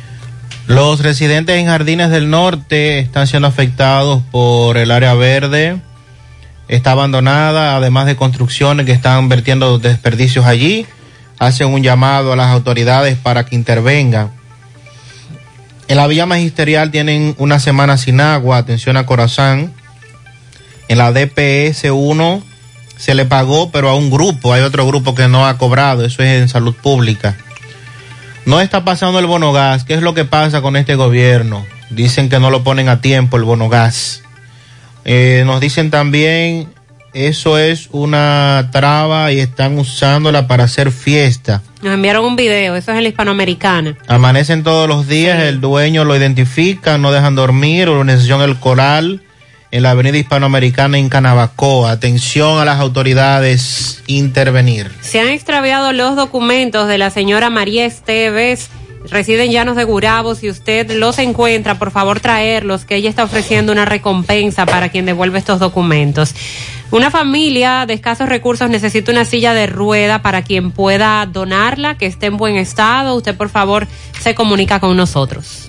Los 0.66 1.02
residentes 1.02 1.56
en 1.56 1.68
Jardines 1.68 2.10
del 2.10 2.28
Norte 2.28 2.98
están 2.98 3.26
siendo 3.26 3.48
afectados 3.48 4.22
por 4.30 4.76
el 4.76 4.90
área 4.90 5.14
verde. 5.14 5.80
Está 6.68 6.90
abandonada, 6.90 7.76
además 7.76 8.04
de 8.04 8.16
construcciones 8.16 8.84
que 8.84 8.92
están 8.92 9.30
vertiendo 9.30 9.78
desperdicios 9.78 10.44
allí. 10.44 10.84
Hacen 11.38 11.68
un 11.68 11.82
llamado 11.82 12.34
a 12.34 12.36
las 12.36 12.48
autoridades 12.48 13.16
para 13.16 13.46
que 13.46 13.56
intervengan. 13.56 14.32
En 15.86 15.96
la 15.98 16.06
Villa 16.06 16.24
Magisterial 16.24 16.90
tienen 16.90 17.34
una 17.38 17.60
semana 17.60 17.98
sin 17.98 18.20
agua, 18.20 18.56
atención 18.56 18.96
a 18.96 19.04
Corazán. 19.04 19.72
En 20.88 20.98
la 20.98 21.12
DPS 21.12 21.90
1 21.90 22.42
se 22.96 23.14
le 23.14 23.26
pagó, 23.26 23.70
pero 23.70 23.90
a 23.90 23.94
un 23.94 24.10
grupo, 24.10 24.52
hay 24.52 24.62
otro 24.62 24.86
grupo 24.86 25.14
que 25.14 25.28
no 25.28 25.46
ha 25.46 25.58
cobrado, 25.58 26.04
eso 26.04 26.22
es 26.22 26.40
en 26.40 26.48
salud 26.48 26.74
pública. 26.74 27.36
No 28.46 28.60
está 28.60 28.84
pasando 28.84 29.18
el 29.18 29.26
bono 29.26 29.52
gas, 29.52 29.84
¿qué 29.84 29.94
es 29.94 30.02
lo 30.02 30.14
que 30.14 30.24
pasa 30.24 30.62
con 30.62 30.76
este 30.76 30.94
gobierno? 30.94 31.66
Dicen 31.90 32.28
que 32.28 32.40
no 32.40 32.50
lo 32.50 32.64
ponen 32.64 32.88
a 32.88 33.00
tiempo 33.00 33.36
el 33.36 33.44
bono 33.44 33.68
gas. 33.68 34.22
Eh, 35.04 35.42
nos 35.46 35.60
dicen 35.60 35.90
también, 35.90 36.68
eso 37.14 37.58
es 37.58 37.88
una 37.92 38.68
traba 38.72 39.32
y 39.32 39.38
están 39.38 39.78
usándola 39.78 40.46
para 40.48 40.64
hacer 40.64 40.90
fiesta. 40.90 41.62
Nos 41.80 41.94
enviaron 41.94 42.24
un 42.24 42.36
video, 42.36 42.74
eso 42.74 42.90
es 42.90 42.96
en 42.96 43.04
la 43.04 43.08
hispanoamericana. 43.08 43.96
Amanecen 44.08 44.64
todos 44.64 44.88
los 44.88 45.06
días, 45.06 45.40
sí. 45.40 45.46
el 45.46 45.60
dueño 45.60 46.04
lo 46.04 46.16
identifica, 46.16 46.98
no 46.98 47.12
dejan 47.12 47.36
dormir, 47.36 47.88
organización 47.88 48.42
El 48.42 48.56
Coral, 48.56 49.22
en 49.70 49.82
la 49.82 49.92
avenida 49.92 50.18
hispanoamericana 50.18 50.98
en 50.98 51.08
Canabacoa. 51.08 51.92
Atención 51.92 52.58
a 52.58 52.64
las 52.64 52.80
autoridades, 52.80 54.02
intervenir. 54.06 54.90
Se 55.00 55.20
han 55.20 55.28
extraviado 55.28 55.92
los 55.92 56.16
documentos 56.16 56.88
de 56.88 56.98
la 56.98 57.10
señora 57.10 57.48
María 57.48 57.84
Esteves, 57.86 58.70
reside 59.10 59.44
en 59.44 59.52
Llanos 59.52 59.76
de 59.76 59.84
Gurabo. 59.84 60.34
Si 60.34 60.48
usted 60.48 60.90
los 60.92 61.18
encuentra, 61.18 61.78
por 61.78 61.90
favor 61.90 62.20
traerlos, 62.20 62.84
que 62.84 62.96
ella 62.96 63.10
está 63.10 63.24
ofreciendo 63.24 63.72
una 63.72 63.84
recompensa 63.84 64.66
para 64.66 64.88
quien 64.88 65.06
devuelve 65.06 65.38
estos 65.38 65.58
documentos. 65.58 66.34
Una 66.90 67.10
familia 67.10 67.86
de 67.86 67.94
escasos 67.94 68.28
recursos 68.28 68.70
necesita 68.70 69.10
una 69.10 69.24
silla 69.24 69.52
de 69.54 69.66
rueda 69.66 70.22
para 70.22 70.42
quien 70.42 70.70
pueda 70.70 71.26
donarla, 71.26 71.96
que 71.98 72.06
esté 72.06 72.26
en 72.26 72.36
buen 72.36 72.56
estado. 72.56 73.16
Usted, 73.16 73.36
por 73.36 73.48
favor, 73.48 73.88
se 74.20 74.34
comunica 74.34 74.80
con 74.80 74.96
nosotros. 74.96 75.68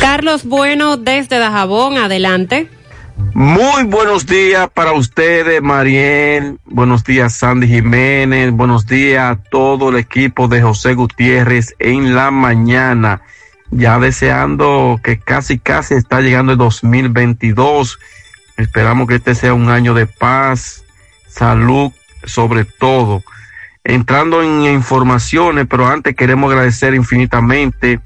Carlos 0.00 0.44
Bueno 0.44 0.96
desde 0.96 1.38
Dajabón, 1.38 1.98
adelante. 1.98 2.68
Muy 3.32 3.84
buenos 3.84 4.26
días 4.26 4.68
para 4.72 4.92
ustedes, 4.92 5.62
Mariel. 5.62 6.58
Buenos 6.64 7.04
días, 7.04 7.34
Sandy 7.36 7.66
Jiménez. 7.66 8.50
Buenos 8.52 8.86
días 8.86 9.30
a 9.30 9.36
todo 9.36 9.90
el 9.90 9.96
equipo 9.96 10.48
de 10.48 10.62
José 10.62 10.94
Gutiérrez 10.94 11.74
en 11.78 12.14
la 12.14 12.30
mañana. 12.30 13.22
Ya 13.70 13.98
deseando 13.98 15.00
que 15.02 15.18
casi, 15.18 15.58
casi 15.58 15.94
está 15.94 16.20
llegando 16.20 16.52
el 16.52 16.58
2022. 16.58 17.98
Esperamos 18.56 19.08
que 19.08 19.16
este 19.16 19.34
sea 19.34 19.54
un 19.54 19.68
año 19.68 19.92
de 19.92 20.06
paz, 20.06 20.84
salud, 21.28 21.92
sobre 22.24 22.64
todo. 22.64 23.22
Entrando 23.84 24.42
en 24.42 24.62
informaciones, 24.64 25.66
pero 25.68 25.86
antes 25.86 26.16
queremos 26.16 26.50
agradecer 26.50 26.94
infinitamente 26.94 28.00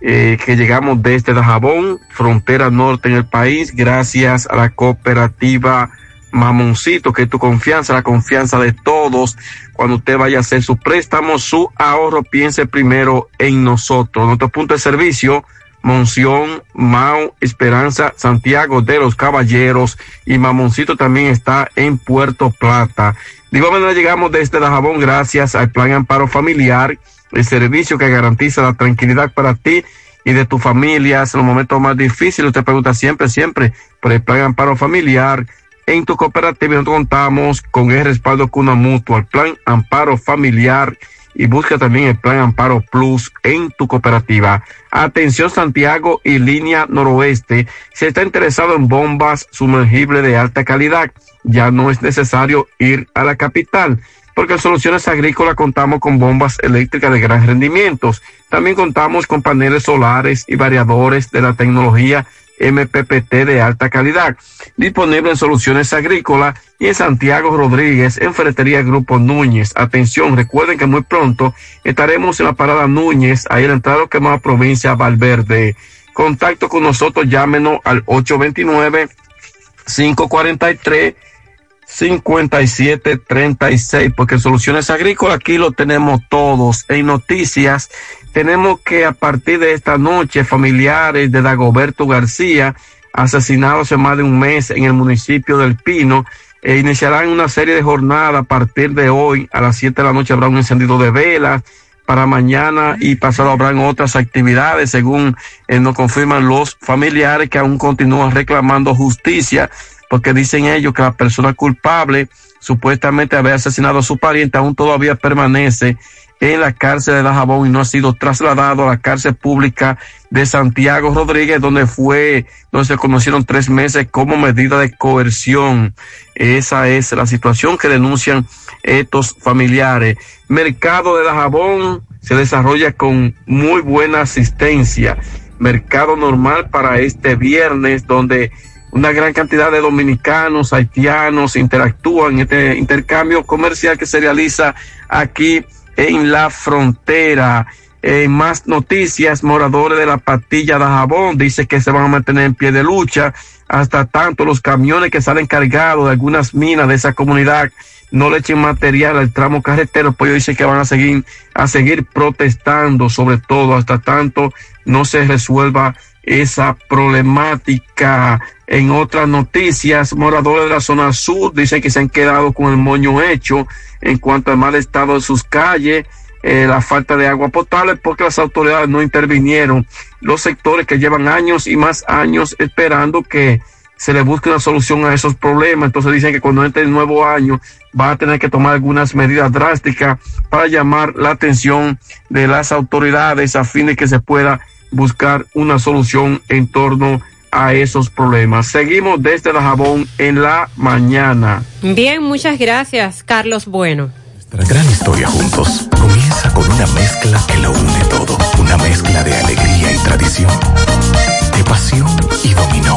eh, 0.00 0.38
que 0.44 0.56
llegamos 0.56 1.02
desde 1.02 1.34
Dajabón, 1.34 1.98
frontera 2.10 2.70
norte 2.70 3.08
en 3.08 3.16
el 3.16 3.26
país, 3.26 3.74
gracias 3.74 4.46
a 4.46 4.56
la 4.56 4.70
cooperativa 4.70 5.90
Mamoncito, 6.30 7.12
que 7.12 7.22
es 7.22 7.28
tu 7.28 7.38
confianza, 7.38 7.94
la 7.94 8.02
confianza 8.02 8.58
de 8.58 8.72
todos. 8.72 9.36
Cuando 9.72 9.96
usted 9.96 10.18
vaya 10.18 10.38
a 10.38 10.40
hacer 10.40 10.62
su 10.62 10.76
préstamo, 10.76 11.38
su 11.38 11.70
ahorro, 11.76 12.22
piense 12.22 12.66
primero 12.66 13.28
en 13.38 13.64
nosotros. 13.64 14.26
Nuestro 14.26 14.48
punto 14.48 14.74
de 14.74 14.80
servicio, 14.80 15.44
Monción, 15.82 16.62
Mao, 16.74 17.34
Esperanza, 17.40 18.12
Santiago 18.16 18.82
de 18.82 18.98
los 18.98 19.14
Caballeros 19.16 19.98
y 20.26 20.38
Mamoncito 20.38 20.96
también 20.96 21.26
está 21.26 21.70
en 21.76 21.98
Puerto 21.98 22.50
Plata. 22.50 23.14
De 23.50 23.58
igual 23.58 23.72
manera 23.72 23.94
llegamos 23.94 24.30
desde 24.30 24.60
Dajabón 24.60 25.00
gracias 25.00 25.54
al 25.54 25.70
Plan 25.70 25.92
Amparo 25.92 26.28
Familiar 26.28 26.98
el 27.32 27.44
servicio 27.44 27.98
que 27.98 28.08
garantiza 28.08 28.62
la 28.62 28.74
tranquilidad 28.74 29.32
para 29.32 29.54
ti 29.54 29.84
y 30.24 30.32
de 30.32 30.44
tu 30.44 30.58
familia 30.58 31.18
en 31.18 31.28
los 31.32 31.44
momentos 31.44 31.80
más 31.80 31.96
difíciles. 31.96 32.48
Usted 32.48 32.64
pregunta 32.64 32.94
siempre, 32.94 33.28
siempre 33.28 33.72
por 34.00 34.12
el 34.12 34.22
plan 34.22 34.40
amparo 34.40 34.76
familiar. 34.76 35.46
En 35.86 36.04
tu 36.04 36.16
cooperativa 36.16 36.74
nosotros 36.74 36.96
contamos 36.96 37.62
con 37.62 37.90
el 37.90 38.04
respaldo 38.04 38.48
Cuna 38.48 38.74
Mutua, 38.74 39.22
plan 39.22 39.56
amparo 39.64 40.18
familiar 40.18 40.98
y 41.34 41.46
busca 41.46 41.78
también 41.78 42.08
el 42.08 42.18
plan 42.18 42.40
amparo 42.40 42.82
plus 42.92 43.32
en 43.42 43.70
tu 43.70 43.86
cooperativa. 43.86 44.64
Atención 44.90 45.48
Santiago 45.48 46.20
y 46.24 46.38
línea 46.38 46.86
noroeste. 46.88 47.66
Si 47.94 48.04
está 48.04 48.22
interesado 48.22 48.74
en 48.74 48.88
bombas 48.88 49.46
sumergibles 49.50 50.24
de 50.24 50.36
alta 50.36 50.64
calidad, 50.64 51.10
ya 51.44 51.70
no 51.70 51.90
es 51.90 52.02
necesario 52.02 52.66
ir 52.78 53.08
a 53.14 53.24
la 53.24 53.36
capital 53.36 54.00
porque 54.38 54.52
en 54.52 54.60
Soluciones 54.60 55.08
Agrícolas 55.08 55.56
contamos 55.56 55.98
con 55.98 56.20
bombas 56.20 56.58
eléctricas 56.62 57.10
de 57.10 57.18
gran 57.18 57.44
rendimiento. 57.44 58.12
También 58.48 58.76
contamos 58.76 59.26
con 59.26 59.42
paneles 59.42 59.82
solares 59.82 60.44
y 60.46 60.54
variadores 60.54 61.32
de 61.32 61.42
la 61.42 61.54
tecnología 61.54 62.24
MPPT 62.60 63.32
de 63.32 63.60
alta 63.60 63.90
calidad, 63.90 64.36
disponible 64.76 65.30
en 65.30 65.36
Soluciones 65.36 65.92
Agrícolas 65.92 66.56
y 66.78 66.86
en 66.86 66.94
Santiago 66.94 67.56
Rodríguez, 67.56 68.16
en 68.18 68.32
Ferretería 68.32 68.80
Grupo 68.82 69.18
Núñez. 69.18 69.72
Atención, 69.74 70.36
recuerden 70.36 70.78
que 70.78 70.86
muy 70.86 71.02
pronto 71.02 71.52
estaremos 71.82 72.38
en 72.38 72.46
la 72.46 72.52
parada 72.52 72.86
Núñez, 72.86 73.44
ahí 73.50 73.64
en 73.64 73.70
la 73.70 73.74
entrada 73.74 74.06
que 74.08 74.20
más 74.20 74.40
provincia 74.40 74.94
Valverde. 74.94 75.74
Contacto 76.12 76.68
con 76.68 76.84
nosotros, 76.84 77.26
llámenos 77.28 77.80
al 77.82 78.04
829 78.06 79.08
543 79.96 81.14
5736, 81.88 84.12
porque 84.14 84.38
Soluciones 84.38 84.90
Agrícolas 84.90 85.36
aquí 85.36 85.56
lo 85.56 85.72
tenemos 85.72 86.20
todos. 86.28 86.84
En 86.88 87.06
noticias, 87.06 87.88
tenemos 88.32 88.80
que 88.80 89.06
a 89.06 89.12
partir 89.12 89.58
de 89.58 89.72
esta 89.72 89.96
noche, 89.96 90.44
familiares 90.44 91.32
de 91.32 91.40
Dagoberto 91.40 92.06
García, 92.06 92.76
asesinados 93.14 93.88
hace 93.88 93.96
más 93.96 94.18
de 94.18 94.22
un 94.22 94.38
mes 94.38 94.68
en 94.70 94.84
el 94.84 94.92
municipio 94.92 95.56
del 95.56 95.76
Pino, 95.76 96.26
e 96.60 96.76
iniciarán 96.76 97.28
una 97.28 97.48
serie 97.48 97.74
de 97.74 97.82
jornadas 97.82 98.42
a 98.42 98.44
partir 98.44 98.92
de 98.92 99.08
hoy. 99.08 99.48
A 99.50 99.62
las 99.62 99.76
7 99.76 100.02
de 100.02 100.06
la 100.06 100.12
noche 100.12 100.34
habrá 100.34 100.48
un 100.48 100.58
encendido 100.58 100.98
de 100.98 101.10
velas. 101.10 101.62
Para 102.04 102.26
mañana 102.26 102.98
y 103.00 103.14
pasado 103.16 103.50
habrán 103.50 103.78
otras 103.78 104.14
actividades, 104.16 104.90
según 104.90 105.36
eh, 105.68 105.80
nos 105.80 105.94
confirman 105.94 106.48
los 106.48 106.76
familiares 106.80 107.48
que 107.48 107.58
aún 107.58 107.78
continúan 107.78 108.30
reclamando 108.30 108.94
justicia 108.94 109.70
porque 110.08 110.32
dicen 110.32 110.66
ellos 110.66 110.94
que 110.94 111.02
la 111.02 111.12
persona 111.12 111.52
culpable 111.54 112.28
supuestamente 112.60 113.36
haber 113.36 113.54
asesinado 113.54 113.98
a 113.98 114.02
su 114.02 114.18
pariente 114.18 114.58
aún 114.58 114.74
todavía 114.74 115.14
permanece 115.14 115.96
en 116.40 116.60
la 116.60 116.72
cárcel 116.72 117.14
de 117.14 117.22
Dajabón 117.22 117.66
y 117.66 117.70
no 117.70 117.80
ha 117.80 117.84
sido 117.84 118.12
trasladado 118.12 118.84
a 118.84 118.92
la 118.92 118.98
cárcel 118.98 119.34
pública 119.34 119.98
de 120.30 120.46
Santiago 120.46 121.12
Rodríguez, 121.12 121.60
donde 121.60 121.86
fue, 121.86 122.46
donde 122.70 122.86
se 122.86 122.96
conocieron 122.96 123.44
tres 123.44 123.68
meses 123.68 124.06
como 124.10 124.36
medida 124.36 124.78
de 124.78 124.92
coerción. 124.92 125.94
Esa 126.34 126.88
es 126.88 127.12
la 127.12 127.26
situación 127.26 127.76
que 127.76 127.88
denuncian 127.88 128.46
estos 128.82 129.34
familiares. 129.40 130.16
Mercado 130.48 131.16
de 131.16 131.24
Dajabón 131.24 132.02
se 132.20 132.34
desarrolla 132.34 132.92
con 132.92 133.34
muy 133.46 133.80
buena 133.80 134.20
asistencia. 134.20 135.18
Mercado 135.58 136.14
normal 136.14 136.70
para 136.70 137.00
este 137.00 137.34
viernes, 137.34 138.06
donde 138.06 138.52
una 138.90 139.12
gran 139.12 139.32
cantidad 139.32 139.70
de 139.70 139.80
dominicanos, 139.80 140.72
haitianos 140.72 141.56
interactúan 141.56 142.34
en 142.34 142.40
este 142.40 142.76
intercambio 142.76 143.44
comercial 143.44 143.98
que 143.98 144.06
se 144.06 144.20
realiza 144.20 144.74
aquí 145.08 145.64
en 145.96 146.30
la 146.30 146.50
frontera. 146.50 147.66
En 148.00 148.30
más 148.30 148.66
noticias, 148.66 149.42
moradores 149.42 149.98
de 149.98 150.06
la 150.06 150.18
patilla 150.18 150.78
de 150.78 150.84
Jabón 150.84 151.36
dice 151.36 151.66
que 151.66 151.80
se 151.80 151.90
van 151.90 152.04
a 152.04 152.08
mantener 152.08 152.44
en 152.44 152.54
pie 152.54 152.70
de 152.72 152.82
lucha 152.82 153.34
hasta 153.66 154.06
tanto 154.06 154.44
los 154.44 154.60
camiones 154.60 155.10
que 155.10 155.20
salen 155.20 155.46
cargados 155.46 156.06
de 156.06 156.12
algunas 156.12 156.54
minas 156.54 156.88
de 156.88 156.94
esa 156.94 157.12
comunidad 157.12 157.70
no 158.10 158.30
le 158.30 158.38
echen 158.38 158.58
material 158.58 159.18
al 159.18 159.32
tramo 159.32 159.62
carretero, 159.62 160.12
pues 160.12 160.30
ellos 160.30 160.42
dicen 160.42 160.56
que 160.56 160.64
van 160.64 160.78
a 160.78 160.84
seguir, 160.84 161.24
a 161.54 161.66
seguir 161.66 162.06
protestando, 162.06 163.10
sobre 163.10 163.38
todo 163.38 163.74
hasta 163.74 163.98
tanto 163.98 164.52
no 164.84 165.04
se 165.04 165.24
resuelva 165.26 165.94
esa 166.22 166.76
problemática. 166.88 168.40
En 168.70 168.90
otras 168.90 169.26
noticias, 169.26 170.14
moradores 170.14 170.64
de 170.64 170.74
la 170.74 170.82
zona 170.82 171.14
sur 171.14 171.54
dicen 171.54 171.80
que 171.80 171.88
se 171.88 172.00
han 172.00 172.10
quedado 172.10 172.52
con 172.52 172.70
el 172.70 172.76
moño 172.76 173.22
hecho 173.22 173.66
en 174.02 174.18
cuanto 174.18 174.50
al 174.50 174.58
mal 174.58 174.74
estado 174.74 175.14
de 175.14 175.22
sus 175.22 175.42
calles, 175.42 176.04
eh, 176.42 176.66
la 176.68 176.82
falta 176.82 177.16
de 177.16 177.26
agua 177.26 177.48
potable, 177.48 177.96
porque 177.96 178.24
las 178.24 178.38
autoridades 178.38 178.86
no 178.86 179.00
intervinieron. 179.00 179.86
Los 180.20 180.42
sectores 180.42 180.86
que 180.86 180.98
llevan 180.98 181.28
años 181.28 181.66
y 181.66 181.76
más 181.78 182.04
años 182.08 182.54
esperando 182.58 183.22
que 183.22 183.62
se 183.96 184.12
le 184.12 184.20
busque 184.20 184.50
una 184.50 184.60
solución 184.60 185.02
a 185.06 185.14
esos 185.14 185.34
problemas. 185.34 185.86
Entonces 185.86 186.12
dicen 186.12 186.34
que 186.34 186.42
cuando 186.42 186.62
entre 186.62 186.82
el 186.82 186.90
nuevo 186.90 187.24
año 187.24 187.62
va 187.98 188.10
a 188.10 188.16
tener 188.16 188.38
que 188.38 188.50
tomar 188.50 188.74
algunas 188.74 189.14
medidas 189.14 189.50
drásticas 189.50 190.18
para 190.50 190.66
llamar 190.66 191.14
la 191.16 191.30
atención 191.30 191.98
de 192.28 192.46
las 192.46 192.70
autoridades 192.70 193.56
a 193.56 193.64
fin 193.64 193.86
de 193.86 193.96
que 193.96 194.06
se 194.06 194.20
pueda 194.20 194.60
buscar 194.90 195.46
una 195.54 195.78
solución 195.78 196.42
en 196.50 196.68
torno 196.68 197.14
a 197.14 197.37
esos 197.72 198.10
problemas. 198.10 198.68
Seguimos 198.68 199.22
desde 199.22 199.52
la 199.52 199.62
jabón 199.62 200.08
en 200.18 200.42
la 200.42 200.68
mañana. 200.76 201.62
Bien, 201.82 202.22
muchas 202.22 202.58
gracias, 202.58 203.22
Carlos 203.22 203.66
Bueno. 203.66 204.10
Nuestra 204.34 204.64
gran 204.64 204.90
historia 204.90 205.28
juntos 205.28 205.88
comienza 206.00 206.52
con 206.54 206.64
una 206.70 206.86
mezcla 206.86 207.38
que 207.46 207.58
lo 207.58 207.70
une 207.70 208.04
todo. 208.08 208.38
Una 208.58 208.78
mezcla 208.78 209.22
de 209.22 209.34
alegría 209.34 209.92
y 209.92 209.98
tradición, 209.98 210.50
de 211.54 211.64
pasión 211.64 212.08
y 212.42 212.54
dominó, 212.54 212.96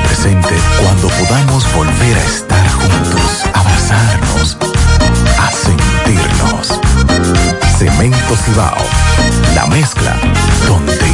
presente 0.00 0.54
cuando 0.82 1.08
podamos 1.08 1.72
volver 1.72 2.16
a 2.16 2.24
estar 2.24 2.68
juntos, 2.70 3.44
abrazarnos, 3.52 4.56
a 5.38 5.50
sentirnos. 5.52 6.80
Cemento 7.78 8.36
Cibao, 8.36 8.76
la 9.54 9.66
mezcla 9.66 10.16
donde 10.66 11.13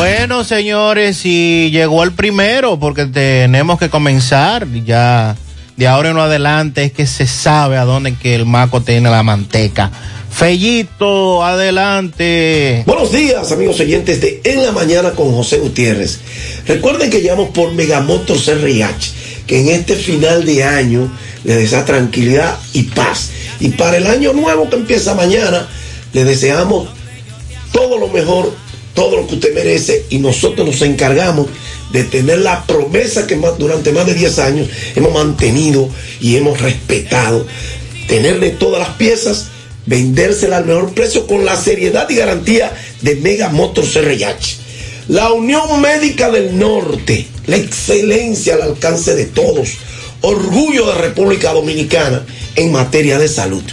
Bueno, 0.00 0.44
señores, 0.44 1.26
y 1.26 1.70
llegó 1.70 2.02
el 2.04 2.12
primero 2.12 2.80
porque 2.80 3.04
tenemos 3.04 3.78
que 3.78 3.90
comenzar 3.90 4.66
ya 4.82 5.36
de 5.76 5.86
ahora 5.86 6.08
en 6.08 6.16
adelante 6.16 6.84
es 6.84 6.92
que 6.92 7.06
se 7.06 7.26
sabe 7.26 7.76
a 7.76 7.84
dónde 7.84 8.14
que 8.14 8.34
el 8.34 8.46
maco 8.46 8.80
tiene 8.80 9.10
la 9.10 9.22
manteca. 9.22 9.90
Fellito, 10.30 11.44
adelante. 11.44 12.82
Buenos 12.86 13.12
días, 13.12 13.52
amigos 13.52 13.78
oyentes 13.80 14.22
de 14.22 14.40
En 14.42 14.62
la 14.62 14.72
Mañana 14.72 15.10
con 15.10 15.34
José 15.34 15.58
Gutiérrez. 15.58 16.18
Recuerden 16.66 17.10
que 17.10 17.20
llamamos 17.20 17.50
por 17.50 17.72
Megamotor 17.72 18.38
CRIH, 18.42 19.12
que 19.46 19.60
en 19.60 19.68
este 19.68 19.96
final 19.96 20.46
de 20.46 20.64
año 20.64 21.12
les 21.44 21.58
desea 21.58 21.84
tranquilidad 21.84 22.58
y 22.72 22.84
paz. 22.84 23.32
Y 23.60 23.68
para 23.68 23.98
el 23.98 24.06
año 24.06 24.32
nuevo 24.32 24.70
que 24.70 24.76
empieza 24.76 25.12
mañana, 25.12 25.68
les 26.14 26.24
deseamos 26.24 26.88
todo 27.70 27.98
lo 27.98 28.08
mejor 28.08 28.50
todo 29.00 29.16
lo 29.16 29.26
que 29.26 29.36
usted 29.36 29.54
merece 29.54 30.04
y 30.10 30.18
nosotros 30.18 30.66
nos 30.66 30.82
encargamos 30.82 31.46
de 31.90 32.04
tener 32.04 32.40
la 32.40 32.66
promesa 32.66 33.26
que 33.26 33.34
más, 33.34 33.56
durante 33.56 33.92
más 33.92 34.04
de 34.04 34.12
10 34.12 34.38
años 34.40 34.68
hemos 34.94 35.14
mantenido 35.14 35.88
y 36.20 36.36
hemos 36.36 36.60
respetado. 36.60 37.46
Tenerle 38.06 38.50
todas 38.50 38.78
las 38.78 38.96
piezas, 38.98 39.46
vendérsela 39.86 40.58
al 40.58 40.66
mejor 40.66 40.92
precio 40.92 41.26
con 41.26 41.46
la 41.46 41.56
seriedad 41.56 42.10
y 42.10 42.16
garantía 42.16 42.76
de 43.00 43.16
Mega 43.16 43.48
Motors 43.48 43.96
RH. 43.96 44.58
La 45.08 45.32
Unión 45.32 45.80
Médica 45.80 46.30
del 46.30 46.58
Norte, 46.58 47.26
la 47.46 47.56
excelencia 47.56 48.56
al 48.56 48.62
alcance 48.62 49.14
de 49.14 49.24
todos, 49.24 49.78
orgullo 50.20 50.84
de 50.88 50.94
República 50.96 51.54
Dominicana 51.54 52.26
en 52.54 52.70
materia 52.70 53.18
de 53.18 53.28
salud. 53.28 53.64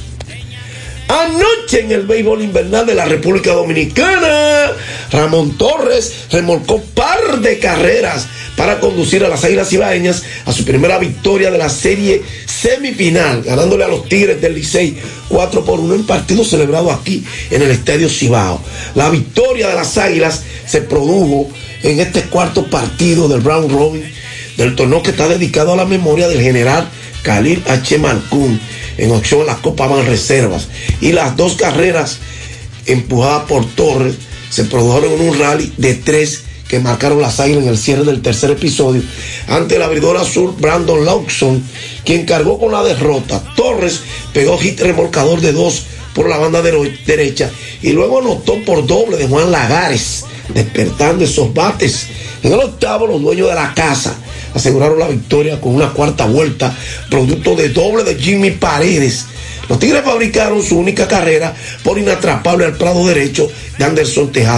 Anoche 1.07 1.81
en 1.81 1.91
el 1.91 2.05
béisbol 2.05 2.41
invernal 2.41 2.85
de 2.85 2.93
la 2.93 3.05
República 3.05 3.53
Dominicana, 3.53 4.71
Ramón 5.11 5.57
Torres 5.57 6.27
remolcó 6.31 6.81
par 6.81 7.39
de 7.39 7.59
carreras 7.59 8.27
para 8.57 8.79
conducir 8.79 9.23
a 9.23 9.29
las 9.29 9.43
Águilas 9.45 9.71
Ibaeñas 9.71 10.23
a 10.45 10.51
su 10.51 10.65
primera 10.65 10.97
victoria 10.97 11.49
de 11.49 11.57
la 11.57 11.69
serie 11.69 12.23
semifinal, 12.45 13.43
ganándole 13.43 13.85
a 13.85 13.87
los 13.87 14.09
Tigres 14.09 14.41
del 14.41 14.55
Licey 14.55 14.97
4 15.29 15.63
por 15.63 15.79
1 15.79 15.95
en 15.95 16.05
partido 16.05 16.43
celebrado 16.43 16.91
aquí 16.91 17.23
en 17.51 17.61
el 17.61 17.71
Estadio 17.71 18.09
Cibao. 18.09 18.61
La 18.95 19.09
victoria 19.09 19.69
de 19.69 19.75
las 19.75 19.97
Águilas 19.97 20.43
se 20.65 20.81
produjo 20.81 21.49
en 21.83 21.99
este 21.99 22.23
cuarto 22.23 22.65
partido 22.65 23.29
del 23.29 23.41
Brown 23.41 23.69
Robin 23.69 24.03
del 24.57 24.75
torneo 24.75 25.03
que 25.03 25.11
está 25.11 25.27
dedicado 25.27 25.71
a 25.71 25.77
la 25.77 25.85
memoria 25.85 26.27
del 26.27 26.41
general 26.41 26.89
Khalil 27.27 27.61
H. 27.67 27.97
Malcún 27.97 28.57
en 28.97 29.11
opción 29.11 29.45
la 29.45 29.57
Copa 29.57 29.85
Van 29.87 30.05
Reservas. 30.05 30.69
Y 31.01 31.11
las 31.11 31.35
dos 31.35 31.55
carreras 31.55 32.19
empujadas 32.85 33.43
por 33.43 33.65
Torres 33.75 34.15
se 34.49 34.63
produjeron 34.63 35.11
en 35.11 35.29
un 35.29 35.37
rally 35.37 35.73
de 35.75 35.95
tres 35.95 36.43
que 36.69 36.79
marcaron 36.79 37.21
las 37.21 37.41
águilas 37.41 37.63
en 37.63 37.69
el 37.69 37.77
cierre 37.77 38.03
del 38.05 38.21
tercer 38.21 38.51
episodio 38.51 39.01
ante 39.47 39.75
el 39.75 39.83
abridor 39.83 40.17
azul 40.17 40.55
Brandon 40.57 41.05
Lawson, 41.05 41.61
quien 42.05 42.25
cargó 42.25 42.57
con 42.59 42.71
la 42.71 42.83
derrota. 42.83 43.43
Torres 43.57 44.01
pegó 44.33 44.57
hit 44.57 44.79
remolcador 44.79 45.41
de 45.41 45.51
dos 45.51 45.83
por 46.13 46.29
la 46.29 46.37
banda 46.37 46.61
derecha 46.61 47.51
y 47.81 47.91
luego 47.91 48.19
anotó 48.19 48.55
por 48.65 48.87
doble 48.87 49.17
de 49.17 49.27
Juan 49.27 49.51
Lagares, 49.51 50.23
despertando 50.53 51.25
esos 51.25 51.53
bates. 51.53 52.07
En 52.41 52.53
el 52.53 52.59
octavo, 52.59 53.05
los 53.05 53.21
dueños 53.21 53.49
de 53.49 53.55
la 53.55 53.73
casa 53.73 54.15
aseguraron 54.57 54.99
la 54.99 55.07
victoria 55.07 55.59
con 55.61 55.73
una 55.73 55.93
cuarta 55.93 56.25
vuelta, 56.25 56.75
producto 57.09 57.55
de 57.55 57.69
doble 57.69 58.03
de 58.03 58.15
Jimmy 58.15 58.51
Paredes. 58.51 59.25
Los 59.69 59.79
Tigres 59.79 60.03
fabricaron 60.03 60.63
su 60.63 60.77
única 60.77 61.07
carrera 61.07 61.53
por 61.83 61.97
inatrapable 61.97 62.65
al 62.65 62.77
prado 62.77 63.05
derecho 63.05 63.51
de 63.77 63.85
Anderson 63.85 64.31
Tejada. 64.31 64.55